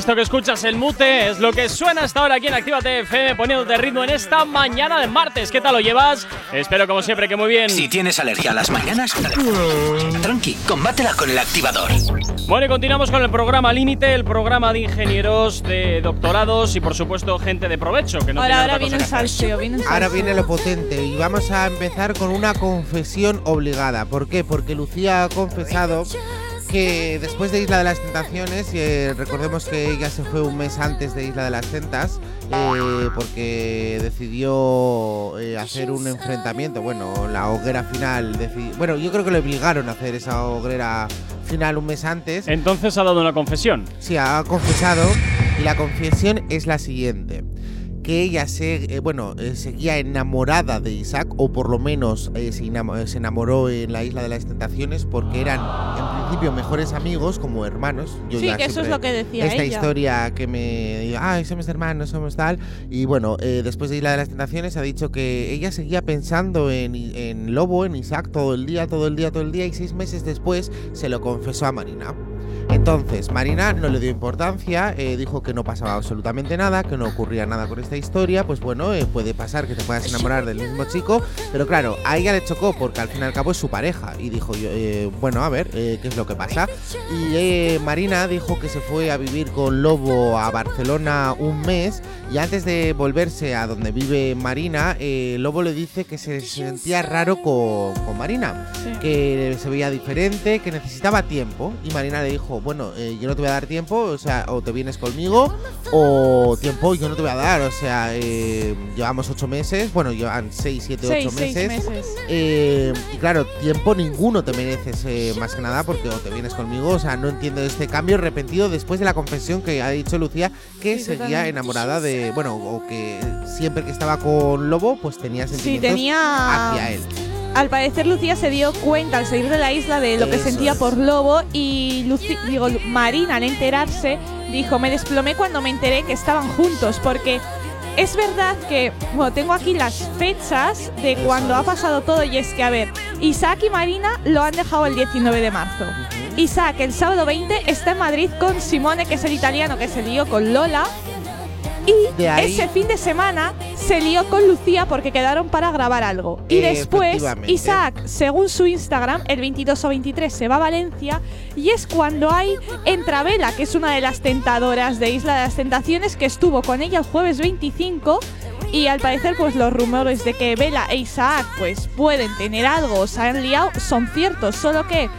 Esto 0.00 0.14
que 0.14 0.22
escuchas, 0.22 0.64
el 0.64 0.76
mute, 0.76 1.28
es 1.28 1.40
lo 1.40 1.52
que 1.52 1.68
suena 1.68 2.04
hasta 2.04 2.20
ahora 2.20 2.36
aquí 2.36 2.46
en 2.46 2.54
Actívate 2.54 3.00
FM, 3.00 3.34
poniéndote 3.36 3.76
ritmo 3.76 4.02
en 4.02 4.08
esta 4.08 4.46
mañana 4.46 4.98
de 4.98 5.06
martes. 5.06 5.50
¿Qué 5.50 5.60
tal 5.60 5.74
lo 5.74 5.80
llevas? 5.80 6.26
Espero, 6.54 6.86
como 6.86 7.02
siempre, 7.02 7.28
que 7.28 7.36
muy 7.36 7.48
bien. 7.50 7.68
Si 7.68 7.86
tienes 7.86 8.18
alergia 8.18 8.52
a 8.52 8.54
las 8.54 8.70
mañanas, 8.70 9.12
tranqui, 10.22 10.54
combátela 10.66 11.12
con 11.12 11.28
el 11.28 11.38
activador. 11.38 11.90
Bueno, 12.48 12.64
y 12.64 12.68
continuamos 12.70 13.10
con 13.10 13.20
el 13.22 13.28
programa 13.28 13.74
Límite, 13.74 14.14
el 14.14 14.24
programa 14.24 14.72
de 14.72 14.80
ingenieros, 14.80 15.62
de 15.64 16.00
doctorados 16.00 16.74
y, 16.76 16.80
por 16.80 16.94
supuesto, 16.94 17.38
gente 17.38 17.68
de 17.68 17.76
provecho. 17.76 18.20
Que 18.20 18.32
no 18.32 18.40
Ahora, 18.40 18.62
ahora 18.62 18.78
viene 18.78 18.96
el 18.96 19.04
salseo, 19.04 19.58
viene 19.58 19.76
el 19.76 19.82
Ahora 19.82 20.06
salseo. 20.06 20.14
viene 20.14 20.32
lo 20.34 20.46
potente 20.46 21.04
y 21.04 21.16
vamos 21.16 21.50
a 21.50 21.66
empezar 21.66 22.14
con 22.14 22.30
una 22.30 22.54
confesión 22.54 23.42
obligada. 23.44 24.06
¿Por 24.06 24.30
qué? 24.30 24.44
Porque 24.44 24.74
Lucía 24.74 25.24
ha 25.24 25.28
confesado 25.28 26.06
que 26.70 27.18
después 27.20 27.50
de 27.50 27.62
Isla 27.62 27.78
de 27.78 27.84
las 27.84 28.00
Tentaciones, 28.00 28.70
eh, 28.74 29.14
recordemos 29.16 29.66
que 29.66 29.90
ella 29.90 30.08
se 30.08 30.22
fue 30.22 30.40
un 30.40 30.56
mes 30.56 30.78
antes 30.78 31.14
de 31.14 31.24
Isla 31.24 31.44
de 31.44 31.50
las 31.50 31.66
Tentas, 31.66 32.20
eh, 32.52 33.08
porque 33.14 33.98
decidió 34.00 35.38
eh, 35.40 35.58
hacer 35.58 35.90
un 35.90 36.06
enfrentamiento, 36.06 36.80
bueno, 36.80 37.28
la 37.28 37.50
hoguera 37.50 37.82
final, 37.84 38.36
bueno, 38.78 38.96
yo 38.96 39.10
creo 39.10 39.24
que 39.24 39.32
le 39.32 39.40
obligaron 39.40 39.88
a 39.88 39.92
hacer 39.92 40.14
esa 40.14 40.46
hoguera 40.46 41.08
final 41.44 41.76
un 41.76 41.86
mes 41.86 42.04
antes. 42.04 42.46
Entonces 42.46 42.96
ha 42.98 43.04
dado 43.04 43.20
una 43.20 43.32
confesión. 43.32 43.84
Sí, 43.98 44.16
ha 44.16 44.42
confesado 44.46 45.02
y 45.58 45.64
la 45.64 45.76
confesión 45.76 46.44
es 46.50 46.66
la 46.66 46.78
siguiente. 46.78 47.42
Que 48.10 48.22
ella 48.22 48.48
se, 48.48 48.92
eh, 48.92 48.98
bueno, 48.98 49.36
eh, 49.38 49.54
seguía 49.54 49.96
enamorada 49.98 50.80
de 50.80 50.90
Isaac, 50.90 51.28
o 51.36 51.52
por 51.52 51.70
lo 51.70 51.78
menos 51.78 52.32
eh, 52.34 52.50
se, 52.50 52.64
enamo- 52.64 53.06
se 53.06 53.18
enamoró 53.18 53.70
en 53.70 53.92
la 53.92 54.02
Isla 54.02 54.20
de 54.24 54.28
las 54.28 54.46
Tentaciones, 54.46 55.04
porque 55.04 55.40
eran 55.40 55.60
en 55.60 56.18
principio 56.26 56.50
mejores 56.50 56.92
amigos, 56.92 57.38
como 57.38 57.64
hermanos. 57.64 58.18
Yo 58.28 58.40
Sí, 58.40 58.50
que 58.56 58.64
eso 58.64 58.80
es 58.80 58.88
lo 58.88 58.98
que 59.00 59.12
decía 59.12 59.46
Esta 59.46 59.62
ella. 59.62 59.76
historia 59.76 60.34
que 60.34 60.48
me 60.48 61.14
ay, 61.20 61.44
somos 61.44 61.68
hermanos, 61.68 62.10
somos 62.10 62.34
tal. 62.34 62.58
Y 62.90 63.04
bueno, 63.04 63.36
después 63.36 63.90
de 63.90 63.98
Isla 63.98 64.10
de 64.10 64.16
las 64.16 64.28
Tentaciones 64.28 64.76
ha 64.76 64.82
dicho 64.82 65.12
que 65.12 65.52
ella 65.52 65.70
seguía 65.70 66.02
pensando 66.02 66.68
en, 66.72 66.96
en 66.96 67.54
Lobo, 67.54 67.84
en 67.86 67.94
Isaac, 67.94 68.30
todo 68.32 68.54
el 68.54 68.66
día, 68.66 68.88
todo 68.88 69.06
el 69.06 69.14
día, 69.14 69.30
todo 69.30 69.44
el 69.44 69.52
día, 69.52 69.66
y 69.66 69.72
seis 69.72 69.92
meses 69.92 70.24
después 70.24 70.72
se 70.94 71.08
lo 71.08 71.20
confesó 71.20 71.66
a 71.66 71.70
Marina. 71.70 72.12
Entonces, 72.72 73.30
Marina 73.30 73.72
no 73.72 73.88
le 73.88 73.98
dio 73.98 74.10
importancia, 74.10 74.94
eh, 74.96 75.16
dijo 75.16 75.42
que 75.42 75.52
no 75.52 75.64
pasaba 75.64 75.94
absolutamente 75.94 76.56
nada, 76.56 76.84
que 76.84 76.96
no 76.96 77.06
ocurría 77.06 77.44
nada 77.44 77.68
con 77.68 77.80
esta 77.80 77.96
historia. 77.96 78.46
Pues 78.46 78.60
bueno, 78.60 78.94
eh, 78.94 79.06
puede 79.06 79.34
pasar 79.34 79.66
que 79.66 79.74
te 79.74 79.82
puedas 79.82 80.06
enamorar 80.08 80.44
del 80.44 80.58
mismo 80.58 80.84
chico, 80.84 81.20
pero 81.52 81.66
claro, 81.66 81.96
a 82.04 82.16
ella 82.16 82.32
le 82.32 82.44
chocó 82.44 82.72
porque 82.72 83.00
al 83.00 83.08
fin 83.08 83.20
y 83.20 83.24
al 83.24 83.32
cabo 83.32 83.50
es 83.50 83.56
su 83.56 83.68
pareja. 83.68 84.14
Y 84.18 84.30
dijo, 84.30 84.54
yo, 84.54 84.68
eh, 84.70 85.10
bueno, 85.20 85.42
a 85.42 85.48
ver, 85.48 85.68
¿qué 85.68 86.00
es 86.02 86.16
lo 86.16 86.26
que 86.26 86.36
pasa? 86.36 86.68
Y 87.12 87.78
Marina 87.80 88.26
dijo 88.28 88.58
que 88.58 88.68
se 88.68 88.80
fue 88.80 89.10
a 89.10 89.16
vivir 89.16 89.50
con 89.50 89.82
Lobo 89.82 90.38
a 90.38 90.50
Barcelona 90.50 91.34
un 91.38 91.60
mes 91.62 92.02
y 92.32 92.38
antes 92.38 92.64
de 92.64 92.92
volverse 92.92 93.56
a 93.56 93.66
donde 93.66 93.90
vive 93.90 94.34
Marina, 94.36 94.96
Lobo 95.38 95.62
le 95.62 95.72
dice 95.74 96.04
que 96.04 96.18
se 96.18 96.40
sentía 96.40 97.02
raro 97.02 97.42
con, 97.42 97.94
con 97.94 98.16
Marina, 98.16 98.72
que 99.00 99.56
se 99.60 99.68
veía 99.68 99.90
diferente, 99.90 100.60
que 100.60 100.70
necesitaba 100.70 101.24
tiempo. 101.24 101.72
Y 101.84 101.92
Marina 101.92 102.22
le 102.22 102.30
dijo, 102.30 102.39
bueno, 102.48 102.92
eh, 102.96 103.16
yo 103.20 103.28
no 103.28 103.34
te 103.36 103.42
voy 103.42 103.48
a 103.48 103.52
dar 103.54 103.66
tiempo, 103.66 103.96
o 103.96 104.18
sea, 104.18 104.46
o 104.48 104.60
te 104.62 104.72
vienes 104.72 104.98
conmigo, 104.98 105.52
o 105.92 106.56
tiempo 106.60 106.94
yo 106.94 107.08
no 107.08 107.16
te 107.16 107.22
voy 107.22 107.30
a 107.30 107.34
dar. 107.36 107.60
O 107.62 107.70
sea, 107.70 108.10
eh, 108.14 108.74
llevamos 108.96 109.28
ocho 109.30 109.46
meses, 109.46 109.92
bueno, 109.92 110.12
llevan 110.12 110.48
seis, 110.52 110.84
siete, 110.86 111.06
Seis, 111.06 111.26
ocho 111.26 111.36
seis 111.38 111.54
meses. 111.68 112.06
Eh, 112.28 112.92
y 113.12 113.16
claro, 113.18 113.46
tiempo 113.60 113.94
ninguno 113.94 114.42
te 114.44 114.52
mereces 114.52 115.04
eh, 115.06 115.34
más 115.38 115.54
que 115.54 115.62
nada 115.62 115.82
porque 115.84 116.08
o 116.08 116.12
te 116.18 116.30
vienes 116.30 116.54
conmigo, 116.54 116.88
o 116.90 116.98
sea, 116.98 117.16
no 117.16 117.28
entiendo 117.28 117.60
este 117.62 117.86
cambio 117.86 118.16
repentido 118.18 118.68
después 118.68 118.98
de 119.00 119.06
la 119.06 119.14
confesión 119.14 119.62
que 119.62 119.82
ha 119.82 119.90
dicho 119.90 120.18
Lucía 120.18 120.50
que 120.80 120.98
Sí, 120.98 121.04
seguía 121.04 121.46
enamorada 121.48 122.00
de, 122.00 122.30
bueno, 122.32 122.56
o 122.56 122.86
que 122.88 123.20
siempre 123.56 123.84
que 123.84 123.90
estaba 123.90 124.18
con 124.18 124.70
Lobo 124.70 124.98
pues 125.00 125.18
tenía 125.18 125.46
Sí, 125.46 125.54
sentimientos 125.54 125.90
tenía. 125.90 126.70
hacia 126.72 126.90
él. 126.92 127.00
Al 127.54 127.68
parecer 127.68 128.06
Lucía 128.06 128.36
se 128.36 128.48
dio 128.50 128.72
cuenta 128.72 129.18
al 129.18 129.26
salir 129.26 129.48
de 129.48 129.58
la 129.58 129.72
isla 129.72 130.00
de 130.00 130.18
lo 130.18 130.28
que 130.30 130.36
Eso 130.36 130.44
sentía 130.44 130.72
es. 130.72 130.78
por 130.78 130.96
Lobo 130.96 131.42
y 131.52 132.04
Luci- 132.08 132.38
digo, 132.46 132.68
Marina 132.86 133.36
al 133.36 133.42
enterarse 133.42 134.18
dijo, 134.52 134.78
me 134.78 134.90
desplomé 134.90 135.34
cuando 135.34 135.60
me 135.60 135.70
enteré 135.70 136.02
que 136.04 136.12
estaban 136.12 136.48
juntos 136.50 137.00
porque 137.02 137.40
es 137.96 138.14
verdad 138.16 138.56
que, 138.68 138.92
bueno, 139.14 139.32
tengo 139.32 139.52
aquí 139.52 139.74
las 139.74 140.08
fechas 140.16 140.92
de 141.02 141.16
cuando 141.16 141.54
ha 141.56 141.62
pasado 141.64 142.00
todo 142.02 142.22
y 142.22 142.38
es 142.38 142.54
que, 142.54 142.62
a 142.62 142.70
ver, 142.70 142.88
Isaac 143.20 143.58
y 143.66 143.70
Marina 143.70 144.20
lo 144.24 144.42
han 144.42 144.52
dejado 144.54 144.86
el 144.86 144.94
19 144.94 145.40
de 145.40 145.50
marzo. 145.50 145.84
Isaac 146.36 146.76
el 146.78 146.92
sábado 146.92 147.26
20 147.26 147.64
está 147.70 147.90
en 147.92 147.98
Madrid 147.98 148.30
con 148.38 148.60
Simone, 148.60 149.06
que 149.06 149.14
es 149.14 149.24
el 149.24 149.32
italiano 149.32 149.76
que 149.76 149.88
se 149.88 150.02
lió 150.02 150.26
con 150.26 150.54
Lola. 150.54 150.84
Y 152.18 152.24
ahí- 152.24 152.52
ese 152.54 152.68
fin 152.68 152.86
de 152.88 152.96
semana 152.96 153.54
se 153.76 154.00
lió 154.00 154.24
con 154.28 154.46
Lucía 154.46 154.86
porque 154.86 155.10
quedaron 155.12 155.48
para 155.48 155.70
grabar 155.72 156.02
algo. 156.02 156.40
Y 156.48 156.56
después. 156.60 157.22
Isaac, 157.50 158.02
según 158.06 158.48
su 158.48 158.66
Instagram, 158.66 159.22
el 159.28 159.40
22 159.40 159.84
o 159.84 159.88
23 159.88 160.32
se 160.32 160.48
va 160.48 160.56
a 160.56 160.58
Valencia 160.58 161.20
y 161.56 161.70
es 161.70 161.86
cuando 161.86 162.30
hay 162.30 162.54
entra 162.84 163.22
Vela, 163.22 163.52
que 163.56 163.62
es 163.64 163.74
una 163.74 163.94
de 163.94 164.00
las 164.00 164.20
tentadoras 164.20 164.98
de 165.00 165.10
Isla 165.10 165.34
de 165.36 165.44
las 165.46 165.54
Tentaciones, 165.56 166.16
que 166.16 166.26
estuvo 166.26 166.62
con 166.62 166.82
ella 166.82 166.98
el 166.98 167.04
jueves 167.04 167.38
25. 167.38 168.20
Y 168.72 168.86
al 168.86 169.00
parecer, 169.00 169.34
pues 169.36 169.56
los 169.56 169.72
rumores 169.72 170.24
de 170.24 170.32
que 170.34 170.54
Vela 170.54 170.86
e 170.90 170.96
Isaac 170.96 171.44
pues 171.58 171.88
pueden 171.96 172.30
tener 172.38 172.66
algo, 172.66 173.00
o 173.00 173.06
se 173.08 173.20
han 173.20 173.42
liado, 173.42 173.70
son 173.80 174.06
ciertos. 174.14 174.54
Solo 174.54 174.86
que 174.86 175.10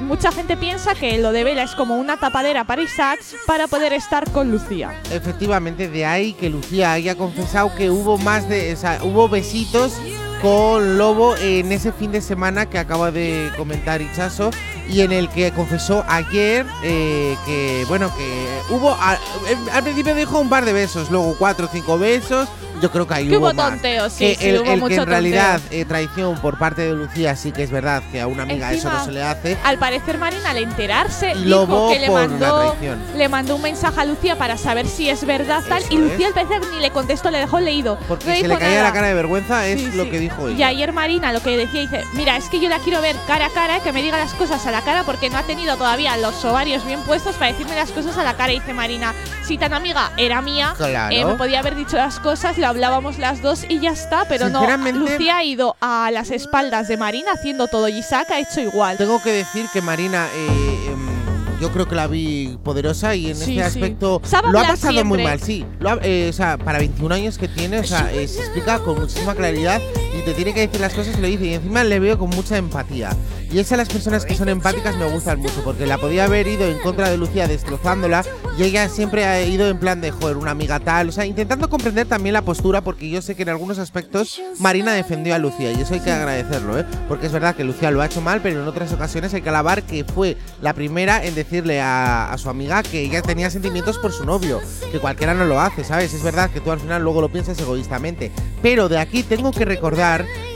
mucha 0.00 0.32
gente 0.32 0.56
piensa 0.56 0.94
que 0.94 1.18
lo 1.18 1.32
de 1.32 1.44
Vela 1.44 1.62
es 1.62 1.74
como 1.74 1.96
una 1.96 2.18
tapadera 2.18 2.64
para 2.64 2.82
Isaac 2.82 3.20
para 3.46 3.68
poder 3.68 3.92
estar 3.92 4.30
con 4.30 4.50
Lucía. 4.50 5.00
Efectivamente, 5.12 5.88
de 5.88 6.04
ahí 6.06 6.32
que 6.32 6.50
Lucía 6.50 6.92
haya 6.92 7.14
confesado 7.14 7.74
que 7.74 7.90
hubo 7.90 8.18
más 8.18 8.48
de, 8.48 8.76
hubo 9.02 9.28
besitos 9.28 9.94
con 10.42 10.96
Lobo 10.98 11.36
en 11.36 11.70
ese 11.72 11.92
fin 11.92 12.12
de 12.12 12.20
semana 12.20 12.66
que 12.66 12.78
acaba 12.78 13.10
de 13.10 13.50
comentar 13.56 14.00
Ichazo 14.00 14.50
y 14.88 15.02
en 15.02 15.12
el 15.12 15.28
que 15.28 15.52
confesó 15.52 16.04
ayer 16.08 16.66
eh, 16.82 17.36
que, 17.46 17.84
bueno, 17.88 18.12
que 18.16 18.46
hubo, 18.74 18.92
a- 18.92 19.18
em, 19.48 19.58
al 19.72 19.82
principio 19.82 20.14
dijo 20.14 20.38
un 20.40 20.48
par 20.48 20.64
de 20.64 20.72
besos, 20.72 21.10
luego 21.10 21.36
cuatro 21.38 21.66
o 21.66 21.68
cinco 21.72 21.98
besos, 21.98 22.48
yo 22.80 22.90
creo 22.90 23.06
que 23.06 23.12
ahí 23.14 23.28
Que 23.28 23.36
hubo, 23.36 23.46
hubo 23.48 23.54
más. 23.54 23.70
tonteo, 23.72 24.08
sí, 24.08 24.18
Que 24.28 24.34
sí, 24.36 24.48
el, 24.48 24.56
hubo 24.62 24.64
el 24.64 24.70
que 24.70 24.76
mucho 24.80 24.92
en 24.94 24.96
tonteo. 25.00 25.12
realidad 25.12 25.60
eh, 25.70 25.84
traición 25.84 26.40
por 26.40 26.56
parte 26.58 26.80
de 26.82 26.92
Lucía 26.94 27.36
sí 27.36 27.52
que 27.52 27.62
es 27.62 27.70
verdad 27.70 28.02
que 28.10 28.22
a 28.22 28.26
una 28.26 28.44
amiga 28.44 28.72
eso 28.72 28.88
no 28.88 28.94
Encima, 28.94 29.04
se 29.04 29.12
le 29.12 29.22
hace. 29.22 29.58
Al 29.64 29.78
parecer 29.78 30.16
Marina 30.16 30.48
al 30.50 30.56
enterarse 30.56 31.32
Y 31.32 31.44
dijo 31.44 31.48
Lobo 31.50 31.92
que 31.92 31.98
le 32.00 32.08
mandó, 32.10 32.74
le 33.16 33.28
mandó 33.28 33.56
un 33.56 33.62
mensaje 33.62 34.00
a 34.00 34.04
Lucía 34.06 34.38
para 34.38 34.56
saber 34.56 34.86
si 34.88 35.10
es 35.10 35.26
verdad 35.26 35.62
tal 35.68 35.82
Eso 35.82 35.92
y 35.92 35.98
Lucía 35.98 36.28
al 36.28 36.32
parecer 36.32 36.62
ni 36.74 36.80
le 36.80 36.90
contestó, 36.90 37.30
le 37.30 37.38
dejó 37.38 37.60
leído. 37.60 37.98
Porque 38.08 38.30
no 38.30 38.34
se 38.40 38.48
le 38.48 38.56
caía 38.56 38.76
nada. 38.76 38.82
la 38.88 38.92
cara 38.94 39.08
de 39.08 39.14
vergüenza, 39.14 39.66
es 39.66 39.78
Sí, 39.80 39.90
lo 39.94 40.04
sí. 40.04 40.10
que 40.10 40.18
dijo 40.18 40.29
Y 40.48 40.52
ella. 40.54 40.68
ayer 40.68 40.92
Marina 40.92 41.32
lo 41.32 41.42
que 41.42 41.56
decía 41.56 41.80
dice, 41.82 42.04
mira, 42.14 42.36
es 42.36 42.48
que 42.48 42.60
yo 42.60 42.68
la 42.68 42.78
quiero 42.78 43.00
ver 43.00 43.16
cara 43.26 43.46
a 43.46 43.50
cara, 43.50 43.80
que 43.80 43.92
me 43.92 44.02
diga 44.02 44.18
las 44.18 44.32
cosas 44.34 44.66
a 44.66 44.70
la 44.70 44.82
cara 44.82 45.04
porque 45.04 45.28
no 45.30 45.36
ha 45.38 45.42
tenido 45.42 45.76
todavía 45.76 46.16
los 46.16 46.44
ovarios 46.44 46.84
bien 46.86 47.00
puestos 47.02 47.36
para 47.36 47.52
decirme 47.52 47.74
las 47.76 47.90
cosas 47.90 48.16
a 48.18 48.24
la 48.24 48.34
cara. 48.34 48.52
Dice 48.52 48.72
Marina, 48.72 49.14
si 49.44 49.58
tan 49.58 49.72
amiga 49.74 50.12
era 50.16 50.40
mía, 50.42 50.74
Claro. 50.76 51.14
eh, 51.14 51.24
me 51.24 51.34
podía 51.34 51.58
haber 51.60 51.74
dicho 51.76 51.96
las 51.96 52.20
cosas, 52.20 52.56
lo 52.58 52.66
hablábamos 52.68 53.18
las 53.18 53.42
dos 53.42 53.64
y 53.68 53.80
ya 53.80 53.90
está. 53.90 54.24
Pero 54.28 54.48
no, 54.48 54.64
Lucía 54.92 55.38
ha 55.38 55.44
ido 55.44 55.76
a 55.80 56.10
las 56.12 56.30
espaldas 56.30 56.88
de 56.88 56.96
Marina 56.96 57.32
haciendo 57.32 57.66
todo 57.68 57.88
y 57.88 57.98
Isaac 57.98 58.28
ha 58.30 58.38
hecho 58.40 58.60
igual. 58.60 58.96
Tengo 58.96 59.22
que 59.22 59.32
decir 59.32 59.66
que 59.72 59.82
Marina, 59.82 60.26
eh, 60.34 60.86
em, 60.92 61.10
yo 61.60 61.70
creo 61.72 61.86
que 61.88 61.94
la 61.94 62.06
vi 62.06 62.58
poderosa 62.64 63.14
y 63.14 63.30
en 63.30 63.36
Sí, 63.36 63.58
este 63.58 63.62
aspecto 63.62 64.22
lo 64.50 64.58
ha 64.60 64.66
pasado 64.66 65.04
muy 65.04 65.22
mal, 65.22 65.40
sí. 65.40 65.64
Lo 65.78 65.90
ha- 65.90 65.98
eh, 66.02 66.28
o 66.30 66.32
sea, 66.32 66.56
para 66.58 66.78
21 66.78 67.14
años 67.14 67.36
que 67.38 67.48
tiene, 67.48 67.80
o 67.80 67.84
sea, 67.84 68.10
eh, 68.12 68.26
se 68.28 68.40
explica 68.40 68.78
con 68.78 68.98
muchísima 69.00 69.34
claridad 69.34 69.80
y 70.20 70.22
te 70.22 70.34
tiene 70.34 70.52
que 70.52 70.60
decir 70.60 70.80
las 70.80 70.92
cosas 70.92 71.18
lo 71.18 71.26
dice. 71.26 71.46
Y 71.46 71.54
encima 71.54 71.82
le 71.82 71.98
veo 71.98 72.18
con 72.18 72.30
mucha 72.30 72.56
empatía. 72.56 73.10
Y 73.50 73.58
esas 73.58 73.78
las 73.78 73.88
personas 73.88 74.24
que 74.24 74.34
son 74.34 74.48
empáticas 74.48 74.96
me 74.96 75.10
gustan 75.10 75.40
mucho 75.40 75.62
porque 75.64 75.86
la 75.86 75.98
podía 75.98 76.24
haber 76.24 76.46
ido 76.46 76.66
en 76.66 76.78
contra 76.78 77.10
de 77.10 77.16
Lucía 77.16 77.48
destrozándola 77.48 78.24
y 78.56 78.62
ella 78.62 78.88
siempre 78.88 79.24
ha 79.24 79.42
ido 79.42 79.68
en 79.68 79.78
plan 79.78 80.00
de, 80.00 80.12
joder, 80.12 80.36
una 80.36 80.52
amiga 80.52 80.78
tal, 80.78 81.08
o 81.08 81.12
sea, 81.12 81.26
intentando 81.26 81.68
comprender 81.68 82.06
también 82.06 82.34
la 82.34 82.42
postura 82.42 82.82
porque 82.82 83.10
yo 83.10 83.22
sé 83.22 83.34
que 83.34 83.42
en 83.42 83.48
algunos 83.48 83.78
aspectos 83.78 84.40
Marina 84.60 84.92
defendió 84.92 85.34
a 85.34 85.38
Lucía 85.38 85.72
y 85.72 85.80
eso 85.80 85.94
hay 85.94 86.00
que 86.00 86.12
agradecerlo, 86.12 86.78
¿eh? 86.78 86.84
Porque 87.08 87.26
es 87.26 87.32
verdad 87.32 87.56
que 87.56 87.64
Lucía 87.64 87.90
lo 87.90 88.02
ha 88.02 88.06
hecho 88.06 88.20
mal, 88.20 88.40
pero 88.40 88.62
en 88.62 88.68
otras 88.68 88.92
ocasiones 88.92 89.34
hay 89.34 89.42
que 89.42 89.48
alabar 89.48 89.82
que 89.82 90.04
fue 90.04 90.36
la 90.60 90.74
primera 90.74 91.24
en 91.24 91.34
decirle 91.34 91.80
a, 91.80 92.32
a 92.32 92.38
su 92.38 92.50
amiga 92.50 92.84
que 92.84 93.00
ella 93.00 93.22
tenía 93.22 93.50
sentimientos 93.50 93.98
por 93.98 94.12
su 94.12 94.24
novio, 94.24 94.60
que 94.92 95.00
cualquiera 95.00 95.34
no 95.34 95.44
lo 95.44 95.60
hace, 95.60 95.82
¿sabes? 95.82 96.14
Es 96.14 96.22
verdad 96.22 96.50
que 96.50 96.60
tú 96.60 96.70
al 96.70 96.78
final 96.78 97.02
luego 97.02 97.20
lo 97.20 97.30
piensas 97.30 97.58
egoístamente, 97.58 98.30
pero 98.62 98.88
de 98.88 98.98
aquí 98.98 99.24
tengo 99.24 99.50
que 99.50 99.64
recordar 99.64 100.09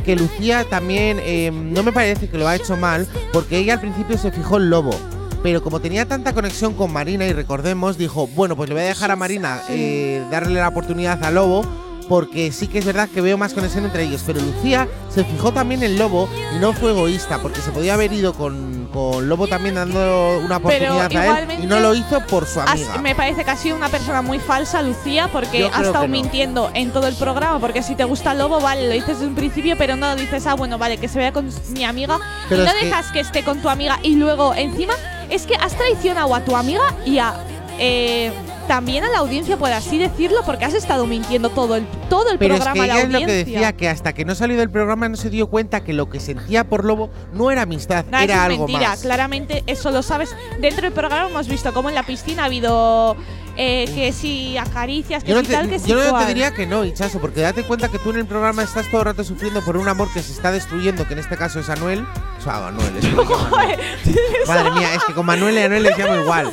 que 0.05 0.16
Lucía 0.16 0.64
también 0.64 1.18
eh, 1.22 1.51
no 1.51 1.82
me 1.82 1.93
parece 1.93 2.28
que 2.28 2.39
lo 2.39 2.47
ha 2.47 2.56
hecho 2.56 2.76
mal 2.76 3.06
porque 3.32 3.59
ella 3.59 3.74
al 3.74 3.81
principio 3.81 4.18
se 4.18 4.31
fijó 4.31 4.59
en 4.59 4.70
Lobo. 4.70 4.94
Pero 5.43 5.62
como 5.62 5.81
tenía 5.81 6.06
tanta 6.06 6.32
conexión 6.32 6.72
con 6.72 6.93
Marina 6.93 7.26
y 7.26 7.32
recordemos, 7.32 7.98
dijo, 7.98 8.26
bueno, 8.28 8.56
pues 8.56 8.68
le 8.68 8.74
voy 8.74 8.85
a 8.85 8.86
dejar 8.86 9.10
a 9.10 9.16
Marina 9.16 9.60
eh, 9.68 10.22
darle 10.31 10.55
la 10.59 10.68
oportunidad 10.68 11.22
a 11.22 11.31
Lobo, 11.31 11.66
porque 12.09 12.52
sí 12.52 12.66
que 12.68 12.78
es 12.78 12.85
verdad 12.85 13.09
que 13.09 13.20
veo 13.20 13.36
más 13.39 13.55
conexión 13.55 13.85
entre 13.85 14.05
ellos. 14.05 14.22
Pero 14.26 14.40
Lucía 14.40 14.89
se 15.09 15.24
fijó 15.24 15.52
también 15.52 15.82
en 15.82 15.98
Lobo 15.98 16.28
y 16.55 16.59
no 16.59 16.72
fue 16.72 16.90
egoísta, 16.90 17.39
porque 17.40 17.60
se 17.60 17.70
podía 17.70 17.94
haber 17.94 18.12
ido 18.12 18.35
con, 18.35 18.89
con 18.93 19.28
Lobo 19.28 19.47
también 19.48 19.74
dando 19.76 20.39
una 20.44 20.60
Pero 20.60 20.94
oportunidad 20.94 21.16
a 21.16 21.39
él 21.40 21.48
y 21.62 21.66
no 21.66 21.81
lo 21.81 21.94
hizo 21.94 22.20
por 22.26 22.47
su 22.47 22.60
Has- 22.60 22.70
amiga. 22.70 22.98
me 22.98 23.14
parece 23.14 23.44
que 23.44 23.51
ha 23.51 23.56
sido 23.56 23.76
una 23.76 23.89
persona 23.89 24.22
muy 24.22 24.39
falsa, 24.39 24.82
Lucía, 24.82 25.28
porque 25.32 25.64
ha 25.72 25.82
estado 25.82 26.02
no. 26.06 26.09
mintiendo 26.09 26.70
en 26.74 26.90
todo 26.93 27.06
el 27.06 27.14
programa. 27.14 27.59
Porque 27.60 27.82
si 27.82 27.94
te 27.94 28.05
gusta 28.05 28.35
lobo, 28.35 28.60
vale, 28.60 28.86
lo 28.86 28.93
dices 28.93 29.09
desde 29.18 29.26
un 29.26 29.35
principio, 29.35 29.76
pero 29.78 29.97
no 29.97 30.14
dices, 30.16 30.47
ah, 30.47 30.55
bueno, 30.55 30.78
vale, 30.78 30.98
que 30.98 31.09
se 31.09 31.18
vea 31.18 31.32
con 31.32 31.48
mi 31.70 31.85
amiga. 31.85 32.18
Pero 32.48 32.62
y 32.62 32.66
no 32.66 32.72
que- 32.72 32.85
dejas 32.86 33.10
que 33.12 33.20
esté 33.20 33.43
con 33.44 33.60
tu 33.62 33.68
amiga 33.68 33.98
y 34.02 34.16
luego, 34.16 34.55
encima, 34.55 34.94
es 35.31 35.47
que 35.47 35.55
has 35.55 35.74
traicionado 35.76 36.35
a 36.35 36.40
tu 36.44 36.55
amiga 36.56 36.82
y 37.06 37.18
a. 37.18 37.35
eh, 37.78 38.32
también 38.66 39.05
a 39.05 39.09
la 39.11 39.19
audiencia, 39.19 39.57
por 39.57 39.73
así 39.73 39.99
decirlo, 39.99 40.41
porque 40.45 40.65
has 40.65 40.74
estado 40.74 41.07
mintiendo 41.07 41.51
todo 41.51 41.77
el, 41.77 41.86
todo 42.09 42.31
el 42.31 42.39
Pero 42.39 42.55
es 42.55 42.61
programa 42.61 42.85
que 42.85 42.91
a 42.91 42.95
la 42.95 43.01
ella 43.01 43.03
es 43.07 43.11
lo 43.12 43.19
audiencia. 43.19 43.45
que 43.45 43.51
decía, 43.53 43.73
que 43.77 43.89
hasta 43.89 44.12
que 44.12 44.24
no 44.24 44.35
salió 44.35 44.57
del 44.57 44.70
programa 44.70 45.09
no 45.09 45.16
se 45.16 45.31
dio 45.31 45.49
cuenta 45.49 45.82
que 45.85 45.93
lo 45.93 46.09
que 46.09 46.20
sentía 46.20 46.65
por 46.65 46.85
Lobo 46.85 47.11
no 47.32 47.51
era 47.51 47.62
amistad, 47.62 48.05
No, 48.11 48.19
era 48.19 48.35
es 48.35 48.41
algo 48.41 48.66
mentira, 48.66 48.91
más. 48.91 49.01
claramente 49.03 49.62
eso 49.66 49.91
lo 49.91 50.03
sabes. 50.03 50.35
Dentro 50.61 50.82
del 50.82 50.93
programa 50.93 51.28
hemos 51.31 51.49
visto 51.49 51.73
cómo 51.73 51.89
en 51.89 51.95
la 51.95 52.03
piscina 52.05 52.43
ha 52.43 52.47
habido 52.47 53.16
eh, 53.56 53.90
que 53.94 54.12
si 54.12 54.56
acaricias, 54.59 55.22
que 55.22 55.31
Yo 55.31 55.36
no, 55.36 55.43
si 55.43 55.47
te, 55.48 55.52
tal, 55.52 55.68
que 55.68 55.78
si 55.78 55.89
yo 55.89 56.12
no 56.12 56.18
te 56.18 56.26
diría 56.26 56.52
que 56.52 56.66
no, 56.66 56.85
Hichazo, 56.85 57.20
porque 57.20 57.40
date 57.40 57.62
cuenta 57.62 57.89
que 57.89 57.98
tú 57.98 58.10
en 58.10 58.18
el 58.18 58.26
programa 58.26 58.62
estás 58.62 58.90
todo 58.90 59.01
el 59.02 59.06
rato 59.06 59.24
sufriendo 59.24 59.64
por 59.64 59.76
un 59.76 59.89
amor 59.89 60.12
que 60.12 60.22
se 60.22 60.32
está 60.32 60.51
destruyendo, 60.52 61.06
que 61.06 61.14
en 61.14 61.20
este 61.20 61.36
caso 61.36 61.60
es 61.60 61.68
Anuel. 61.68 62.05
O 62.39 62.43
sea, 62.43 62.60
Manuel, 62.60 62.97
es 62.97 63.06
que 63.06 63.12
lo 63.12 63.22
llamo 63.22 63.56
Anuel. 63.56 63.78
Madre 64.47 64.70
mía, 64.72 64.94
es 64.94 65.05
que 65.05 65.14
con 65.14 65.26
Manuel 65.26 65.55
y 65.55 65.59
Anuel 65.59 65.82
les 65.82 65.98
llamo 65.98 66.16
igual. 66.16 66.52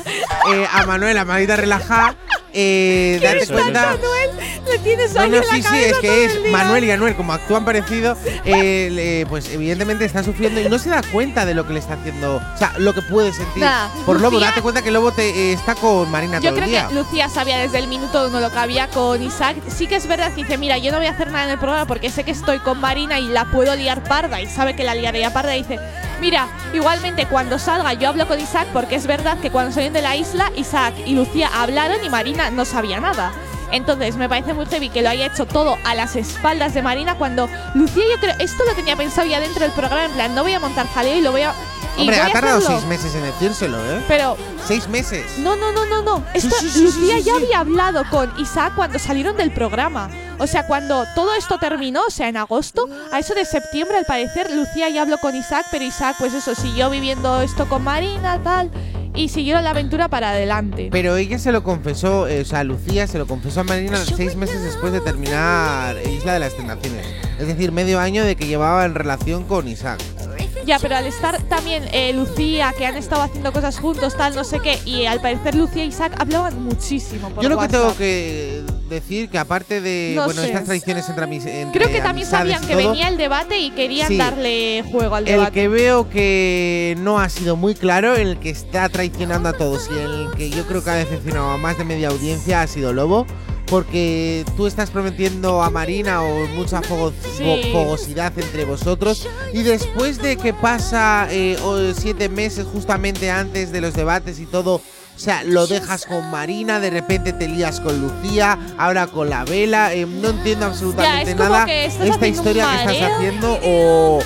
Eh, 0.52 0.66
a 0.72 0.86
Manuel, 0.86 1.18
a 1.18 1.24
Marita 1.24 1.56
relajada. 1.56 2.16
Eh, 2.54 3.18
date 3.22 3.38
¿Quieres 3.46 3.50
cuenta. 3.50 3.82
tanto, 3.92 4.06
Anuel? 4.06 4.46
Le 4.70 4.78
tienes 4.78 5.14
No, 5.14 5.20
ahí 5.22 5.30
no, 5.30 5.36
en 5.38 5.46
la 5.46 5.54
sí, 5.54 5.62
sí, 5.62 5.76
es 5.84 5.98
que 5.98 6.24
es. 6.26 6.50
Manuel 6.50 6.84
y 6.84 6.90
Anuel, 6.90 7.14
como 7.16 7.32
actúan 7.32 7.64
parecido, 7.64 8.16
eh, 8.44 8.88
le- 8.92 9.26
pues 9.26 9.48
evidentemente 9.50 10.04
está 10.04 10.22
sufriendo 10.22 10.60
y 10.60 10.68
no 10.68 10.78
se 10.78 10.90
da 10.90 11.02
cuenta 11.12 11.44
de 11.46 11.54
lo 11.54 11.66
que 11.66 11.72
le 11.72 11.78
está 11.80 11.94
haciendo, 11.94 12.36
o 12.36 12.58
sea, 12.58 12.72
lo 12.78 12.92
que 12.94 13.02
puede 13.02 13.32
sentir 13.32 13.62
Nah, 13.62 13.88
por 14.06 14.20
Lobo. 14.20 14.32
Lucía- 14.36 14.48
Date 14.48 14.62
cuenta 14.62 14.82
que 14.82 14.90
Lobo 14.90 15.12
te, 15.12 15.28
eh, 15.30 15.52
está 15.54 15.74
con 15.74 16.10
Marina 16.10 16.40
Yo 16.40 16.50
todo 16.50 16.62
el 16.62 16.70
día. 16.70 16.88
que 16.88 16.94
Lucía 16.94 17.28
sabía 17.28 17.58
desde 17.58 17.78
el 17.78 17.86
minuto 17.88 18.28
uno 18.28 18.38
lo 18.40 18.50
que 18.50 18.58
había 18.58 18.88
con 18.88 19.22
Isaac. 19.22 19.56
Sí 19.74 19.86
que 19.86 19.96
es 19.96 20.06
verdad 20.06 20.28
que 20.34 20.42
dice, 20.42 20.58
mira, 20.58 20.78
yo 20.78 20.92
no 20.92 20.98
voy 20.98 21.06
a 21.06 21.10
hacer 21.10 21.30
nada 21.30 21.44
en 21.46 21.50
el 21.52 21.58
programa 21.58 21.86
porque 21.86 22.10
sé 22.10 22.22
que 22.24 22.30
estoy 22.32 22.58
con 22.58 22.78
Marina 22.80 23.18
y 23.18 23.28
la 23.28 23.46
puedo 23.46 23.74
liar 23.74 24.04
parda. 24.04 24.40
Y 24.42 24.46
sabe 24.46 24.76
que 24.76 24.84
la 24.84 24.94
liaría 24.94 25.32
parda 25.32 25.56
y 25.56 25.62
dice, 25.62 25.78
mira, 26.22 26.46
igualmente 26.72 27.26
cuando 27.26 27.58
salga 27.58 27.92
yo 27.94 28.08
hablo 28.08 28.28
con 28.28 28.38
Isaac 28.40 28.68
porque 28.72 28.94
es 28.94 29.08
verdad 29.08 29.38
que 29.40 29.50
cuando 29.50 29.72
salieron 29.72 29.92
de 29.92 30.02
la 30.02 30.14
isla, 30.14 30.52
Isaac 30.56 30.94
y 31.04 31.14
Lucía 31.14 31.50
hablaron 31.52 32.02
y 32.04 32.08
Marina 32.08 32.48
no 32.50 32.64
sabía 32.64 33.00
nada. 33.00 33.32
Entonces 33.72 34.14
me 34.16 34.28
parece 34.28 34.54
muy 34.54 34.66
heavy 34.66 34.88
que 34.88 35.02
lo 35.02 35.08
haya 35.08 35.26
hecho 35.26 35.46
todo 35.46 35.76
a 35.84 35.94
las 35.96 36.14
espaldas 36.14 36.74
de 36.74 36.82
Marina 36.82 37.16
cuando 37.16 37.48
Lucía 37.74 38.04
yo 38.14 38.20
creo, 38.20 38.34
esto 38.38 38.62
lo 38.64 38.72
tenía 38.74 38.94
pensado 38.96 39.26
ya 39.26 39.40
dentro 39.40 39.62
del 39.62 39.72
programa, 39.72 40.04
en 40.04 40.12
plan, 40.12 40.34
no 40.34 40.42
voy 40.44 40.52
a 40.52 40.60
montar 40.60 40.86
jaleo 40.94 41.16
y 41.18 41.22
lo 41.22 41.32
voy 41.32 41.42
a... 41.42 41.52
y 41.96 42.02
Hombre, 42.02 42.20
voy 42.20 42.30
ha 42.30 42.32
tardado 42.32 42.58
hacerlo". 42.58 42.76
seis 42.78 42.88
meses 42.88 43.14
en 43.16 43.22
decírselo, 43.24 43.78
¿eh? 43.92 44.02
Pero 44.06 44.36
Seis 44.64 44.88
meses. 44.88 45.38
no, 45.38 45.56
no, 45.56 45.72
no, 45.72 45.84
no, 45.86 46.02
no. 46.02 46.22
Esto, 46.34 46.54
sí, 46.60 46.68
sí, 46.70 46.84
Lucía 46.84 47.16
sí, 47.16 47.22
ya 47.24 47.34
había 47.34 47.58
hablado 47.60 48.04
con 48.10 48.32
Isaac 48.38 48.74
cuando 48.76 48.98
salieron 49.00 49.36
del 49.36 49.50
programa. 49.52 50.08
O 50.38 50.46
sea, 50.46 50.66
cuando 50.66 51.04
todo 51.14 51.34
esto 51.34 51.58
terminó, 51.58 52.02
o 52.06 52.10
sea, 52.10 52.28
en 52.28 52.36
agosto, 52.36 52.88
a 53.12 53.18
eso 53.18 53.34
de 53.34 53.44
septiembre, 53.44 53.98
al 53.98 54.04
parecer, 54.04 54.50
Lucía 54.50 54.88
ya 54.88 55.02
habló 55.02 55.18
con 55.18 55.36
Isaac, 55.36 55.66
pero 55.70 55.84
Isaac, 55.84 56.16
pues 56.18 56.34
eso, 56.34 56.54
siguió 56.54 56.90
viviendo 56.90 57.42
esto 57.42 57.68
con 57.68 57.84
Marina, 57.84 58.40
tal, 58.42 58.70
y 59.14 59.28
siguieron 59.28 59.64
la 59.64 59.70
aventura 59.70 60.08
para 60.08 60.30
adelante. 60.30 60.88
Pero 60.90 61.16
ella 61.16 61.38
se 61.38 61.52
lo 61.52 61.62
confesó, 61.62 62.26
eh, 62.28 62.40
o 62.40 62.44
sea, 62.44 62.64
Lucía 62.64 63.06
se 63.06 63.18
lo 63.18 63.26
confesó 63.26 63.60
a 63.60 63.64
Marina 63.64 63.98
seis 64.04 64.36
meses 64.36 64.62
después 64.62 64.92
de 64.92 65.00
terminar 65.00 65.96
Isla 66.06 66.34
de 66.34 66.38
las 66.40 66.54
Tentaciones. 66.54 67.06
Es 67.38 67.46
decir, 67.46 67.72
medio 67.72 68.00
año 68.00 68.24
de 68.24 68.36
que 68.36 68.46
llevaba 68.46 68.84
en 68.84 68.94
relación 68.94 69.44
con 69.44 69.68
Isaac. 69.68 70.00
Ya, 70.64 70.78
pero 70.78 70.96
al 70.96 71.06
estar 71.06 71.42
también 71.42 71.84
eh, 71.92 72.12
Lucía, 72.12 72.72
que 72.78 72.86
han 72.86 72.96
estado 72.96 73.22
haciendo 73.22 73.52
cosas 73.52 73.80
juntos, 73.80 74.16
tal, 74.16 74.34
no 74.36 74.44
sé 74.44 74.60
qué, 74.60 74.78
y 74.84 75.06
al 75.06 75.20
parecer 75.20 75.56
Lucía 75.56 75.84
y 75.84 75.88
Isaac 75.88 76.14
hablaban 76.20 76.62
muchísimo. 76.62 77.30
Por 77.30 77.42
Yo 77.42 77.48
lo 77.48 77.58
que 77.58 77.68
tengo 77.68 77.96
que 77.96 78.62
decir 78.92 79.28
que 79.28 79.38
aparte 79.38 79.80
de 79.80 80.12
No 80.16 80.24
bueno 80.26 80.40
sé. 80.42 80.48
estas 80.48 80.64
tradiciones 80.64 81.08
entre, 81.08 81.24
entre 81.62 81.80
Creo 81.80 81.92
que 81.92 82.00
también 82.00 82.26
sabían 82.28 82.60
que 82.64 82.74
todo, 82.74 82.88
venía 82.90 83.08
el 83.08 83.16
debate 83.16 83.58
y 83.58 83.70
querían 83.70 84.08
Sí. 84.08 84.16
darle 84.16 84.84
juego 84.90 85.14
al 85.16 85.26
El 85.26 85.32
debate. 85.34 85.52
que 85.52 85.68
veo 85.68 86.08
que 86.10 86.96
no 87.00 87.18
ha 87.18 87.28
sido 87.28 87.56
muy 87.56 87.74
claro, 87.74 88.14
el 88.14 88.38
que 88.38 88.50
está 88.50 88.88
traicionando 88.88 89.48
a 89.48 89.52
todos 89.54 89.88
y 89.94 89.98
el 89.98 90.28
que 90.36 90.50
yo 90.50 90.64
creo 90.66 90.84
que 90.84 90.90
ha 90.90 90.94
decepcionado 90.94 91.50
a 91.50 91.56
más 91.58 91.76
de 91.78 91.84
media 91.84 92.08
audiencia 92.08 92.62
ha 92.62 92.66
sido 92.66 92.92
Lobo. 92.92 93.26
Porque 93.66 94.44
tú 94.56 94.66
estás 94.66 94.90
prometiendo 94.90 95.62
a 95.62 95.70
Marina 95.70 96.22
o 96.22 96.46
mucha 96.48 96.82
fogo- 96.82 97.12
Sí. 97.38 97.42
fo- 97.42 97.72
fogosidad 97.72 98.30
entre 98.38 98.66
vosotros. 98.66 99.26
Y 99.54 99.62
después 99.62 100.20
de 100.20 100.36
que 100.36 100.52
pasa 100.52 101.26
eh, 101.30 101.56
siete 101.96 102.28
meses 102.28 102.66
justamente 102.70 103.30
antes 103.30 103.72
de 103.72 103.80
los 103.80 103.94
debates 103.94 104.40
y 104.40 104.44
todo, 104.46 104.82
o 105.14 105.18
sea, 105.18 105.44
lo 105.44 105.66
dejas 105.66 106.06
con 106.06 106.30
Marina, 106.30 106.80
de 106.80 106.90
repente 106.90 107.32
te 107.32 107.46
lías 107.48 107.80
con 107.80 108.00
Lucía, 108.00 108.58
ahora 108.78 109.06
con 109.06 109.30
la 109.30 109.44
vela. 109.44 109.92
eh, 109.94 110.06
no 110.06 110.30
entiendo 110.30 110.66
absolutamente 110.66 111.34
nada 111.34 111.66
esta 111.70 112.26
historia 112.26 112.66
que 112.86 112.92
estás 112.92 113.12
haciendo 113.12 113.58
o 113.64 114.20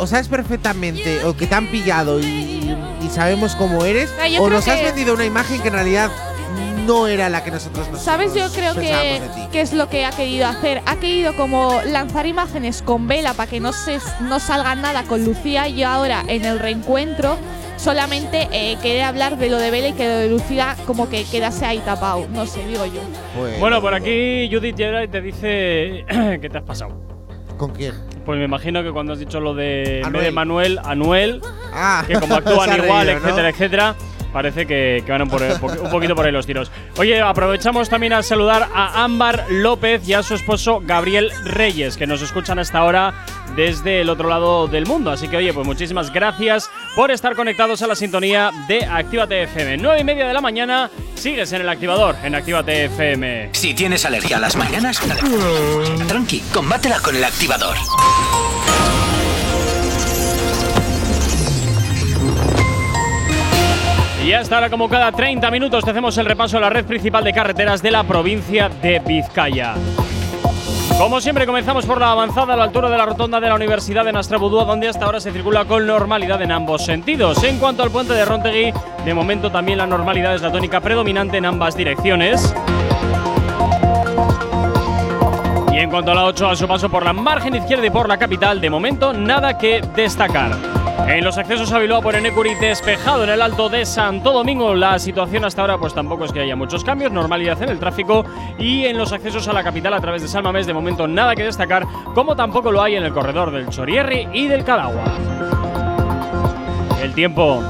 o 0.00 0.06
sabes 0.06 0.28
perfectamente 0.28 1.24
o 1.24 1.36
que 1.36 1.48
te 1.48 1.54
han 1.56 1.66
pillado 1.72 2.20
y, 2.20 2.24
y 2.24 3.08
sabemos 3.12 3.56
cómo 3.56 3.84
eres 3.84 4.08
Ah, 4.20 4.28
o 4.40 4.48
nos 4.48 4.68
has 4.68 4.80
vendido 4.82 5.12
una 5.14 5.24
imagen 5.24 5.60
que 5.60 5.68
en 5.68 5.74
realidad 5.74 6.10
no 6.86 7.06
era 7.08 7.28
la 7.28 7.42
que 7.44 7.50
nosotros 7.50 7.90
nos 7.90 8.00
¿Sabes? 8.00 8.32
Yo 8.32 8.48
creo 8.52 8.74
que, 8.74 9.20
que 9.52 9.60
es 9.60 9.72
lo 9.72 9.90
que 9.90 10.06
ha 10.06 10.10
querido 10.10 10.46
hacer. 10.46 10.82
Ha 10.86 10.96
querido 10.96 11.36
como 11.36 11.82
lanzar 11.84 12.26
imágenes 12.26 12.80
con 12.80 13.08
vela 13.08 13.34
para 13.34 13.50
que 13.50 13.60
no, 13.60 13.72
se, 13.74 13.98
no 14.20 14.38
salga 14.40 14.74
nada 14.76 15.02
con 15.02 15.24
Lucía 15.24 15.68
y 15.68 15.82
ahora 15.82 16.22
en 16.28 16.44
el 16.46 16.58
reencuentro 16.60 17.36
solamente 17.78 18.48
eh, 18.52 18.76
quiere 18.82 19.02
hablar 19.02 19.38
de 19.38 19.48
lo 19.48 19.56
de 19.58 19.70
Vela 19.70 19.88
y 19.88 19.92
que 19.94 20.04
lo 20.06 20.16
de 20.18 20.28
Lucía 20.28 20.76
como 20.86 21.08
que 21.08 21.24
quedase 21.24 21.64
ahí 21.64 21.78
tapado. 21.78 22.26
No 22.30 22.46
sé, 22.46 22.66
digo 22.66 22.84
yo. 22.86 23.00
Bueno, 23.58 23.80
por 23.80 23.94
aquí 23.94 24.48
Judith 24.52 24.76
Jedi 24.76 25.08
te 25.08 25.20
dice 25.20 26.04
que 26.40 26.48
te 26.50 26.58
has 26.58 26.64
pasado. 26.64 27.00
¿Con 27.56 27.70
quién? 27.72 27.94
Pues 28.24 28.38
me 28.38 28.44
imagino 28.44 28.82
que 28.82 28.90
cuando 28.92 29.14
has 29.14 29.18
dicho 29.18 29.40
lo 29.40 29.54
de, 29.54 30.02
Anuel. 30.04 30.32
Manuel, 30.32 30.80
Anuel, 30.84 31.40
Ah, 31.72 32.04
que 32.06 32.14
como 32.14 32.34
actúan 32.34 32.70
igual, 32.84 33.06
reído, 33.06 33.20
¿no? 33.20 33.26
etcétera, 33.26 33.48
etcétera, 33.48 33.94
parece 34.32 34.66
que, 34.66 35.02
que 35.04 35.12
van 35.12 35.28
por, 35.28 35.42
un 35.42 35.90
poquito 35.90 36.14
por 36.14 36.26
ahí 36.26 36.32
los 36.32 36.46
tiros. 36.46 36.70
Oye, 36.96 37.20
aprovechamos 37.20 37.88
también 37.88 38.12
a 38.12 38.22
saludar 38.22 38.68
a 38.74 39.04
Ámbar 39.04 39.46
López 39.50 40.06
y 40.08 40.14
a 40.14 40.22
su 40.22 40.34
esposo 40.34 40.80
Gabriel 40.84 41.30
Reyes, 41.44 41.96
que 41.96 42.06
nos 42.06 42.22
escuchan 42.22 42.58
hasta 42.58 42.78
ahora 42.78 43.14
desde 43.56 44.02
el 44.02 44.10
otro 44.10 44.28
lado 44.28 44.68
del 44.68 44.86
mundo. 44.86 45.10
Así 45.10 45.28
que, 45.28 45.36
oye, 45.36 45.52
pues 45.52 45.66
muchísimas 45.66 46.12
gracias 46.12 46.70
por 46.94 47.10
estar 47.10 47.34
conectados 47.34 47.82
a 47.82 47.86
la 47.86 47.94
sintonía 47.94 48.50
de 48.68 48.84
Actívate 48.84 49.42
FM. 49.44 49.78
9 49.78 50.00
y 50.00 50.04
media 50.04 50.26
de 50.26 50.34
la 50.34 50.40
mañana, 50.40 50.90
sigues 51.14 51.52
en 51.52 51.62
el 51.62 51.68
activador, 51.68 52.16
en 52.22 52.34
Actívate 52.34 52.84
FM. 52.86 53.50
Si 53.52 53.74
tienes 53.74 54.04
alergia 54.04 54.36
a 54.36 54.40
las 54.40 54.56
mañanas, 54.56 55.00
tranqui, 56.06 56.40
combátela 56.52 57.00
con 57.00 57.16
el 57.16 57.24
activador. 57.24 57.76
Y 64.28 64.34
hasta 64.34 64.56
ahora, 64.56 64.68
como 64.68 64.90
cada 64.90 65.10
30 65.10 65.50
minutos, 65.50 65.82
te 65.82 65.90
hacemos 65.90 66.18
el 66.18 66.26
repaso 66.26 66.58
a 66.58 66.60
la 66.60 66.68
red 66.68 66.84
principal 66.84 67.24
de 67.24 67.32
carreteras 67.32 67.80
de 67.80 67.90
la 67.90 68.04
provincia 68.04 68.68
de 68.68 68.98
Vizcaya. 68.98 69.72
Como 70.98 71.18
siempre, 71.22 71.46
comenzamos 71.46 71.86
por 71.86 71.98
la 71.98 72.10
avanzada 72.10 72.52
a 72.52 72.56
la 72.58 72.64
altura 72.64 72.90
de 72.90 72.98
la 72.98 73.06
rotonda 73.06 73.40
de 73.40 73.48
la 73.48 73.54
Universidad 73.54 74.04
de 74.04 74.12
Nastrabudúa, 74.12 74.66
donde 74.66 74.86
hasta 74.86 75.06
ahora 75.06 75.18
se 75.18 75.32
circula 75.32 75.64
con 75.64 75.86
normalidad 75.86 76.42
en 76.42 76.52
ambos 76.52 76.84
sentidos. 76.84 77.42
En 77.42 77.58
cuanto 77.58 77.82
al 77.82 77.90
puente 77.90 78.12
de 78.12 78.26
Rontegui, 78.26 78.70
de 79.02 79.14
momento 79.14 79.50
también 79.50 79.78
la 79.78 79.86
normalidad 79.86 80.34
es 80.34 80.42
la 80.42 80.52
tónica 80.52 80.82
predominante 80.82 81.38
en 81.38 81.46
ambas 81.46 81.74
direcciones. 81.74 82.54
Y 85.72 85.78
en 85.78 85.88
cuanto 85.88 86.10
a 86.10 86.14
la 86.14 86.24
8, 86.26 86.50
a 86.50 86.54
su 86.54 86.68
paso 86.68 86.90
por 86.90 87.02
la 87.02 87.14
margen 87.14 87.54
izquierda 87.54 87.86
y 87.86 87.90
por 87.90 88.06
la 88.06 88.18
capital, 88.18 88.60
de 88.60 88.68
momento 88.68 89.14
nada 89.14 89.56
que 89.56 89.80
destacar. 89.96 90.87
En 91.06 91.24
los 91.24 91.38
accesos 91.38 91.72
a 91.72 91.78
Bilbao 91.78 92.02
por 92.02 92.14
Enecuri, 92.14 92.54
despejado 92.54 93.24
en 93.24 93.30
el 93.30 93.40
alto 93.40 93.68
de 93.68 93.86
Santo 93.86 94.32
Domingo. 94.32 94.74
La 94.74 94.98
situación 94.98 95.44
hasta 95.44 95.62
ahora, 95.62 95.78
pues 95.78 95.94
tampoco 95.94 96.24
es 96.24 96.32
que 96.32 96.40
haya 96.40 96.56
muchos 96.56 96.84
cambios, 96.84 97.12
normalidad 97.12 97.62
en 97.62 97.70
el 97.70 97.78
tráfico. 97.78 98.24
Y 98.58 98.84
en 98.84 98.98
los 98.98 99.12
accesos 99.12 99.48
a 99.48 99.52
la 99.52 99.64
capital 99.64 99.94
a 99.94 100.00
través 100.00 100.22
de 100.22 100.28
Salmamés, 100.28 100.66
de 100.66 100.74
momento 100.74 101.06
nada 101.06 101.34
que 101.34 101.44
destacar, 101.44 101.86
como 102.14 102.36
tampoco 102.36 102.70
lo 102.70 102.82
hay 102.82 102.96
en 102.96 103.04
el 103.04 103.12
corredor 103.12 103.50
del 103.50 103.68
Chorierri 103.68 104.28
y 104.32 104.48
del 104.48 104.64
Cadagua. 104.64 105.04
El 107.02 107.14
tiempo. 107.14 107.62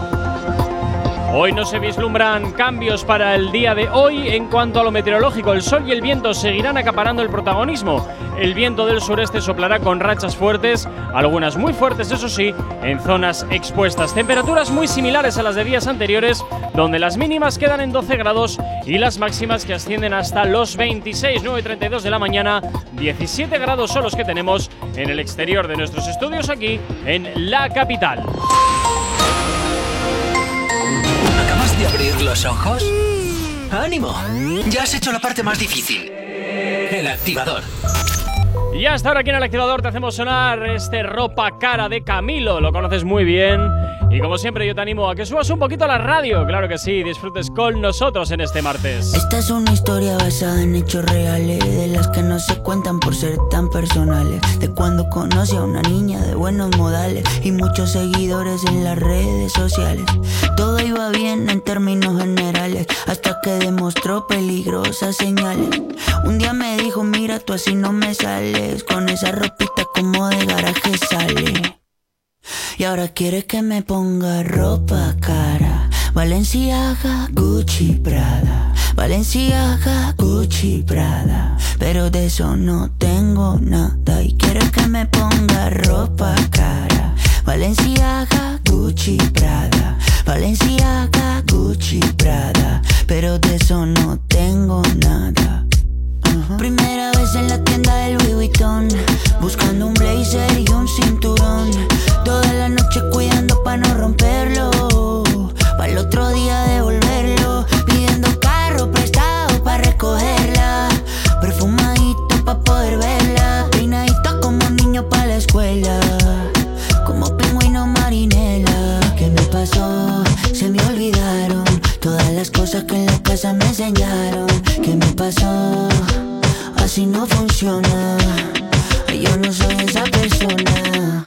Hoy 1.30 1.52
no 1.52 1.66
se 1.66 1.78
vislumbran 1.78 2.52
cambios 2.52 3.04
para 3.04 3.34
el 3.34 3.52
día 3.52 3.74
de 3.74 3.86
hoy 3.90 4.28
en 4.28 4.46
cuanto 4.46 4.80
a 4.80 4.82
lo 4.82 4.90
meteorológico. 4.90 5.52
El 5.52 5.60
sol 5.60 5.84
y 5.86 5.92
el 5.92 6.00
viento 6.00 6.32
seguirán 6.32 6.78
acaparando 6.78 7.20
el 7.20 7.28
protagonismo. 7.28 8.08
El 8.38 8.54
viento 8.54 8.86
del 8.86 9.02
sureste 9.02 9.42
soplará 9.42 9.78
con 9.78 10.00
rachas 10.00 10.34
fuertes, 10.34 10.88
algunas 11.12 11.58
muy 11.58 11.74
fuertes, 11.74 12.10
eso 12.10 12.30
sí, 12.30 12.54
en 12.82 12.98
zonas 13.00 13.46
expuestas. 13.50 14.14
Temperaturas 14.14 14.70
muy 14.70 14.88
similares 14.88 15.36
a 15.36 15.42
las 15.42 15.54
de 15.54 15.64
días 15.64 15.86
anteriores, 15.86 16.42
donde 16.74 16.98
las 16.98 17.18
mínimas 17.18 17.58
quedan 17.58 17.82
en 17.82 17.92
12 17.92 18.16
grados 18.16 18.58
y 18.86 18.96
las 18.96 19.18
máximas 19.18 19.66
que 19.66 19.74
ascienden 19.74 20.14
hasta 20.14 20.46
los 20.46 20.78
26, 20.78 21.42
9 21.44 21.60
y 21.60 21.62
32 21.62 22.02
de 22.02 22.10
la 22.10 22.18
mañana. 22.18 22.62
17 22.92 23.58
grados 23.58 23.90
son 23.90 24.02
los 24.04 24.16
que 24.16 24.24
tenemos 24.24 24.70
en 24.96 25.10
el 25.10 25.20
exterior 25.20 25.68
de 25.68 25.76
nuestros 25.76 26.08
estudios 26.08 26.48
aquí 26.48 26.80
en 27.04 27.50
la 27.50 27.68
capital. 27.68 28.22
De 31.78 31.86
abrir 31.86 32.20
los 32.22 32.44
ojos? 32.44 32.84
¡Ánimo! 33.70 34.12
Ya 34.68 34.82
has 34.82 34.94
hecho 34.94 35.12
la 35.12 35.20
parte 35.20 35.42
más 35.42 35.58
difícil. 35.58 36.10
El 36.10 37.06
activador. 37.06 37.62
Y 38.74 38.86
hasta 38.86 39.08
ahora 39.08 39.20
aquí 39.20 39.30
en 39.30 39.36
el 39.36 39.42
activador 39.42 39.80
te 39.80 39.88
hacemos 39.88 40.16
sonar 40.16 40.66
este 40.66 41.02
ropa 41.04 41.58
cara 41.58 41.88
de 41.88 42.02
Camilo. 42.02 42.60
Lo 42.60 42.72
conoces 42.72 43.04
muy 43.04 43.24
bien. 43.24 43.60
Y 44.10 44.20
como 44.20 44.38
siempre 44.38 44.66
yo 44.66 44.74
te 44.74 44.80
animo 44.80 45.10
a 45.10 45.14
que 45.14 45.26
subas 45.26 45.50
un 45.50 45.58
poquito 45.58 45.84
a 45.84 45.88
la 45.88 45.98
radio. 45.98 46.46
Claro 46.46 46.66
que 46.66 46.78
sí, 46.78 47.02
disfrutes 47.02 47.50
con 47.50 47.80
nosotros 47.80 48.30
en 48.30 48.40
este 48.40 48.62
martes. 48.62 49.12
Esta 49.12 49.38
es 49.38 49.50
una 49.50 49.70
historia 49.70 50.16
basada 50.16 50.62
en 50.62 50.74
hechos 50.74 51.04
reales, 51.04 51.58
de 51.58 51.88
las 51.88 52.08
que 52.08 52.22
no 52.22 52.38
se 52.38 52.56
cuentan 52.62 53.00
por 53.00 53.14
ser 53.14 53.36
tan 53.50 53.68
personales. 53.68 54.40
De 54.60 54.70
cuando 54.70 55.08
conocí 55.10 55.56
a 55.56 55.62
una 55.62 55.82
niña 55.82 56.20
de 56.22 56.34
buenos 56.34 56.74
modales 56.78 57.24
y 57.44 57.52
muchos 57.52 57.92
seguidores 57.92 58.64
en 58.64 58.82
las 58.82 58.98
redes 58.98 59.52
sociales. 59.52 60.06
Todo 60.56 60.80
iba 60.80 61.10
bien 61.10 61.50
en 61.50 61.60
términos 61.60 62.18
generales, 62.18 62.86
hasta 63.06 63.40
que 63.42 63.50
demostró 63.50 64.26
peligrosas 64.26 65.16
señales. 65.16 65.82
Un 66.24 66.38
día 66.38 66.54
me 66.54 66.78
dijo, 66.78 67.04
mira, 67.04 67.40
tú 67.40 67.52
así 67.52 67.74
no 67.74 67.92
me 67.92 68.14
sales, 68.14 68.84
con 68.84 69.08
esa 69.10 69.32
ropita 69.32 69.84
como 69.94 70.28
de 70.28 70.46
garaje 70.46 70.96
sale. 70.98 71.77
Y 72.78 72.84
ahora 72.84 73.08
quiere 73.08 73.44
que 73.44 73.62
me 73.62 73.82
ponga 73.82 74.42
ropa 74.42 75.14
cara. 75.20 75.90
Valenciaga, 76.14 77.28
Gucci, 77.32 78.00
Prada. 78.02 78.72
Valenciaga, 78.94 80.14
Gucci, 80.16 80.82
Prada. 80.86 81.56
Pero 81.78 82.10
de 82.10 82.26
eso 82.26 82.56
no 82.56 82.90
tengo 82.98 83.58
nada. 83.60 84.22
Y 84.22 84.36
quiere 84.36 84.68
que 84.70 84.86
me 84.86 85.06
ponga 85.06 85.70
ropa 85.70 86.34
cara. 86.50 87.14
Valenciaga, 87.44 88.60
Gucci, 88.64 89.16
Prada. 89.32 89.98
Valenciaga, 90.24 91.42
Gucci, 91.50 92.00
Prada. 92.16 92.82
Pero 93.06 93.38
de 93.38 93.56
eso 93.56 93.86
no 93.86 94.18
tengo 94.28 94.82
nada. 94.96 95.64
Primera 96.56 97.10
vez 97.12 97.34
en 97.34 97.48
la 97.48 97.62
tienda 97.62 97.94
del 97.96 98.14
Louis 98.18 98.34
Vuitton 98.34 98.88
Buscando 99.40 99.86
un 99.86 99.94
blazer 99.94 100.58
y 100.58 100.70
un 100.70 100.88
cinturón 100.88 101.70
Toda 102.28 102.52
la 102.52 102.68
noche 102.68 103.00
cuidando 103.10 103.62
pa' 103.62 103.78
no 103.78 103.94
romperlo. 103.94 104.70
Pa' 105.78 105.88
el 105.88 105.96
otro 105.96 106.28
día 106.28 106.60
devolverlo 106.64 107.64
Pidiendo 107.86 108.28
carro 108.38 108.90
prestado 108.90 109.64
pa' 109.64 109.78
recogerla. 109.78 110.90
Perfumadito 111.40 112.44
pa' 112.44 112.60
poder 112.60 112.98
verla 112.98 113.66
Peinadita 113.70 114.38
como 114.40 114.62
niño 114.68 115.08
pa' 115.08 115.24
la 115.24 115.36
escuela. 115.36 115.98
Como 117.06 117.34
pingüino 117.34 117.86
marinela 117.86 119.00
¿Qué 119.16 119.28
me 119.28 119.42
pasó? 119.44 120.22
Se 120.52 120.68
me 120.68 120.84
olvidaron 120.84 121.64
Todas 121.98 122.30
las 122.32 122.50
cosas 122.50 122.84
que 122.84 122.96
en 122.96 123.06
la 123.06 123.22
casa 123.22 123.54
me 123.54 123.64
enseñaron. 123.64 124.48
¿Qué 124.84 124.94
me 124.94 125.06
pasó? 125.14 125.88
Así 126.76 127.06
no 127.06 127.26
funciona. 127.26 128.18
Yo 129.18 129.34
no 129.38 129.50
soy 129.50 129.76
esa 129.86 130.02
persona 130.04 131.26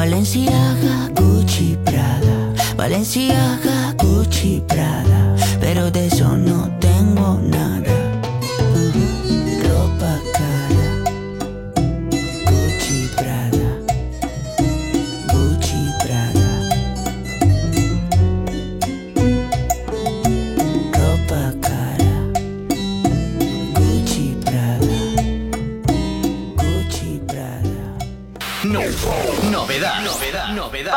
Valenciaga, 0.00 1.10
Gucci, 1.14 1.76
Prada. 1.84 2.54
Valenciaga, 2.74 3.94
Gucci, 3.98 4.62
Prada. 4.66 5.36
Pero 5.60 5.90
de 5.90 6.06
eso 6.06 6.38
no 6.38 6.70
tengo 6.80 7.38
nada. 7.44 7.92
Ropa 9.62 10.18
cara. 10.32 10.88
Gucci, 12.48 13.10
Prada. 13.14 13.70
Gucci, 15.34 15.82
Prada. 16.02 16.50
Ropa 20.96 21.42
cara. 21.60 22.16
Gucci, 23.76 24.34
Prada. 24.46 24.98
Gucci, 26.56 27.20
Prada. 27.26 27.84
No. 28.64 29.19
Novedad. 29.70 30.02
Novedad. 30.02 30.48
Novedad. 30.48 30.92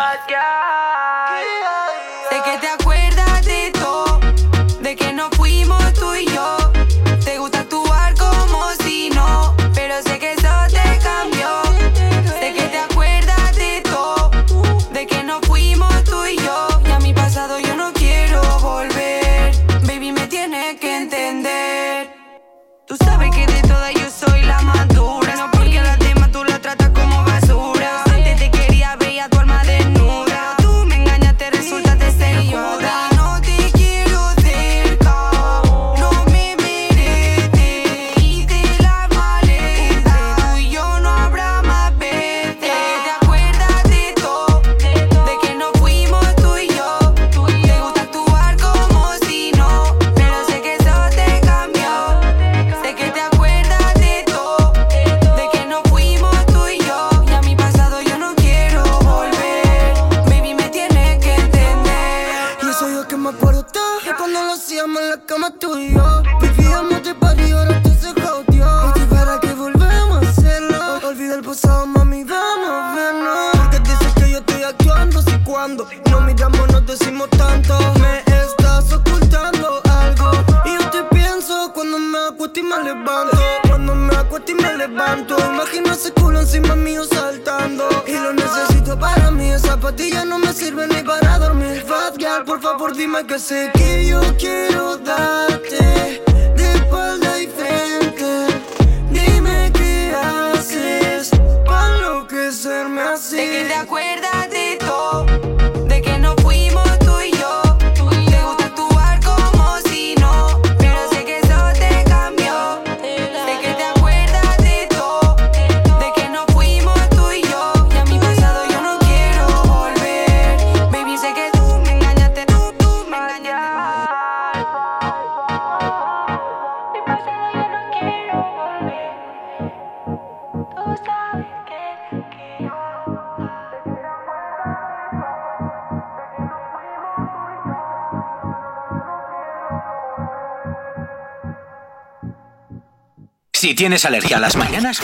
Tienes 143.84 144.06
alergia 144.06 144.38
a 144.38 144.40
las 144.40 144.56
mañanas, 144.56 145.02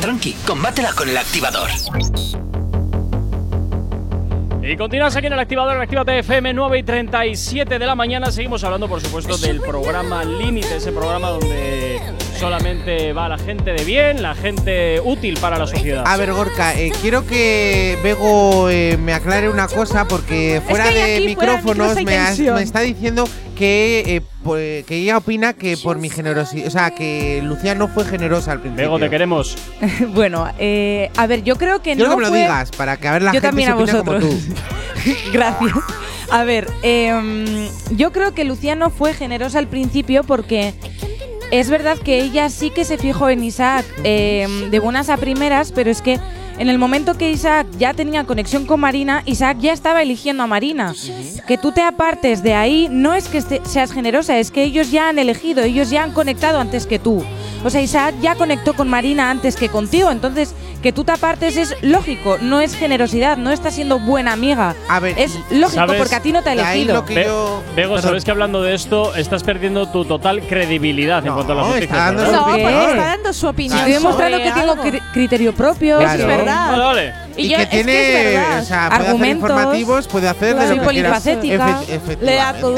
tranqui, 0.00 0.32
combátela 0.46 0.94
con 0.94 1.10
el 1.10 1.18
activador. 1.18 1.68
Y 4.62 4.76
continuas 4.78 5.14
aquí 5.14 5.26
en 5.26 5.34
el 5.34 5.38
activador 5.38 5.76
en 5.76 5.82
Actívate 5.82 6.20
FM 6.20 6.54
9 6.54 6.78
y 6.78 6.82
37 6.82 7.78
de 7.78 7.86
la 7.86 7.94
mañana. 7.94 8.32
Seguimos 8.32 8.64
hablando, 8.64 8.88
por 8.88 9.02
supuesto, 9.02 9.36
del 9.36 9.60
programa 9.60 10.24
Límite, 10.24 10.76
ese 10.76 10.90
programa 10.90 11.28
donde 11.28 12.00
solamente 12.40 13.12
va 13.12 13.28
la 13.28 13.36
gente 13.36 13.74
de 13.74 13.84
bien, 13.84 14.22
la 14.22 14.34
gente 14.34 14.98
útil 15.04 15.38
para 15.38 15.58
la 15.58 15.66
sociedad. 15.66 16.02
A 16.06 16.16
ver, 16.16 16.32
Gorka, 16.32 16.74
eh, 16.80 16.90
quiero 17.02 17.26
que 17.26 17.98
Bego 18.02 18.70
eh, 18.70 18.96
me 18.96 19.12
aclare 19.12 19.50
una 19.50 19.68
cosa 19.68 20.08
porque 20.08 20.62
fuera 20.66 20.88
que 20.88 20.94
de 20.94 21.02
aquí 21.02 21.34
fuera 21.34 21.52
de 21.52 21.62
micrófonos 21.62 22.54
me 22.54 22.62
está 22.62 22.80
diciendo 22.80 23.28
que, 23.54 24.16
eh, 24.16 24.22
pues, 24.46 24.84
que 24.86 24.96
ella 24.96 25.18
opina 25.18 25.52
que 25.52 25.76
por 25.76 25.98
mi 25.98 26.08
generosidad, 26.08 26.66
o 26.66 26.70
sea, 26.70 26.90
que 26.92 27.40
Lucía 27.44 27.74
no 27.74 27.88
fue 27.88 28.04
generosa 28.06 28.52
al 28.52 28.60
principio. 28.60 28.84
Bego, 28.86 28.98
te 28.98 29.10
queremos. 29.10 29.58
bueno, 30.14 30.48
eh, 30.58 31.10
a 31.16 31.26
ver, 31.26 31.42
yo 31.42 31.56
creo 31.56 31.82
que 31.82 31.94
Quiero 31.96 32.10
no 32.10 32.10
que 32.10 32.16
me 32.16 32.22
lo 32.22 32.28
fue- 32.28 32.38
digas 32.40 32.70
para 32.70 32.96
que 32.96 33.08
a 33.08 33.12
ver 33.12 33.22
la 33.22 33.32
yo 33.32 33.40
gente 33.40 33.48
también 33.48 33.68
se 33.68 33.72
a 33.72 33.98
como 33.98 34.12
vosotros. 34.12 34.24
tú. 34.24 34.54
Gracias. 35.32 35.72
A 36.30 36.44
ver, 36.44 36.68
em, 36.82 37.68
yo 37.90 38.10
creo 38.12 38.32
que 38.34 38.44
Lucía 38.44 38.74
no 38.74 38.90
fue 38.90 39.12
generosa 39.14 39.58
al 39.58 39.68
principio 39.68 40.24
porque 40.24 40.74
es 41.52 41.68
verdad 41.70 41.98
que 41.98 42.18
ella 42.20 42.48
sí 42.50 42.70
que 42.70 42.84
se 42.84 42.98
fijó 42.98 43.28
en 43.28 43.44
Isaac 43.44 43.84
em, 44.02 44.70
de 44.70 44.78
buenas 44.80 45.08
a 45.08 45.16
primeras, 45.18 45.70
pero 45.72 45.90
es 45.90 46.02
que 46.02 46.18
en 46.58 46.68
el 46.68 46.78
momento 46.78 47.16
que 47.18 47.30
Isaac 47.30 47.66
ya 47.78 47.92
tenía 47.94 48.24
conexión 48.24 48.64
con 48.66 48.80
Marina, 48.80 49.22
Isaac 49.26 49.58
ya 49.60 49.72
estaba 49.72 50.02
eligiendo 50.02 50.42
a 50.42 50.46
Marina. 50.46 50.94
Que 51.46 51.58
tú 51.58 51.72
te 51.72 51.82
apartes 51.82 52.42
de 52.42 52.54
ahí 52.54 52.88
no 52.90 53.14
es 53.14 53.28
que 53.28 53.38
este- 53.38 53.60
seas 53.64 53.92
generosa, 53.92 54.38
es 54.38 54.50
que 54.50 54.62
ellos 54.64 54.90
ya 54.90 55.08
han 55.10 55.18
elegido, 55.18 55.62
ellos 55.62 55.90
ya 55.90 56.02
han 56.02 56.12
conectado 56.12 56.58
antes 56.58 56.86
que 56.86 56.98
tú. 56.98 57.22
O 57.66 57.70
sea, 57.70 57.80
Isaac 57.80 58.14
ya 58.22 58.36
conectó 58.36 58.74
con 58.74 58.88
Marina 58.88 59.28
antes 59.28 59.56
que 59.56 59.68
contigo, 59.68 60.12
entonces 60.12 60.54
que 60.84 60.92
tú 60.92 61.02
te 61.02 61.10
apartes 61.10 61.56
es 61.56 61.74
lógico, 61.82 62.36
no 62.40 62.60
es 62.60 62.76
generosidad, 62.76 63.36
no 63.36 63.50
estás 63.50 63.74
siendo 63.74 63.98
buena 63.98 64.32
amiga. 64.34 64.76
A 64.88 65.00
ver, 65.00 65.18
es 65.18 65.34
lógico 65.50 65.70
¿Sabes? 65.86 65.98
porque 65.98 66.14
a 66.14 66.20
ti 66.20 66.30
no 66.32 66.42
te 66.44 66.50
ha 66.50 66.52
elegido. 66.52 66.94
lo 66.94 67.04
que 67.04 67.14
Be- 67.16 67.24
yo- 67.24 67.62
Bego, 67.74 68.00
sabes 68.00 68.24
que 68.24 68.30
hablando 68.30 68.62
de 68.62 68.74
esto 68.74 69.16
estás 69.16 69.42
perdiendo 69.42 69.88
tu 69.88 70.04
total 70.04 70.42
credibilidad 70.42 71.26
en 71.26 71.32
cuanto 71.34 71.52
a 71.54 71.56
las 71.56 71.64
No, 71.66 71.72
noticias. 71.74 71.90
está 71.90 72.04
dando 72.04 72.22
¿verdad? 72.22 72.36
No, 72.38 72.46
¿Qué? 72.54 72.62
porque 72.62 72.90
está 72.90 73.06
dando 73.06 73.32
su 73.32 73.46
opinión. 73.48 73.78
Estoy 73.78 73.92
demostrando 73.94 74.38
que 74.38 74.52
tengo 74.52 74.76
cri- 74.76 75.02
criterio 75.12 75.52
propio. 75.54 75.98
Eso 76.00 76.08
es 76.10 76.14
Claro. 76.24 76.28
verdad. 76.38 76.70
Vale, 76.70 76.84
vale. 76.84 77.12
Y, 77.36 77.46
Y, 77.46 77.48
yo, 77.50 77.56
que 77.56 77.62
es 77.64 77.70
tiene, 77.70 77.92
que 77.92 78.18
es 78.28 78.34
verdad. 78.40 78.60
o 78.60 78.64
sea, 78.64 78.78
puede 78.88 78.94
hacer 78.94 79.06
Argumentos. 79.10 79.50
informativos, 79.50 80.06
puede 80.08 80.28
hacer 80.28 80.52
Claro. 80.54 80.60
de 80.60 80.66
Soy 80.68 80.76
lo 80.76 80.82
que. 80.82 81.96
Efe- 81.96 82.18
Le 82.20 82.34
da 82.36 82.52
todo. 82.54 82.76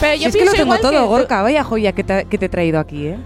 Pero 0.00 0.14
Si 0.16 0.20
yo 0.22 0.28
es 0.28 0.36
que 0.36 0.44
lo 0.46 0.52
tengo 0.52 0.74
que 0.76 0.80
todo, 0.80 1.02
tú. 1.02 1.08
Gorka. 1.08 1.42
Vaya 1.42 1.62
joya 1.62 1.92
que 1.92 2.02
te, 2.04 2.24
que 2.24 2.38
te 2.38 2.46
he 2.46 2.48
traído 2.48 2.80
aquí, 2.80 3.08
¿eh? 3.08 3.18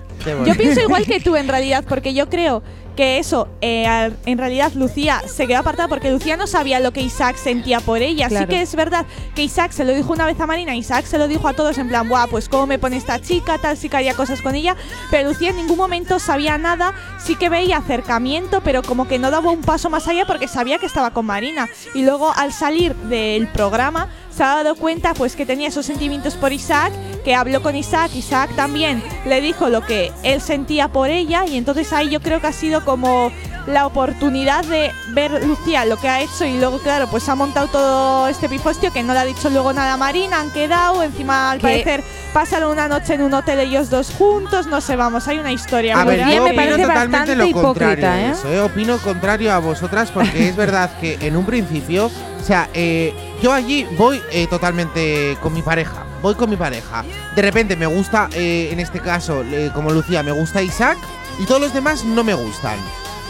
Yo 0.47 0.55
pienso 0.57 0.81
igual 0.81 1.05
que 1.05 1.21
tú 1.21 1.37
en 1.37 1.49
realidad, 1.55 1.85
porque 1.89 2.15
yo 2.15 2.29
creo 2.29 2.63
que 2.97 3.19
eso, 3.19 3.49
eh, 3.61 3.89
al- 3.89 4.17
en 4.25 4.39
realidad 4.39 4.71
Lucía 4.77 5.21
se 5.27 5.49
quedó 5.49 5.59
apartada 5.59 5.89
porque 5.89 6.13
Lucía 6.13 6.37
no 6.37 6.47
sabía 6.47 6.79
lo 6.79 6.93
que 6.93 7.01
Isaac 7.03 7.35
sentía 7.37 7.81
por 7.81 8.03
ella. 8.03 8.29
Claro. 8.29 8.47
Sí 8.47 8.55
que 8.55 8.63
es 8.63 8.77
verdad 8.77 9.05
que 9.35 9.43
Isaac 9.43 9.73
se 9.73 9.85
lo 9.85 9.93
dijo 9.93 10.13
una 10.13 10.27
vez 10.27 10.39
a 10.41 10.47
Marina, 10.47 10.77
Isaac 10.77 11.05
se 11.05 11.19
lo 11.19 11.27
dijo 11.27 11.49
a 11.49 11.55
todos 11.55 11.77
en 11.79 11.89
plan, 11.89 12.09
buah, 12.09 12.29
pues 12.29 12.49
cómo 12.49 12.67
me 12.69 12.79
pone 12.79 12.97
esta 12.97 13.21
chica, 13.21 13.59
tal, 13.59 13.77
sí 13.77 13.89
que 13.89 13.97
haría 13.97 14.15
cosas 14.15 14.41
con 14.43 14.55
ella, 14.55 14.77
pero 15.11 15.29
Lucía 15.29 15.51
en 15.51 15.57
ningún 15.57 15.77
momento 15.77 16.21
sabía 16.21 16.57
nada, 16.57 16.95
sí 17.19 17.35
que 17.35 17.49
veía 17.49 17.79
acercamiento, 17.79 18.61
pero 18.63 18.83
como 18.83 19.09
que 19.09 19.19
no 19.19 19.33
daba 19.33 19.51
un 19.51 19.63
paso 19.63 19.91
más 19.91 20.07
allá 20.07 20.25
porque 20.25 20.47
sabía 20.47 20.79
que 20.79 20.87
estaba 20.87 21.11
con 21.11 21.27
Marina. 21.27 21.69
Y 21.95 22.03
luego 22.05 22.33
al 22.37 22.53
salir 22.53 22.95
del 22.95 23.49
programa 23.49 24.09
se 24.35 24.43
ha 24.43 24.57
dado 24.57 24.75
cuenta 24.75 25.15
pues 25.15 25.37
que 25.37 25.47
tenía 25.47 25.69
esos 25.69 25.87
sentimientos 25.87 26.35
por 26.35 26.53
Isaac, 26.53 26.93
que 27.25 27.35
habló 27.35 27.63
con 27.63 27.77
Isaac, 27.77 28.11
Isaac 28.15 28.51
también 28.57 29.03
le 29.27 29.41
dijo 29.41 29.69
lo 29.69 29.83
que 29.83 30.13
él 30.23 30.41
sentía 30.41 30.89
por 30.89 31.09
ella 31.09 31.45
y 31.47 31.57
entonces 31.57 31.93
ahí 31.93 32.11
yo 32.11 32.21
creo 32.21 32.41
que 32.41 32.49
ha 32.49 32.53
sido 32.53 32.85
como 32.85 33.31
la 33.67 33.87
oportunidad 33.87 34.65
de 34.65 34.93
ver 35.09 35.45
Lucía 35.45 35.85
lo 35.85 35.97
que 35.97 36.09
ha 36.09 36.21
hecho 36.21 36.45
y 36.45 36.59
luego 36.59 36.79
claro 36.79 37.07
pues 37.11 37.29
ha 37.29 37.35
montado 37.35 37.69
todo 37.69 38.29
este 38.29 38.49
pifostio 38.49 38.93
que 38.93 39.03
no 39.03 39.15
le 39.15 39.21
ha 39.21 39.25
dicho 39.25 39.49
luego 39.51 39.73
nada 39.73 39.95
a 39.95 39.97
Marina, 39.97 40.41
han 40.41 40.51
quedado, 40.51 41.03
encima 41.03 41.51
al 41.51 41.61
parecer 41.61 42.05
pasaron 42.33 42.73
una 42.73 42.89
noche 42.89 43.15
en 43.15 43.23
un 43.23 43.33
hotel 43.33 43.61
ellos 43.61 43.91
dos 43.91 44.11
juntos, 44.11 44.67
no 44.67 44.81
sé, 44.81 44.97
vamos, 44.97 45.27
hay 45.29 45.39
una 45.39 45.53
historia. 45.53 46.01
A 46.01 46.05
muy 46.05 46.17
ver, 46.17 46.27
yo 46.29 46.43
me 46.45 46.51
opino 46.51 46.57
parece 46.57 46.83
totalmente 46.83 47.17
bastante 47.17 47.37
lo 47.37 47.47
hipócrita, 47.47 47.87
contrario 47.87 48.09
a 48.09 48.21
¿eh? 48.21 48.31
eso, 48.31 48.53
¿eh? 48.53 48.61
Opino 48.61 48.99
contrario 48.99 49.53
a 49.53 49.59
vosotras 49.59 50.11
porque 50.11 50.49
es 50.49 50.57
verdad 50.57 50.91
que 51.01 51.19
en 51.21 51.37
un 51.37 51.47
principio, 51.47 52.07
o 52.07 52.45
sea, 52.45 52.69
eh, 52.75 53.15
yo 53.43 53.53
allí 53.53 53.87
voy 53.97 54.21
eh, 54.31 54.47
totalmente 54.49 55.37
con 55.41 55.53
mi 55.53 55.63
pareja, 55.63 56.05
voy 56.23 56.35
con 56.35 56.51
mi 56.51 56.57
pareja. 56.57 57.05
De 57.35 57.43
repente 57.43 57.77
me 57.77 57.87
gusta, 57.87 58.29
eh, 58.33 58.69
en 58.73 58.81
este 58.81 59.01
caso, 59.01 59.43
eh, 59.45 59.71
como 59.75 59.91
Lucía, 59.91 60.23
me 60.23 60.33
gusta 60.33 60.63
Isaac 60.63 60.99
y 61.39 61.45
todos 61.47 61.61
los 61.61 61.75
demás 61.75 62.05
no 62.05 62.25
me 62.25 62.35
gustan. 62.35 62.79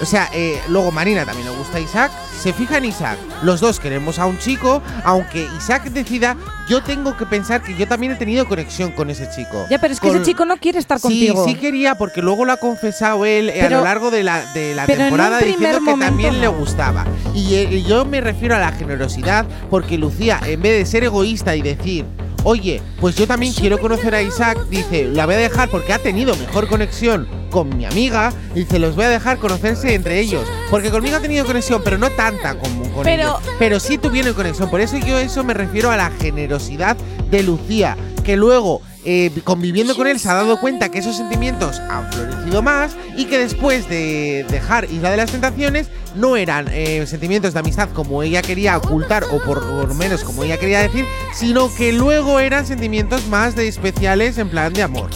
O 0.02 0.06
sea, 0.06 0.28
eh, 0.32 0.60
luego 0.68 0.90
Marina 0.90 1.24
también 1.24 1.48
le 1.50 1.56
gusta 1.56 1.78
Isaac, 1.78 2.10
se 2.42 2.52
fija 2.52 2.78
en 2.78 2.86
Isaac. 2.86 3.16
Los 3.42 3.60
dos 3.60 3.78
queremos 3.78 4.18
a 4.18 4.26
un 4.26 4.38
chico, 4.38 4.82
aunque 5.04 5.46
Isaac 5.56 5.84
decida, 5.84 6.36
yo 6.68 6.82
tengo 6.82 7.16
que 7.16 7.26
pensar 7.26 7.62
que 7.62 7.74
yo 7.76 7.86
también 7.86 8.12
he 8.12 8.16
tenido 8.16 8.46
conexión 8.48 8.90
con 8.92 9.08
ese 9.10 9.28
chico. 9.30 9.66
Ya, 9.70 9.78
pero 9.78 9.92
es 9.94 10.00
que 10.00 10.08
Con- 10.08 10.16
ese 10.16 10.24
chico 10.26 10.44
no 10.44 10.56
quiere 10.56 10.78
estar 10.80 10.98
Sí, 10.98 11.02
contigo. 11.02 11.44
sí 11.46 11.54
quería, 11.54 11.94
porque 11.94 12.22
luego 12.22 12.44
lo 12.44 12.52
ha 12.52 12.56
confesado 12.56 13.24
él 13.24 13.50
eh, 13.50 13.62
a 13.62 13.70
lo 13.70 13.84
largo 13.84 14.10
de 14.10 14.24
la, 14.24 14.44
de 14.52 14.74
la 14.74 14.84
temporada 14.86 15.38
diciendo 15.38 15.78
que 15.84 15.94
también 16.00 16.34
no. 16.34 16.40
le 16.40 16.48
gustaba. 16.48 17.04
Y 17.34 17.54
eh, 17.54 17.82
yo 17.84 18.04
me 18.04 18.20
refiero 18.20 18.56
a 18.56 18.58
la 18.58 18.72
generosidad, 18.72 19.46
porque 19.70 19.96
Lucía, 19.96 20.40
en 20.44 20.60
vez 20.60 20.78
de 20.78 20.86
ser 20.86 21.04
egoísta 21.04 21.54
y 21.54 21.62
decir, 21.62 22.04
oye, 22.44 22.80
pues 23.00 23.16
yo 23.16 23.26
también 23.26 23.52
quiero 23.52 23.78
conocer 23.80 24.14
a 24.14 24.22
Isaac, 24.22 24.58
dice, 24.70 25.04
la 25.06 25.26
voy 25.26 25.34
a 25.34 25.38
dejar 25.38 25.68
porque 25.70 25.92
ha 25.92 25.98
tenido 25.98 26.36
mejor 26.36 26.68
conexión 26.68 27.26
con 27.50 27.76
mi 27.76 27.84
amiga, 27.84 28.32
dice, 28.54 28.78
los 28.78 28.94
voy 28.96 29.06
a 29.06 29.08
dejar 29.08 29.38
conocerse 29.38 29.94
entre 29.94 30.20
ellos. 30.20 30.46
Porque 30.70 30.90
conmigo 30.90 31.16
ha 31.16 31.20
tenido 31.20 31.44
conexión, 31.44 31.82
pero 31.84 31.98
no 31.98 32.10
tanta 32.10 32.58
como 32.58 32.82
con 32.92 33.04
Pero- 33.04 33.22
ellos. 33.40 33.54
Pero 33.58 33.80
sí 33.80 33.98
tuvieron 33.98 34.34
conexión. 34.34 34.68
Por 34.70 34.80
eso 34.80 34.96
yo 34.98 35.18
eso 35.18 35.42
me 35.44 35.54
refiero 35.54 35.90
a 35.90 35.96
la 35.96 36.10
generosidad 36.10 36.96
de 37.30 37.42
Lucía, 37.42 37.96
que 38.24 38.36
luego 38.36 38.82
eh, 39.04 39.30
conviviendo 39.44 39.94
con 39.94 40.06
él 40.06 40.18
se 40.18 40.28
ha 40.28 40.34
dado 40.34 40.58
cuenta 40.60 40.88
que 40.90 40.98
esos 40.98 41.16
sentimientos 41.16 41.78
han 41.80 42.10
florecido 42.12 42.62
más 42.62 42.96
y 43.16 43.26
que 43.26 43.38
después 43.38 43.88
de 43.88 44.46
dejar 44.50 44.84
Isla 44.90 45.10
de 45.10 45.16
las 45.18 45.30
Tentaciones 45.30 45.88
no 46.14 46.36
eran 46.36 46.68
eh, 46.70 47.04
sentimientos 47.06 47.54
de 47.54 47.60
amistad 47.60 47.88
como 47.92 48.22
ella 48.22 48.40
quería 48.42 48.76
ocultar 48.76 49.24
o 49.24 49.38
por 49.42 49.62
lo 49.64 49.94
menos 49.94 50.22
como 50.24 50.44
ella 50.44 50.58
quería 50.58 50.80
decir, 50.80 51.04
sino 51.34 51.74
que 51.74 51.92
luego 51.92 52.40
eran 52.40 52.66
sentimientos 52.66 53.26
más 53.26 53.54
de 53.56 53.68
especiales 53.68 54.38
en 54.38 54.48
plan 54.48 54.72
de 54.72 54.82
amor. 54.82 55.10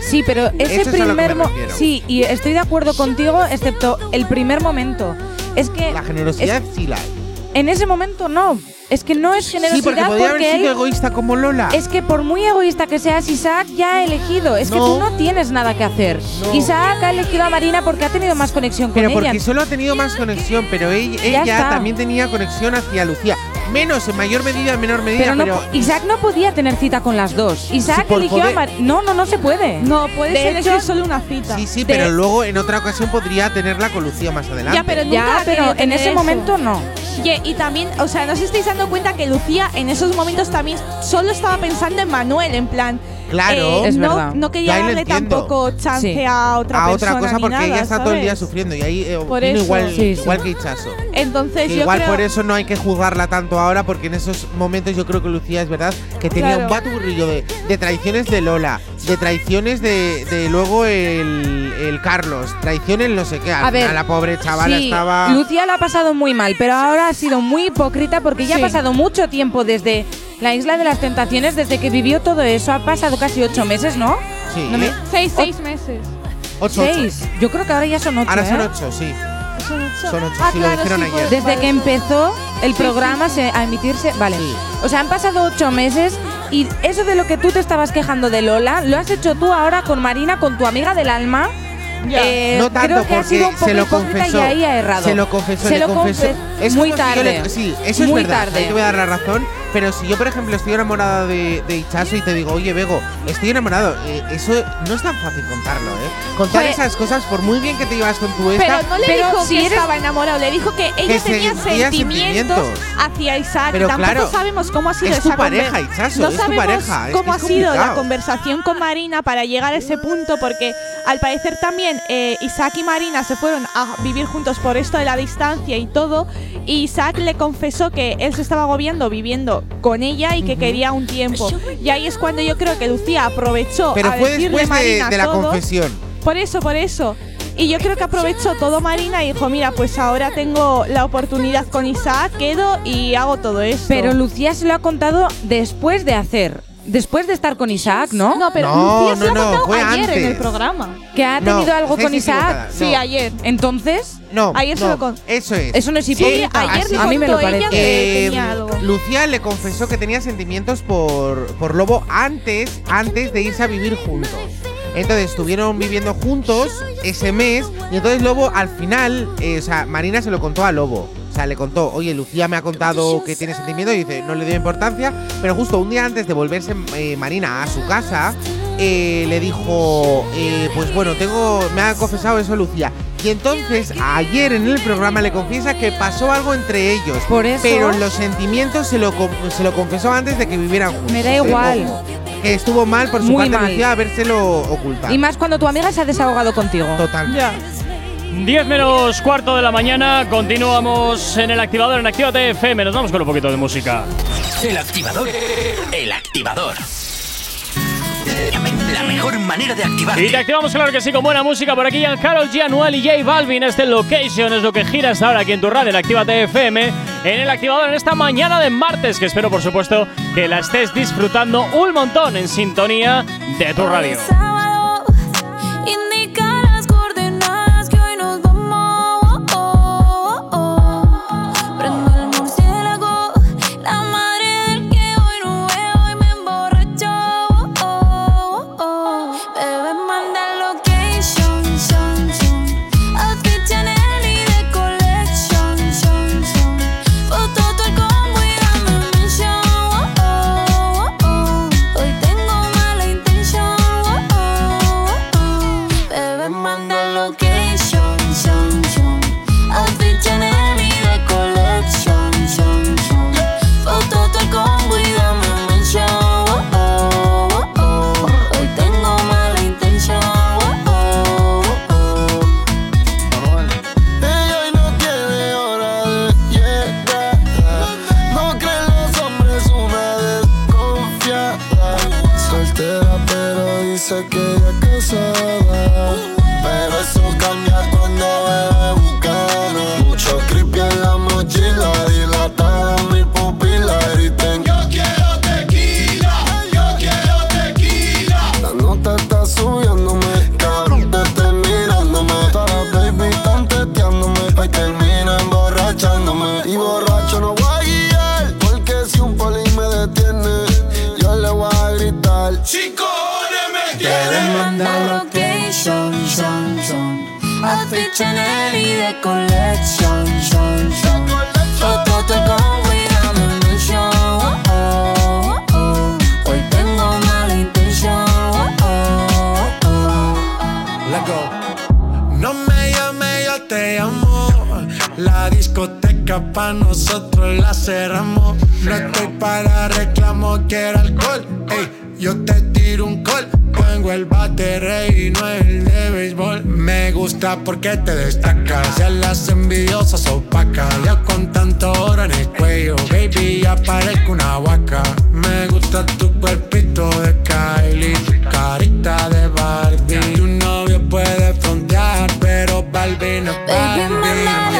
Sí, 0.00 0.22
pero 0.24 0.48
ese 0.58 0.82
Eso 0.82 0.90
primer 0.92 1.14
me 1.16 1.34
mo- 1.34 1.48
refiero. 1.48 1.74
Sí, 1.76 2.02
y 2.06 2.22
estoy 2.22 2.52
de 2.52 2.60
acuerdo 2.60 2.94
contigo, 2.94 3.44
excepto 3.50 3.98
el 4.12 4.26
primer 4.26 4.60
momento. 4.62 5.16
Es 5.56 5.68
que 5.70 5.90
La 5.92 6.02
generosidad 6.02 6.62
sí 6.74 6.86
la 6.86 6.96
hay. 6.96 7.15
En 7.54 7.68
ese 7.68 7.86
momento 7.86 8.28
no. 8.28 8.58
Es 8.88 9.02
que 9.02 9.16
no 9.16 9.34
es 9.34 9.46
Sí, 9.46 9.52
generosidad 9.52 9.82
porque 9.84 10.04
podría 10.04 10.30
haber 10.30 10.42
sido 10.42 10.70
él- 10.70 10.76
egoísta 10.76 11.10
como 11.10 11.34
Lola. 11.34 11.70
Es 11.72 11.88
que 11.88 12.02
por 12.04 12.22
muy 12.22 12.44
egoísta 12.44 12.86
que 12.86 13.00
seas, 13.00 13.28
Isaac 13.28 13.66
ya 13.76 13.96
ha 13.96 14.04
elegido. 14.04 14.56
Es 14.56 14.70
que 14.70 14.76
tú 14.78 14.98
no 15.00 15.10
tienes 15.16 15.50
nada 15.50 15.74
que 15.74 15.82
hacer. 15.82 16.20
Isaac 16.54 17.02
ha 17.02 17.10
elegido 17.10 17.42
a 17.42 17.50
Marina 17.50 17.82
porque 17.82 18.04
ha 18.04 18.10
tenido 18.10 18.36
más 18.36 18.52
conexión 18.52 18.90
con 18.92 18.94
Pero 18.94 19.08
ella. 19.08 19.14
porque 19.20 19.40
solo 19.40 19.62
ha 19.62 19.66
tenido 19.66 19.96
más 19.96 20.14
conexión, 20.14 20.68
pero 20.70 20.92
ella, 20.92 21.18
ella 21.42 21.68
también 21.68 21.96
tenía 21.96 22.28
conexión 22.28 22.76
hacia 22.76 23.04
Lucía. 23.04 23.36
Menos, 23.72 24.06
en 24.08 24.16
mayor 24.16 24.42
medida, 24.44 24.74
en 24.74 24.80
menor 24.80 25.02
medida, 25.02 25.24
Pero, 25.32 25.36
pero, 25.44 25.54
no, 25.66 25.76
Isaac 25.76 26.02
no 26.06 26.16
podía 26.18 26.52
tener 26.52 26.76
cita 26.76 27.00
con 27.00 27.16
las 27.16 27.34
dos. 27.34 27.68
Isaac 27.72 28.06
eligió 28.10 28.42
a 28.44 28.50
Mar 28.52 28.70
No, 28.78 29.02
no, 29.02 29.12
no 29.12 29.26
se 29.26 29.38
puede. 29.38 29.80
No, 29.80 30.06
puedes 30.16 30.34
De 30.34 30.48
elegir 30.50 30.72
hecho- 30.72 30.80
solo 30.80 31.04
una 31.04 31.20
cita. 31.20 31.56
Sí, 31.56 31.66
sí, 31.66 31.84
De- 31.84 31.94
pero 31.94 32.10
luego 32.10 32.44
en 32.44 32.56
otra 32.58 32.78
ocasión 32.78 33.10
podría 33.10 33.52
tenerla 33.52 33.90
con 33.90 34.04
Lucía 34.04 34.30
más 34.30 34.48
adelante. 34.48 34.76
Ya, 34.78 34.84
pero 34.84 35.04
nunca 35.04 35.14
Ya, 35.16 35.36
ha 35.40 35.44
pero 35.44 35.56
querido 35.64 35.74
en 35.78 35.92
ese 35.92 36.04
eso. 36.06 36.14
momento 36.14 36.58
no. 36.58 36.80
Y, 37.24 37.30
y 37.50 37.54
también, 37.54 37.88
o 37.98 38.06
sea, 38.08 38.24
no 38.26 38.34
os 38.34 38.40
estáis 38.40 38.66
dando 38.66 38.88
cuenta 38.88 39.14
que 39.14 39.26
Lucía 39.26 39.68
en 39.74 39.88
esos 39.90 40.14
momentos 40.14 40.50
también 40.50 40.78
solo 41.02 41.30
estaba 41.32 41.56
pensando 41.58 42.00
en 42.02 42.08
Manuel, 42.10 42.54
en 42.54 42.66
plan. 42.68 43.00
Claro. 43.30 43.84
eh, 43.84 43.88
Es 43.88 43.96
no, 43.96 44.34
no 44.34 44.50
quería 44.50 44.78
darle 44.78 45.04
tampoco 45.04 45.70
chance 45.72 46.14
Sí. 46.14 46.24
a 46.26 46.58
otra 46.58 46.84
a 46.84 46.90
persona. 46.90 47.12
otra 47.12 47.20
cosa 47.28 47.38
porque 47.40 47.54
nada, 47.54 47.66
ella 47.66 47.80
está 47.80 48.02
todo 48.02 48.14
el 48.14 48.20
día 48.22 48.36
sufriendo 48.36 48.74
y 48.74 48.82
ahí 48.82 49.02
eh, 49.04 49.18
Por 49.26 49.38
opino 49.38 49.54
eso. 49.56 49.64
igual, 49.64 49.88
Sí, 49.90 49.96
sí. 50.14 50.20
igual 50.22 50.42
que 50.42 50.48
Ichazo. 50.50 50.90
Entonces, 51.12 51.68
Que 51.68 51.76
yo 51.76 51.80
igual 51.82 51.98
creo, 51.98 52.10
por 52.10 52.20
eso 52.20 52.42
no 52.42 52.54
hay 52.54 52.64
que 52.64 52.76
juzgarla 52.76 53.26
tanto 53.26 53.58
ahora, 53.58 53.82
porque 53.84 54.06
en 54.08 54.14
esos 54.14 54.46
momentos 54.56 54.94
yo 54.96 55.06
creo 55.06 55.22
que 55.22 55.28
Lucía 55.28 55.62
es 55.62 55.68
verdad 55.68 55.92
que 56.20 56.28
tenía 56.28 56.54
Claro. 56.56 56.64
un 56.64 56.70
baturrillo 56.70 57.26
de, 57.26 57.44
de 57.68 57.78
traiciones 57.78 58.26
de 58.26 58.40
Lola, 58.40 58.80
de 59.06 59.16
traiciones 59.16 59.80
de, 59.80 60.24
de 60.24 60.48
luego 60.48 60.84
el, 60.84 61.72
el 61.80 62.00
Carlos, 62.02 62.54
traiciones 62.60 63.10
no 63.10 63.24
sé 63.24 63.38
qué. 63.38 63.52
Al 63.52 63.64
A 63.66 63.70
ver, 63.70 63.82
final 63.82 63.94
la 63.94 64.06
pobre 64.06 64.38
chavala 64.38 64.76
Sí, 64.78 64.84
estaba. 64.84 65.28
Lucía 65.28 65.66
lo 65.66 65.72
ha 65.74 65.78
pasado 65.78 66.12
muy 66.14 66.34
mal, 66.34 66.54
pero 66.58 66.74
ahora 66.74 67.08
ha 67.08 67.14
sido 67.14 67.40
muy 67.40 67.66
hipócrita 67.66 68.20
porque 68.20 68.46
ya 68.46 68.56
Sí. 68.56 68.62
ha 68.62 68.66
pasado 68.66 68.92
mucho 68.92 69.28
tiempo 69.28 69.64
desde 69.64 70.04
la 70.40 70.54
isla 70.54 70.76
de 70.76 70.84
las 70.84 70.98
tentaciones, 71.00 71.56
desde 71.56 71.78
que 71.78 71.90
vivió 71.90 72.20
todo 72.20 72.42
eso. 72.42 72.72
Ha 72.72 72.80
pasado 72.84 73.16
casi 73.18 73.42
ocho 73.42 73.64
meses, 73.64 73.96
¿no? 73.96 74.16
Sí, 74.54 74.68
No 74.70 74.78
me- 74.78 74.90
seis, 75.10 75.32
seis 75.36 75.58
meses. 75.60 76.00
ocho, 76.60 76.82
ocho. 76.82 76.92
Seis. 76.94 77.22
Yo 77.40 77.50
creo 77.50 77.64
que 77.64 77.72
ahora 77.72 77.86
ya 77.86 77.98
son 77.98 78.18
ocho. 78.18 78.30
Ahora 78.30 78.44
son 78.46 78.60
¿eh? 78.60 78.68
ocho, 78.72 78.90
sí. 78.92 79.12
Son 79.66 79.82
ocho. 79.82 80.10
Son 80.10 80.22
ocho, 80.22 80.34
Ah, 80.40 80.50
sí, 80.52 80.58
lo 80.60 80.70
dijeron 80.70 80.98
sí, 81.00 81.02
ayer. 81.06 81.12
pues, 81.12 81.30
Desde 81.30 81.44
vale, 81.46 81.60
que 81.60 81.68
empezó 81.68 82.34
el 82.62 82.72
Sí, 82.74 82.82
programa 82.82 83.28
se- 83.28 83.50
a 83.54 83.64
emitirse. 83.64 84.12
Vale. 84.18 84.36
Sí. 84.36 84.54
O 84.82 84.88
sea, 84.88 85.00
han 85.00 85.08
pasado 85.08 85.42
ocho 85.44 85.70
meses 85.70 86.18
y 86.50 86.66
eso 86.82 87.04
de 87.04 87.16
lo 87.16 87.26
que 87.26 87.36
tú 87.36 87.50
te 87.50 87.60
estabas 87.60 87.92
quejando 87.92 88.30
de 88.30 88.42
Lola, 88.42 88.82
lo 88.82 88.96
has 88.96 89.10
hecho 89.10 89.34
tú 89.34 89.52
ahora 89.52 89.82
con 89.82 90.00
Marina, 90.00 90.38
con 90.38 90.58
tu 90.58 90.66
amiga 90.66 90.94
del 90.94 91.08
alma. 91.08 91.48
Eh, 92.14 92.56
no 92.58 92.70
tanto 92.70 92.86
creo 92.88 93.06
que 93.06 93.14
ha 93.14 93.16
porque 93.18 93.28
sido 93.36 93.48
un 93.48 93.54
poco 93.54 93.64
se 93.66 93.74
lo 93.74 93.86
confesó. 93.86 94.38
y 94.38 94.40
ahí 94.40 94.64
ha 94.64 94.76
errado. 94.78 95.04
Se 95.04 95.14
lo 95.14 95.28
confesó, 95.30 95.68
Se 95.68 95.78
lo 95.78 95.88
confesó. 95.94 96.22
confe- 96.24 96.34
Es 96.60 96.74
muy 96.74 96.88
si 96.92 96.96
le- 96.96 96.96
tarde. 96.96 97.48
sí, 97.50 97.74
eso 97.84 98.02
Muy 98.04 98.22
es 98.22 98.28
verdad. 98.28 98.44
tarde. 98.44 98.58
Ahí 98.58 98.64
te 98.66 98.72
voy 98.72 98.82
a 98.82 98.84
dar 98.86 98.94
la 98.94 99.06
razón. 99.06 99.46
Pero 99.72 99.92
si 99.92 100.06
yo, 100.06 100.16
por 100.16 100.26
ejemplo, 100.26 100.56
estoy 100.56 100.72
enamorada 100.72 101.26
de, 101.26 101.62
de 101.68 101.76
Ichazo 101.76 102.16
y 102.16 102.22
te 102.22 102.32
digo, 102.32 102.52
oye, 102.52 102.72
Bego, 102.72 103.02
estoy 103.26 103.50
enamorado, 103.50 103.94
eh, 104.06 104.22
eso 104.30 104.52
no 104.88 104.94
es 104.94 105.02
tan 105.02 105.14
fácil 105.16 105.44
contarlo, 105.50 105.90
¿eh? 105.90 106.08
Contar 106.38 106.62
Pues- 106.62 106.78
esas 106.78 106.96
cosas, 106.96 107.24
por 107.24 107.42
muy 107.42 107.58
bien 107.58 107.76
que 107.76 107.84
te 107.84 107.96
llevas 107.96 108.16
con 108.18 108.30
tu 108.38 108.50
esta. 108.52 108.64
Pero 108.78 108.88
no 108.88 108.96
le 108.98 109.06
Pero 109.06 109.30
dijo 109.32 109.44
si 109.44 109.58
que 109.58 109.66
estaba 109.66 109.96
enamorado, 109.98 110.38
le 110.38 110.50
dijo 110.50 110.74
que 110.76 110.86
ella 110.96 111.14
Que 111.14 111.20
tenía 111.20 111.54
sentimientos, 111.54 111.72
sentimientos. 111.72 112.68
hacia 112.98 113.36
Isaac. 113.38 113.68
Pero 113.72 113.88
Tampoco 113.88 114.12
claro, 114.12 114.30
sabemos 114.30 114.70
cómo 114.70 114.88
ha 114.88 114.94
sido 114.94 115.12
es 115.12 115.20
tu 115.20 115.28
esa 115.28 115.36
pareja, 115.36 115.80
Ichazo, 115.80 116.20
No 116.22 116.28
es 116.28 116.36
tu 116.36 116.40
sabemos 116.42 116.64
pareja, 116.66 117.06
es 117.08 117.12
cómo 117.12 117.24
que 117.24 117.30
ha 117.32 117.36
es 117.36 117.42
sido 117.46 117.74
la 117.74 117.94
conversación 117.94 118.62
con 118.62 118.78
Marina 118.78 119.20
para 119.22 119.44
llegar 119.44 119.74
a 119.74 119.76
ese 119.76 119.98
punto, 119.98 120.36
porque 120.38 120.72
al 121.06 121.18
parecer 121.20 121.58
también 121.60 121.95
eh, 122.08 122.36
Isaac 122.40 122.74
y 122.76 122.82
Marina 122.82 123.24
se 123.24 123.36
fueron 123.36 123.66
a 123.74 123.96
vivir 124.02 124.26
juntos 124.26 124.58
por 124.58 124.76
esto 124.76 124.98
de 124.98 125.04
la 125.04 125.16
distancia 125.16 125.76
y 125.76 125.86
todo. 125.86 126.26
Y 126.66 126.82
Isaac 126.82 127.18
le 127.18 127.34
confesó 127.34 127.90
que 127.90 128.16
él 128.18 128.34
se 128.34 128.42
estaba 128.42 128.62
agobiando 128.64 129.08
viviendo 129.10 129.64
con 129.80 130.02
ella 130.02 130.36
y 130.36 130.42
que 130.42 130.56
quería 130.56 130.92
un 130.92 131.06
tiempo. 131.06 131.50
Y 131.82 131.90
ahí 131.90 132.06
es 132.06 132.18
cuando 132.18 132.42
yo 132.42 132.56
creo 132.56 132.78
que 132.78 132.88
Lucía 132.88 133.26
aprovechó 133.26 133.92
Pero 133.94 134.08
a 134.10 134.12
fue 134.12 134.30
decirle 134.30 134.58
después 134.58 134.68
de, 134.68 134.74
Marina 134.74 135.10
de 135.10 135.16
la 135.16 135.24
todo. 135.24 135.42
confesión. 135.42 135.92
Por 136.24 136.36
eso, 136.36 136.60
por 136.60 136.76
eso. 136.76 137.16
Y 137.58 137.68
yo 137.68 137.78
creo 137.78 137.96
que 137.96 138.04
aprovechó 138.04 138.54
todo 138.56 138.80
Marina 138.82 139.24
y 139.24 139.32
dijo, 139.32 139.48
mira, 139.48 139.72
pues 139.72 139.98
ahora 139.98 140.30
tengo 140.30 140.84
la 140.88 141.04
oportunidad 141.06 141.66
con 141.66 141.86
Isaac, 141.86 142.32
quedo 142.36 142.78
y 142.84 143.14
hago 143.14 143.38
todo 143.38 143.62
esto. 143.62 143.86
Pero 143.88 144.12
Lucía 144.12 144.54
se 144.54 144.66
lo 144.66 144.74
ha 144.74 144.78
contado 144.80 145.28
después 145.44 146.04
de 146.04 146.14
hacer. 146.14 146.65
Después 146.86 147.26
de 147.26 147.32
estar 147.32 147.56
con 147.56 147.70
Isaac, 147.70 148.10
¿no? 148.12 148.36
no, 148.36 148.50
pero 148.52 148.74
No, 148.74 149.00
Lucía 149.10 149.16
se 149.16 149.28
no, 149.28 149.34
lo 149.34 149.40
ha 149.40 149.44
no, 149.44 149.50
contado 149.50 149.66
fue 149.66 149.80
ayer 149.82 150.10
en 150.10 150.24
el 150.26 150.36
programa. 150.36 150.96
Que 151.14 151.24
ha 151.24 151.40
No, 151.40 151.56
tenido 151.58 151.74
algo 151.74 151.96
con 151.96 152.14
Isaac. 152.14 152.70
Sí, 152.72 152.94
ayer. 152.94 153.32
Entonces, 153.42 154.14
No, 154.32 154.52
Ayer 154.56 154.76
se 154.76 154.84
no, 154.84 154.90
lo 154.90 154.98
con- 154.98 155.14
Eso 155.28 155.54
es. 155.54 155.74
eso 155.74 155.92
no 155.92 155.98
es 156.00 156.04
Sí, 156.06 156.12
hipócrita. 156.12 156.60
ayer 156.60 156.90
le 156.90 156.96
a 156.98 157.06
mí 157.06 157.16
me 157.18 157.26
lo 157.28 157.34
contó 157.34 157.48
ella 157.48 157.58
parece. 157.68 157.70
que 157.70 158.20
Eh, 158.22 158.24
tenía 158.26 158.52
algo. 158.52 158.70
Lucía 158.82 159.26
le 159.28 159.40
confesó 159.40 159.88
que 159.88 159.96
tenía 159.98 160.20
sentimientos 160.20 160.82
por, 160.82 161.46
por 161.58 161.74
Lobo 161.76 162.04
antes, 162.08 162.80
antes 162.88 163.32
de 163.32 163.42
irse 163.42 163.62
a 163.62 163.66
vivir 163.68 163.96
juntos. 163.96 164.30
Entonces 164.96 165.30
estuvieron 165.30 165.78
viviendo 165.78 166.12
juntos 166.14 166.68
ese 167.04 167.30
mes 167.32 167.66
y 167.92 167.96
entonces 167.96 168.20
Lobo 168.22 168.50
al 168.54 168.68
final, 168.68 169.28
eh, 169.40 169.58
o 169.58 169.62
sea, 169.62 169.86
Marina 169.86 170.20
se 170.22 170.30
lo 170.30 170.40
contó 170.40 170.64
a 170.64 170.72
Lobo. 170.72 171.08
O 171.36 171.38
sea, 171.38 171.44
le 171.46 171.54
contó, 171.54 171.92
oye, 171.92 172.14
Lucía 172.14 172.48
me 172.48 172.56
ha 172.56 172.62
contado 172.62 173.22
que 173.22 173.36
tiene 173.36 173.52
sentimientos 173.54 173.94
y 173.94 174.04
dice, 174.04 174.22
no 174.26 174.34
le 174.34 174.46
dio 174.46 174.54
importancia, 174.54 175.12
pero 175.42 175.54
justo 175.54 175.76
un 175.78 175.90
día 175.90 176.06
antes 176.06 176.26
de 176.26 176.32
volverse 176.32 176.74
eh, 176.94 177.14
Marina 177.18 177.62
a 177.62 177.66
su 177.66 177.84
casa, 177.86 178.32
eh, 178.78 179.26
le 179.28 179.38
dijo, 179.38 180.24
eh, 180.34 180.70
pues 180.74 180.94
bueno, 180.94 181.12
tengo, 181.12 181.60
me 181.74 181.82
ha 181.82 181.94
confesado 181.94 182.38
eso 182.38 182.56
Lucía. 182.56 182.90
Y 183.22 183.28
entonces 183.28 183.92
ayer 184.02 184.54
en 184.54 184.66
el 184.66 184.80
programa 184.80 185.20
le 185.20 185.30
confiesa 185.30 185.74
que 185.74 185.92
pasó 185.92 186.32
algo 186.32 186.54
entre 186.54 186.92
ellos. 186.92 187.18
Por 187.28 187.44
eso- 187.44 187.60
Pero 187.64 187.92
los 187.92 188.14
sentimientos 188.14 188.86
se 188.86 188.96
lo, 188.96 189.12
se 189.54 189.62
lo 189.62 189.74
confesó 189.74 190.10
antes 190.10 190.38
de 190.38 190.48
que 190.48 190.56
vivieran 190.56 190.92
juntos. 190.94 191.12
Me 191.12 191.22
da 191.22 191.36
igual. 191.36 191.86
Que 192.42 192.54
estuvo 192.54 192.86
mal 192.86 193.10
por 193.10 193.20
su 193.20 193.26
Muy 193.32 193.44
parte 193.50 193.50
mal. 193.58 193.70
Lucía 193.72 193.90
habérselo 193.90 194.60
ocultado. 194.60 195.12
Y 195.12 195.18
más 195.18 195.36
cuando 195.36 195.58
tu 195.58 195.68
amiga 195.68 195.92
se 195.92 196.00
ha 196.00 196.06
desahogado 196.06 196.54
contigo. 196.54 196.86
Total. 196.96 197.30
10 198.44 198.66
menos 198.66 199.22
cuarto 199.22 199.56
de 199.56 199.62
la 199.62 199.72
mañana, 199.72 200.26
continuamos 200.28 201.36
en 201.38 201.50
el 201.50 201.60
activador 201.60 202.00
en 202.00 202.06
Actívate 202.06 202.50
FM. 202.50 202.84
Nos 202.84 202.94
vamos 202.94 203.10
con 203.10 203.20
un 203.22 203.26
poquito 203.26 203.50
de 203.50 203.56
música. 203.56 204.04
El 204.62 204.76
activador. 204.76 205.28
El 205.92 206.12
activador. 206.12 206.74
La 208.92 209.02
mejor 209.04 209.38
manera 209.38 209.74
de 209.74 209.84
activar. 209.84 210.20
Y 210.20 210.28
te 210.28 210.36
activamos, 210.36 210.72
claro 210.72 210.92
que 210.92 211.00
sí, 211.00 211.12
con 211.12 211.22
buena 211.22 211.42
música 211.42 211.74
por 211.74 211.86
aquí. 211.86 212.04
Carol 212.20 212.50
G, 212.50 212.94
y 212.94 213.08
J 213.08 213.24
Balvin. 213.24 213.62
Este 213.62 213.86
Location 213.86 214.52
es 214.52 214.62
lo 214.62 214.72
que 214.72 214.84
gira 214.84 215.10
hasta 215.10 215.28
ahora 215.28 215.40
aquí 215.40 215.52
en 215.52 215.60
tu 215.60 215.70
radio, 215.70 215.90
en 215.90 215.96
Actívate 215.96 216.42
FM. 216.44 216.92
En 217.24 217.40
el 217.40 217.48
activador 217.48 217.88
en 217.88 217.94
esta 217.94 218.14
mañana 218.14 218.60
de 218.60 218.70
martes, 218.70 219.18
que 219.18 219.26
espero, 219.26 219.50
por 219.50 219.62
supuesto, 219.62 220.06
que 220.34 220.46
la 220.46 220.58
estés 220.58 220.92
disfrutando 220.92 221.64
un 221.74 221.92
montón 221.92 222.36
en 222.36 222.48
sintonía 222.48 223.24
de 223.58 223.72
tu 223.74 223.86
radio. 223.86 224.18
Pa' 336.56 336.72
nosotros 336.72 337.58
la 337.58 337.74
cerramos. 337.74 338.56
No 338.82 338.96
estoy 338.96 339.26
para 339.38 339.88
reclamo, 339.88 340.58
quiero 340.66 341.00
alcohol. 341.00 341.46
Ey, 341.68 342.16
yo 342.18 342.34
te 342.46 342.54
tiro 342.72 343.04
un 343.04 343.22
call. 343.22 343.46
Tengo 343.74 344.10
el 344.10 344.24
bate 344.24 344.80
rey 344.80 345.26
y 345.26 345.30
no 345.30 345.46
el 345.46 345.84
de 345.84 346.10
béisbol. 346.10 346.64
Me 346.64 347.12
gusta 347.12 347.58
porque 347.62 347.98
te 347.98 348.14
destacas. 348.14 348.96
Ya 348.96 349.10
las 349.10 349.50
envidiosas 349.50 350.26
opacas. 350.28 350.88
Ya 351.04 351.22
con 351.24 351.52
tanto 351.52 351.92
oro 351.92 352.24
en 352.24 352.32
el 352.32 352.48
cuello, 352.48 352.96
baby, 353.10 353.60
ya 353.62 353.76
parezco 353.76 354.32
una 354.32 354.58
vaca. 354.58 355.02
Me 355.32 355.68
gusta 355.68 356.06
tu 356.06 356.32
cuerpito 356.40 357.10
de 357.20 357.36
Kylie, 357.42 358.14
tu 358.14 358.50
carita 358.50 359.28
de 359.28 359.48
Barbie. 359.48 360.34
Tu 360.34 360.46
novio 360.46 361.06
puede 361.06 361.52
frontear, 361.60 362.30
pero 362.40 362.82
Barbie 362.90 363.42
no 363.42 363.50
es 363.50 363.58
Barbie. 363.68 364.75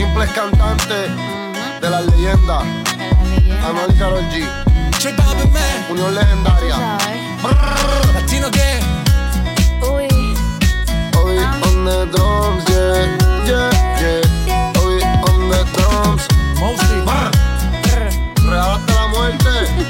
Simples 0.00 0.30
cantantes 0.30 1.10
de 1.82 1.90
las 1.90 2.06
leyendas, 2.06 2.62
Anuel 3.66 3.94
y 3.94 3.98
Karol 3.98 4.24
G, 4.30 4.48
Unión 5.90 6.14
Legendaria, 6.14 6.76
Latino 8.14 8.50
que, 8.50 8.80
Obi 9.82 10.08
on 11.66 11.84
the 11.84 12.06
drums, 12.12 12.64
yeah, 12.70 13.18
yeah, 13.44 13.70
yeah, 14.00 14.72
Obi 14.80 15.02
on 15.28 15.50
the 15.50 15.64
drums, 15.74 16.26
Mostly, 16.58 17.02
Real 18.48 18.70
hasta 18.70 18.94
la 18.94 19.06
muerte. 19.08 19.89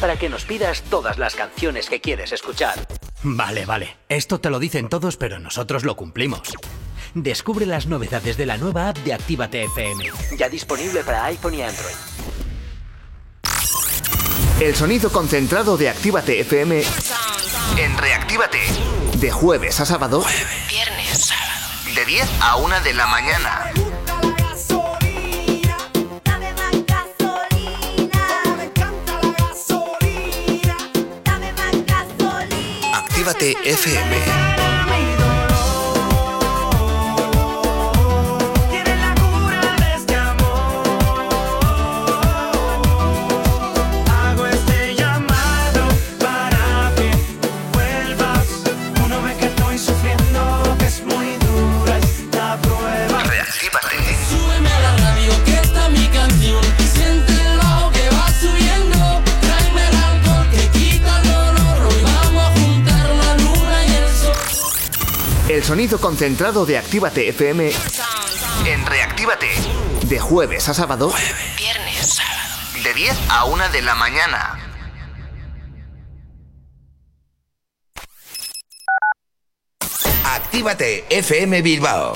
Para 0.00 0.18
que 0.18 0.28
nos 0.28 0.44
pidas 0.44 0.82
todas 0.82 1.18
las 1.18 1.34
canciones 1.34 1.88
que 1.88 2.00
quieres 2.00 2.32
escuchar. 2.32 2.86
Vale, 3.22 3.66
vale. 3.66 3.96
Esto 4.08 4.40
te 4.40 4.50
lo 4.50 4.58
dicen 4.58 4.88
todos, 4.88 5.16
pero 5.16 5.38
nosotros 5.38 5.84
lo 5.84 5.94
cumplimos. 5.96 6.42
Descubre 7.14 7.66
las 7.66 7.86
novedades 7.86 8.36
de 8.36 8.46
la 8.46 8.56
nueva 8.56 8.88
app 8.88 8.98
de 8.98 9.12
Actívate 9.12 9.64
FM. 9.64 10.04
Ya 10.38 10.48
disponible 10.48 11.02
para 11.04 11.24
iPhone 11.26 11.54
y 11.54 11.62
Android. 11.62 11.94
El 14.60 14.74
sonido 14.76 15.10
concentrado 15.10 15.76
de 15.76 15.88
Actívate 15.88 16.40
FM 16.40 16.82
en 17.78 17.98
Reactívate. 17.98 18.60
De 19.16 19.30
jueves 19.30 19.80
a 19.80 19.86
sábado. 19.86 20.24
Viernes, 20.68 21.26
sábado. 21.26 21.94
De 21.94 22.04
10 22.04 22.28
a 22.40 22.56
1 22.56 22.80
de 22.80 22.94
la 22.94 23.06
mañana. 23.06 23.72
Actívate 33.20 33.52
FM. 33.68 34.39
El 65.50 65.64
sonido 65.64 66.00
concentrado 66.00 66.64
de 66.64 66.78
Actívate 66.78 67.28
FM 67.28 67.72
en 68.66 68.86
Reactívate. 68.86 69.48
De 70.06 70.20
jueves 70.20 70.68
a 70.68 70.74
sábado. 70.74 71.12
Viernes, 71.58 72.06
sábado. 72.06 72.38
De 72.84 72.94
10 72.94 73.18
a 73.28 73.46
1 73.46 73.68
de 73.70 73.82
la 73.82 73.96
mañana. 73.96 74.60
Actívate 80.22 81.04
FM 81.10 81.62
Bilbao 81.62 82.14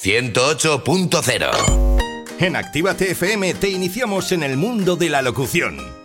108.0 0.00 2.36
En 2.38 2.54
Actívate 2.54 3.10
FM 3.10 3.54
te 3.54 3.70
iniciamos 3.70 4.30
en 4.30 4.44
el 4.44 4.56
mundo 4.56 4.94
de 4.94 5.10
la 5.10 5.22
locución. 5.22 5.93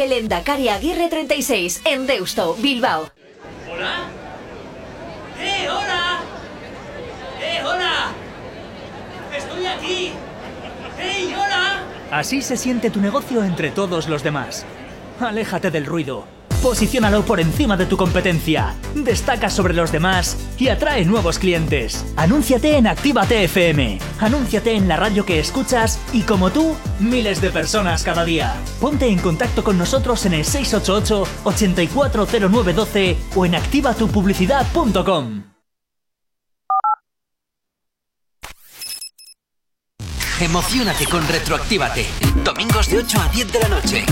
Doner, 0.00 0.08
calle 0.08 0.08
Lendakari 0.08 0.68
Aguirre 0.68 1.08
36, 1.08 1.82
en 1.84 2.06
Deusto, 2.06 2.54
Bilbao. 2.54 3.10
¿Hola? 3.70 4.08
¡Eh, 5.38 5.68
hola! 5.68 6.20
¡Eh, 7.40 7.62
hola! 7.62 8.12
¡Estoy 9.36 9.66
aquí! 9.66 10.12
¡Hey, 10.98 11.34
hola! 11.36 11.82
Así 12.10 12.40
se 12.40 12.56
siente 12.56 12.90
tu 12.90 13.00
negocio 13.00 13.44
entre 13.44 13.70
todos 13.70 14.08
los 14.08 14.22
demás. 14.22 14.64
Aléjate 15.20 15.70
del 15.70 15.84
ruido. 15.84 16.39
Posiciónalo 16.62 17.24
por 17.24 17.40
encima 17.40 17.76
de 17.78 17.86
tu 17.86 17.96
competencia. 17.96 18.74
Destaca 18.94 19.48
sobre 19.48 19.72
los 19.72 19.90
demás 19.92 20.36
y 20.58 20.68
atrae 20.68 21.06
nuevos 21.06 21.38
clientes. 21.38 22.04
Anúnciate 22.16 22.76
en 22.76 22.86
Actívate 22.86 23.44
FM. 23.44 23.98
Anúnciate 24.20 24.74
en 24.74 24.86
la 24.86 24.96
radio 24.96 25.24
que 25.24 25.40
escuchas 25.40 25.98
y 26.12 26.20
como 26.22 26.50
tú, 26.50 26.76
miles 26.98 27.40
de 27.40 27.50
personas 27.50 28.02
cada 28.02 28.24
día. 28.24 28.54
Ponte 28.78 29.08
en 29.08 29.18
contacto 29.18 29.64
con 29.64 29.78
nosotros 29.78 30.26
en 30.26 30.34
el 30.34 30.44
688 30.44 31.26
840912 31.44 33.16
o 33.34 33.46
en 33.46 33.54
activatupublicidad.com. 33.54 35.44
Emocionate 40.40 41.06
con 41.06 41.26
Retroactívate. 41.26 42.06
Domingos 42.44 42.88
de 42.88 42.98
8 42.98 43.18
a 43.20 43.28
10 43.28 43.52
de 43.52 43.58
la 43.60 43.68
noche. 43.68 44.06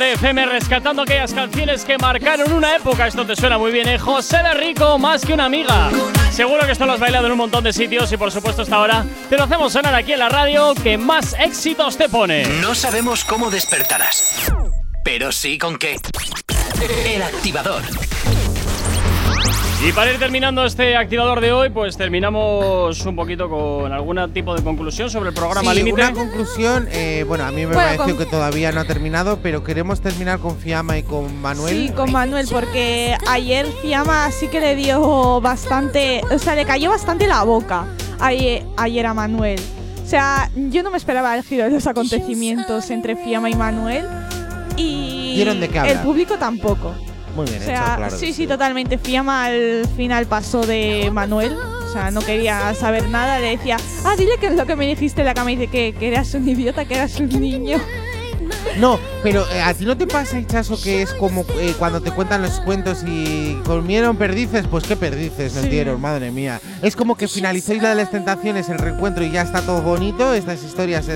Actívate 0.00 0.12
FM, 0.12 0.46
rescatando 0.46 1.02
aquellas 1.02 1.34
canciones 1.34 1.84
que 1.84 1.98
marcaron 1.98 2.50
una 2.52 2.74
época. 2.74 3.06
Esto 3.06 3.26
te 3.26 3.36
suena 3.36 3.58
muy 3.58 3.70
bien, 3.70 3.86
¿eh? 3.86 3.98
José 3.98 4.38
de 4.38 4.54
Rico, 4.54 4.98
más 4.98 5.26
que 5.26 5.34
una 5.34 5.44
amiga. 5.44 5.90
Seguro 6.30 6.64
que 6.64 6.72
esto 6.72 6.86
lo 6.86 6.92
has 6.92 7.00
bailado 7.00 7.26
en 7.26 7.32
un 7.32 7.38
montón 7.38 7.64
de 7.64 7.72
sitios 7.72 8.10
y 8.10 8.16
por 8.16 8.32
supuesto 8.32 8.62
hasta 8.62 8.76
ahora 8.76 9.04
te 9.28 9.36
lo 9.36 9.44
hacemos 9.44 9.74
sonar 9.74 9.94
aquí 9.94 10.12
en 10.12 10.20
la 10.20 10.30
radio 10.30 10.74
que 10.74 10.96
más 10.96 11.34
éxitos 11.38 11.98
te 11.98 12.08
pone. 12.08 12.44
No 12.62 12.74
sabemos 12.74 13.24
cómo 13.24 13.50
despertarás, 13.50 14.50
pero 15.04 15.32
sí 15.32 15.58
con 15.58 15.76
qué. 15.76 15.96
El 17.04 17.22
activador. 17.22 17.82
Y 19.82 19.92
para 19.92 20.12
ir 20.12 20.18
terminando 20.18 20.64
este 20.66 20.94
activador 20.94 21.40
de 21.40 21.52
hoy, 21.52 21.70
pues 21.70 21.96
terminamos 21.96 23.00
un 23.06 23.16
poquito 23.16 23.48
con 23.48 23.90
algún 23.90 24.30
tipo 24.32 24.54
de 24.54 24.62
conclusión 24.62 25.08
sobre 25.08 25.30
el 25.30 25.34
programa 25.34 25.70
Sí, 25.72 25.78
Límite. 25.78 25.94
una 26.02 26.12
conclusión, 26.12 26.86
eh, 26.92 27.24
bueno, 27.26 27.44
a 27.46 27.50
mí 27.50 27.64
me 27.64 27.72
Bueno, 27.72 27.80
pareció 27.96 28.04
con- 28.14 28.18
que 28.18 28.26
todavía 28.30 28.72
no 28.72 28.80
ha 28.82 28.84
terminado, 28.84 29.38
pero 29.42 29.64
queremos 29.64 30.02
terminar 30.02 30.38
con 30.38 30.58
Fiamma 30.58 30.98
y 30.98 31.02
con 31.02 31.34
Manuel. 31.40 31.74
Sí, 31.74 31.92
con 31.94 32.12
Manuel, 32.12 32.46
porque 32.52 33.16
ayer 33.26 33.66
Fiamma 33.80 34.30
sí 34.32 34.48
que 34.48 34.60
le 34.60 34.76
dio 34.76 35.40
bastante. 35.40 36.20
O 36.30 36.38
sea, 36.38 36.54
le 36.54 36.66
cayó 36.66 36.90
bastante 36.90 37.26
la 37.26 37.42
boca 37.44 37.86
ayer, 38.20 38.64
ayer 38.76 39.06
a 39.06 39.14
Manuel. 39.14 39.60
O 40.04 40.06
sea, 40.06 40.50
yo 40.54 40.82
no 40.82 40.90
me 40.90 40.98
esperaba 40.98 41.34
el 41.38 41.42
giro 41.42 41.64
de 41.64 41.70
los 41.70 41.86
acontecimientos 41.86 42.90
entre 42.90 43.16
Fiamma 43.16 43.48
y 43.48 43.54
Manuel. 43.54 44.04
Y 44.76 45.36
Dieron 45.36 45.58
de 45.58 45.68
qué 45.68 45.78
el 45.78 45.98
público 46.00 46.36
tampoco. 46.36 46.92
Muy 47.42 47.50
bien 47.50 47.62
O 47.62 47.64
hecho, 47.64 47.72
sea, 47.74 47.96
claro. 47.96 48.16
sí, 48.16 48.32
sí, 48.32 48.46
totalmente. 48.46 48.98
Fiamma 48.98 49.46
al 49.46 49.86
final 49.96 50.26
pasó 50.26 50.66
de 50.66 51.10
Manuel. 51.12 51.54
O 51.54 51.92
sea, 51.92 52.10
no 52.10 52.20
quería 52.20 52.72
saber 52.74 53.08
nada. 53.08 53.40
Le 53.40 53.56
decía, 53.56 53.76
ah, 54.04 54.14
dile 54.16 54.32
que 54.38 54.46
es 54.46 54.54
lo 54.54 54.64
que 54.66 54.76
me 54.76 54.86
dijiste 54.86 55.22
en 55.22 55.26
la 55.26 55.34
cama. 55.34 55.50
Y 55.52 55.56
dice 55.56 55.70
que, 55.70 55.92
que 55.92 56.08
eras 56.08 56.32
un 56.34 56.48
idiota, 56.48 56.84
que 56.84 56.94
eras 56.94 57.18
un 57.18 57.28
niño. 57.40 57.78
No, 58.78 58.98
pero 59.22 59.44
eh, 59.52 59.60
a 59.60 59.74
ti 59.74 59.84
no 59.84 59.96
te 59.96 60.06
pasa, 60.06 60.38
Hichazo, 60.38 60.80
que 60.80 61.02
es 61.02 61.12
como 61.14 61.44
eh, 61.58 61.74
cuando 61.78 62.00
te 62.00 62.10
cuentan 62.12 62.40
los 62.42 62.60
cuentos 62.60 63.02
y 63.06 63.54
comieron 63.66 64.16
perdices, 64.16 64.66
pues 64.70 64.84
qué 64.84 64.96
perdices 64.96 65.54
nos 65.54 65.64
Sí. 65.64 65.70
dieron, 65.70 66.00
madre 66.00 66.30
mía. 66.30 66.60
Es 66.82 66.96
como 66.96 67.16
que 67.16 67.28
finalizó 67.28 67.74
Isla 67.74 67.90
de 67.90 67.94
las 67.96 68.10
Tentaciones, 68.10 68.68
el 68.68 68.78
reencuentro 68.78 69.24
y 69.24 69.30
ya 69.30 69.42
está 69.42 69.60
todo 69.62 69.82
bonito, 69.82 70.32
estas 70.34 70.62
historias 70.62 71.04
se 71.04 71.12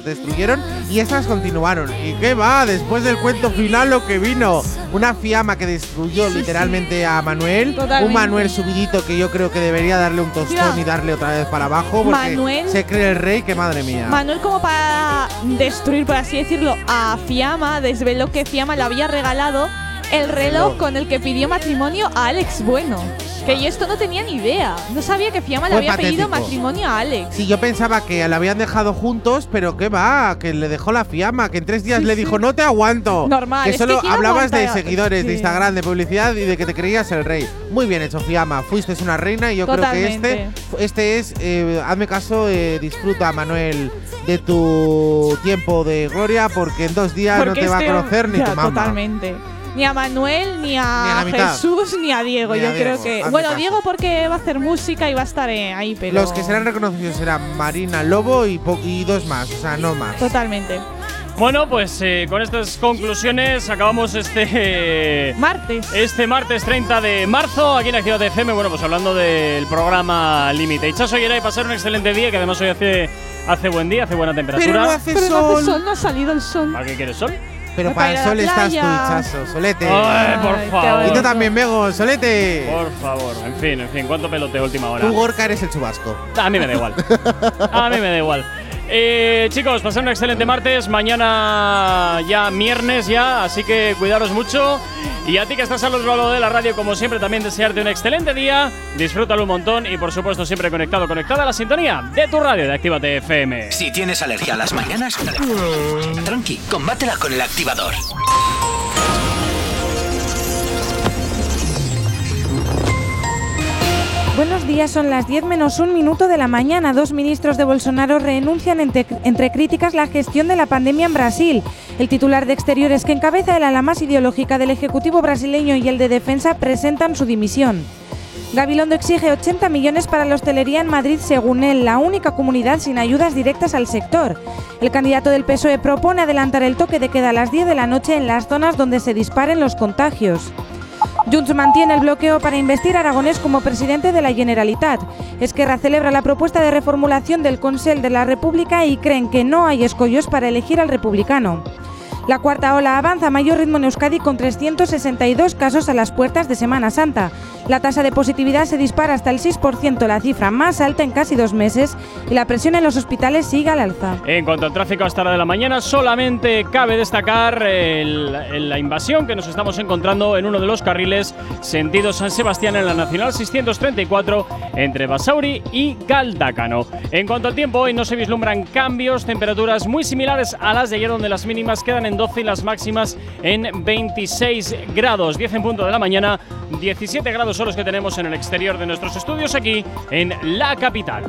destruyeron 0.00 0.60
y 0.90 0.98
estas 1.00 1.26
continuaron. 1.26 1.90
¿Y 2.04 2.14
qué 2.14 2.34
va? 2.34 2.66
Después 2.66 3.04
del 3.04 3.16
cuento 3.18 3.50
final 3.50 3.90
lo 3.90 4.04
que 4.06 4.18
vino. 4.18 4.62
Una 4.92 5.14
fiamma 5.14 5.56
que 5.58 5.66
destruyó 5.66 6.28
Sí, 6.30 6.34
literalmente 6.38 7.04
a 7.04 7.20
Manuel, 7.22 7.74
Totalmente. 7.74 8.06
un 8.06 8.12
Manuel 8.12 8.48
subidito 8.50 9.04
que 9.04 9.18
yo 9.18 9.30
creo 9.30 9.50
que 9.50 9.58
debería 9.60 9.96
darle 9.96 10.22
un 10.22 10.30
tostón 10.32 10.78
y 10.78 10.84
darle 10.84 11.14
otra 11.14 11.30
vez 11.30 11.46
para 11.46 11.66
abajo 11.66 12.02
porque 12.04 12.10
Manuel- 12.36 12.68
se 12.68 12.84
cree 12.84 13.10
el 13.10 13.16
rey, 13.16 13.42
que 13.42 13.54
madre 13.54 13.82
mía. 13.82 14.06
Manuel, 14.10 14.38
como 14.40 14.60
para 14.62 15.28
destruir, 15.58 16.06
por 16.06 16.16
así 16.16 16.36
decirlo, 16.38 16.75
a 16.86 17.18
Fiamma, 17.26 17.80
desveló 17.80 18.30
que 18.30 18.44
Fiamma 18.44 18.76
le 18.76 18.82
había 18.82 19.08
regalado 19.08 19.68
el 20.12 20.28
reloj 20.28 20.76
con 20.76 20.96
el 20.96 21.08
que 21.08 21.18
pidió 21.18 21.48
matrimonio 21.48 22.08
a 22.14 22.26
Alex 22.26 22.64
Bueno. 22.64 23.02
Que 23.44 23.60
yo 23.62 23.68
esto 23.68 23.86
no 23.86 23.96
tenía 23.96 24.24
ni 24.24 24.32
idea. 24.34 24.74
No 24.92 25.00
sabía 25.02 25.30
que 25.30 25.40
Fiamma 25.40 25.68
le 25.68 25.76
Fue 25.76 25.78
había 25.88 25.96
pedido 25.96 26.28
patético. 26.28 26.44
matrimonio 26.60 26.88
a 26.88 26.98
Alex. 26.98 27.28
Sí, 27.36 27.46
yo 27.46 27.60
pensaba 27.60 28.00
que 28.04 28.26
la 28.26 28.34
habían 28.36 28.58
dejado 28.58 28.92
juntos, 28.92 29.48
pero 29.52 29.76
qué 29.76 29.88
va, 29.88 30.36
que 30.40 30.52
le 30.52 30.68
dejó 30.68 30.90
la 30.90 31.04
fiamma, 31.04 31.48
que 31.48 31.58
en 31.58 31.64
tres 31.64 31.84
días 31.84 32.00
Sí, 32.00 32.06
le 32.06 32.16
sí. 32.16 32.24
dijo, 32.24 32.40
no 32.40 32.56
te 32.56 32.62
aguanto. 32.62 33.28
Normal, 33.28 33.62
Que 33.62 33.70
es 33.70 33.76
solo 33.76 33.96
que 33.96 34.00
¿quién 34.00 34.14
hablabas 34.14 34.50
de 34.50 34.66
seguidores, 34.70 35.22
de 35.22 35.28
Sí. 35.30 35.34
Instagram, 35.36 35.76
de 35.76 35.82
publicidad 35.84 36.34
y 36.34 36.40
de 36.40 36.56
que 36.56 36.66
te 36.66 36.74
creías 36.74 37.12
el 37.12 37.24
rey. 37.24 37.48
Muy 37.70 37.86
bien 37.86 38.02
hecho, 38.02 38.18
fiamma. 38.18 38.62
Fuiste 38.64 38.96
una 39.00 39.16
reina 39.16 39.52
y 39.52 39.58
yo 39.58 39.66
creo 39.66 39.76
que 39.76 39.82
Totalmente. 39.82 40.42
este, 40.74 40.84
este 40.84 41.18
es, 41.20 41.34
eh, 41.38 41.80
hazme 41.86 42.08
caso, 42.08 42.48
eh, 42.48 42.80
disfruta, 42.80 43.30
Manuel, 43.32 43.92
de 44.26 44.38
tu 44.38 45.38
tiempo 45.44 45.84
de 45.84 46.08
gloria, 46.08 46.48
porque 46.48 46.86
en 46.86 46.94
dos 46.94 47.14
días 47.14 47.38
Porque 47.38 47.60
no 47.60 47.66
te 47.66 47.68
va 47.70 47.78
a 47.78 47.80
este- 47.80 47.92
conocer 47.92 48.28
ni 48.28 48.38
Ya, 48.38 48.44
tu 48.46 48.50
mamá. 48.56 48.68
Totalmente. 48.68 49.36
Ni 49.76 49.84
a 49.84 49.92
Manuel, 49.92 50.62
ni 50.62 50.76
a, 50.78 51.22
Ni. 51.26 51.32
Jesús, 51.32 51.96
ni 52.00 52.10
a 52.10 52.22
Diego. 52.22 52.54
Ni 52.54 52.60
a 52.60 52.62
yo 52.64 52.72
Diego, 52.72 52.84
creo 52.98 53.02
que. 53.02 53.28
Bueno, 53.30 53.48
caso. 53.48 53.58
Diego 53.58 53.80
porque 53.84 54.26
va 54.26 54.36
a 54.36 54.38
hacer 54.38 54.58
música 54.58 55.10
y 55.10 55.14
va 55.14 55.20
a 55.20 55.24
estar 55.24 55.50
eh, 55.50 55.74
ahí, 55.74 55.94
pero. 56.00 56.14
Los 56.14 56.32
que 56.32 56.42
serán 56.42 56.64
reconocidos 56.64 57.16
serán 57.16 57.56
Marina 57.58 58.02
Lobo 58.02 58.46
y, 58.46 58.58
po- 58.58 58.80
y 58.82 59.04
dos 59.04 59.26
más, 59.26 59.50
o 59.50 59.56
sea, 59.60 59.76
no 59.76 59.94
más. 59.94 60.16
Totalmente. 60.16 60.80
Bueno, 61.38 61.68
pues 61.68 62.00
eh, 62.00 62.26
con 62.30 62.40
estas 62.40 62.78
conclusiones 62.78 63.68
acabamos 63.68 64.14
este 64.14 65.34
martes. 65.38 65.92
Este 65.92 66.26
martes 66.26 66.64
30 66.64 67.00
de 67.02 67.26
marzo 67.26 67.76
aquí 67.76 67.90
en 67.90 67.96
Activa 67.96 68.16
FM. 68.16 68.54
Bueno, 68.54 68.70
pues 68.70 68.82
hablando 68.82 69.14
del 69.14 69.66
programa 69.66 70.50
Límite. 70.54 70.88
Ichazo 70.88 71.18
y 71.18 71.40
pasar 71.42 71.66
un 71.66 71.72
excelente 71.72 72.14
día, 72.14 72.30
que 72.30 72.38
además 72.38 72.58
hoy 72.62 72.68
hace, 72.68 73.10
hace 73.46 73.68
buen 73.68 73.90
día, 73.90 74.04
hace 74.04 74.14
buena 74.14 74.32
temperatura. 74.32 74.66
Pero 74.72 74.82
no 74.82 74.90
hace 74.90 75.12
Pero 75.12 75.28
no 75.28 75.36
hace 75.36 75.54
sol. 75.56 75.64
sol, 75.64 75.84
no 75.84 75.90
ha 75.90 75.96
salido 75.96 76.32
el 76.32 76.40
sol. 76.40 76.72
¿Para 76.72 76.86
qué 76.86 76.96
quieres 76.96 77.16
sol? 77.18 77.34
Pero 77.76 77.92
Para 77.92 78.08
para 78.08 78.18
el 78.22 78.28
sol 78.28 78.40
estás 78.40 78.70
tú. 78.70 78.76
Hichazo, 78.78 79.46
solete. 79.52 79.86
Ay, 79.86 80.38
por 80.42 80.54
Ay, 80.56 80.70
favor. 80.70 81.06
Y 81.06 81.12
tú 81.12 81.22
también, 81.22 81.52
Mego, 81.52 81.92
solete. 81.92 82.66
Por 82.72 82.90
favor, 83.02 83.36
en 83.44 83.54
fin, 83.56 83.78
en 83.82 83.88
fin, 83.90 84.06
¿cuánto 84.06 84.30
peloteo 84.30 84.64
última 84.64 84.88
hora? 84.88 85.06
Tú, 85.06 85.12
Gorka, 85.12 85.44
eres 85.44 85.62
el 85.62 85.68
chubasco. 85.68 86.16
A 86.38 86.48
mí 86.48 86.58
me 86.58 86.66
da 86.66 86.72
igual. 86.72 86.94
A 87.72 87.90
mí 87.90 87.96
me 88.00 88.08
da 88.08 88.16
igual. 88.16 88.46
Eh, 88.88 89.48
chicos, 89.50 89.82
pasad 89.82 90.02
un 90.02 90.08
excelente 90.10 90.44
martes. 90.44 90.88
Mañana 90.88 92.20
ya 92.28 92.50
viernes 92.50 93.06
ya, 93.06 93.44
así 93.44 93.64
que 93.64 93.94
cuidaros 93.98 94.30
mucho. 94.30 94.80
Y 95.26 95.38
a 95.38 95.46
ti 95.46 95.56
que 95.56 95.62
estás 95.62 95.82
al 95.82 95.94
otro 95.94 96.16
lado 96.16 96.32
de 96.32 96.38
la 96.38 96.48
radio, 96.48 96.76
como 96.76 96.94
siempre, 96.94 97.18
también 97.18 97.42
desearte 97.42 97.80
un 97.80 97.88
excelente 97.88 98.32
día. 98.32 98.70
Disfrútalo 98.96 99.42
un 99.42 99.48
montón 99.48 99.86
y 99.86 99.98
por 99.98 100.12
supuesto 100.12 100.46
siempre 100.46 100.70
conectado, 100.70 101.08
conectada 101.08 101.42
a 101.42 101.46
la 101.46 101.52
sintonía 101.52 102.02
de 102.14 102.28
tu 102.28 102.38
radio 102.38 102.64
de 102.64 102.74
Actívate 102.74 103.16
FM. 103.16 103.72
Si 103.72 103.90
tienes 103.92 104.22
alergia 104.22 104.54
a 104.54 104.56
las 104.56 104.72
mañanas, 104.72 105.16
tranqui, 106.24 106.58
combátela 106.70 107.16
con 107.16 107.32
el 107.32 107.40
activador. 107.40 107.94
Buenos 114.36 114.66
días, 114.66 114.90
son 114.90 115.08
las 115.08 115.26
10 115.26 115.44
menos 115.44 115.80
un 115.80 115.94
minuto 115.94 116.28
de 116.28 116.36
la 116.36 116.46
mañana. 116.46 116.92
Dos 116.92 117.14
ministros 117.14 117.56
de 117.56 117.64
Bolsonaro 117.64 118.18
renuncian 118.18 118.80
entre, 118.80 119.50
críticas 119.50 119.94
la 119.94 120.08
gestión 120.08 120.46
de 120.46 120.56
la 120.56 120.66
pandemia 120.66 121.06
en 121.06 121.14
Brasil. 121.14 121.62
El 121.98 122.10
titular 122.10 122.44
de 122.44 122.52
Exteriores 122.52 123.06
que 123.06 123.12
encabeza 123.12 123.56
el 123.56 123.62
ala 123.62 123.80
más 123.80 124.02
ideológica 124.02 124.58
del 124.58 124.68
Ejecutivo 124.68 125.22
brasileño 125.22 125.74
y 125.76 125.88
el 125.88 125.96
de 125.96 126.10
Defensa 126.10 126.58
presentan 126.58 127.16
su 127.16 127.24
dimisión. 127.24 127.82
Gabilondo 128.52 128.94
exige 128.94 129.32
80 129.32 129.70
millones 129.70 130.06
para 130.06 130.26
la 130.26 130.34
hostelería 130.34 130.82
en 130.82 130.88
Madrid, 130.88 131.18
según 131.18 131.64
él, 131.64 131.86
la 131.86 131.96
única 131.96 132.32
comunidad 132.32 132.78
sin 132.78 132.98
ayudas 132.98 133.34
directas 133.34 133.72
al 133.72 133.86
sector. 133.86 134.38
El 134.82 134.90
candidato 134.90 135.30
del 135.30 135.46
PSOE 135.46 135.78
propone 135.78 136.20
adelantar 136.20 136.62
el 136.62 136.76
toque 136.76 136.98
de 136.98 137.08
queda 137.08 137.30
a 137.30 137.32
las 137.32 137.50
10 137.50 137.66
de 137.66 137.74
la 137.74 137.86
noche 137.86 138.16
en 138.16 138.26
las 138.26 138.48
zonas 138.48 138.76
donde 138.76 139.00
se 139.00 139.14
disparen 139.14 139.60
los 139.60 139.76
contagios. 139.76 140.52
Junts 141.30 141.52
mantiene 141.54 141.94
el 141.94 142.00
bloqueo 142.00 142.38
para 142.38 142.56
investir 142.56 142.96
a 142.96 143.00
Aragonés 143.00 143.40
como 143.40 143.60
presidente 143.60 144.12
de 144.12 144.22
la 144.22 144.32
Generalitat. 144.32 145.00
Esquerra 145.40 145.76
celebra 145.76 146.12
la 146.12 146.22
propuesta 146.22 146.60
de 146.60 146.70
reformulación 146.70 147.42
del 147.42 147.58
Consell 147.58 148.00
de 148.00 148.10
la 148.10 148.24
República 148.24 148.86
y 148.86 148.96
creen 148.96 149.28
que 149.28 149.42
no 149.42 149.66
hay 149.66 149.82
escollos 149.82 150.28
para 150.28 150.48
elegir 150.48 150.80
al 150.80 150.88
republicano. 150.88 151.64
La 152.28 152.40
cuarta 152.40 152.74
ola 152.74 152.98
avanza 152.98 153.28
a 153.28 153.30
mayor 153.30 153.58
ritmo 153.58 153.76
en 153.76 153.84
Euskadi 153.84 154.18
con 154.18 154.36
362 154.36 155.54
casos 155.54 155.88
a 155.88 155.94
las 155.94 156.10
puertas 156.10 156.48
de 156.48 156.56
Semana 156.56 156.90
Santa. 156.90 157.30
La 157.68 157.78
tasa 157.80 158.02
de 158.02 158.10
positividad 158.10 158.64
se 158.64 158.78
dispara 158.78 159.14
hasta 159.14 159.30
el 159.30 159.38
6%, 159.38 160.06
la 160.08 160.20
cifra 160.20 160.50
más 160.50 160.80
alta 160.80 161.04
en 161.04 161.12
casi 161.12 161.36
dos 161.36 161.52
meses, 161.52 161.96
y 162.28 162.34
la 162.34 162.44
presión 162.46 162.74
en 162.74 162.82
los 162.82 162.96
hospitales 162.96 163.46
sigue 163.46 163.70
al 163.70 163.78
alza. 163.78 164.16
En 164.26 164.44
cuanto 164.44 164.66
al 164.66 164.72
tráfico 164.72 165.04
hasta 165.04 165.22
la 165.22 165.32
de 165.32 165.38
la 165.38 165.44
mañana, 165.44 165.80
solamente 165.80 166.64
cabe 166.70 166.96
destacar 166.96 167.62
el- 167.62 168.34
el- 168.52 168.68
la 168.70 168.78
invasión 168.78 169.26
que 169.28 169.36
nos 169.36 169.46
estamos 169.46 169.78
encontrando 169.78 170.36
en 170.36 170.46
uno 170.46 170.58
de 170.58 170.66
los 170.66 170.82
carriles 170.82 171.32
sentido 171.60 172.12
San 172.12 172.32
Sebastián 172.32 172.74
en 172.74 172.86
la 172.86 172.94
Nacional 172.94 173.32
634 173.32 174.46
entre 174.74 175.06
Basauri 175.06 175.62
y 175.72 175.96
Galdácano. 176.08 176.86
En 177.12 177.26
cuanto 177.26 177.46
al 177.48 177.54
tiempo, 177.54 177.80
hoy 177.80 177.94
no 177.94 178.04
se 178.04 178.16
vislumbran 178.16 178.64
cambios, 178.64 179.24
temperaturas 179.24 179.86
muy 179.86 180.02
similares 180.04 180.56
a 180.58 180.72
las 180.74 180.90
de 180.90 180.96
ayer 180.96 181.08
donde 181.10 181.28
las 181.28 181.46
mínimas 181.46 181.82
quedan 181.84 182.06
en 182.16 182.18
12 182.18 182.40
y 182.40 182.44
las 182.44 182.64
máximas 182.64 183.18
en 183.42 183.84
26 183.84 184.74
grados. 184.94 185.36
10 185.36 185.54
en 185.54 185.62
punto 185.62 185.84
de 185.84 185.90
la 185.90 185.98
mañana, 185.98 186.40
17 186.80 187.30
grados 187.30 187.58
son 187.58 187.66
los 187.66 187.76
que 187.76 187.84
tenemos 187.84 188.16
en 188.16 188.24
el 188.24 188.32
exterior 188.32 188.78
de 188.78 188.86
nuestros 188.86 189.14
estudios 189.16 189.54
aquí 189.54 189.84
en 190.10 190.32
la 190.58 190.74
capital. 190.76 191.24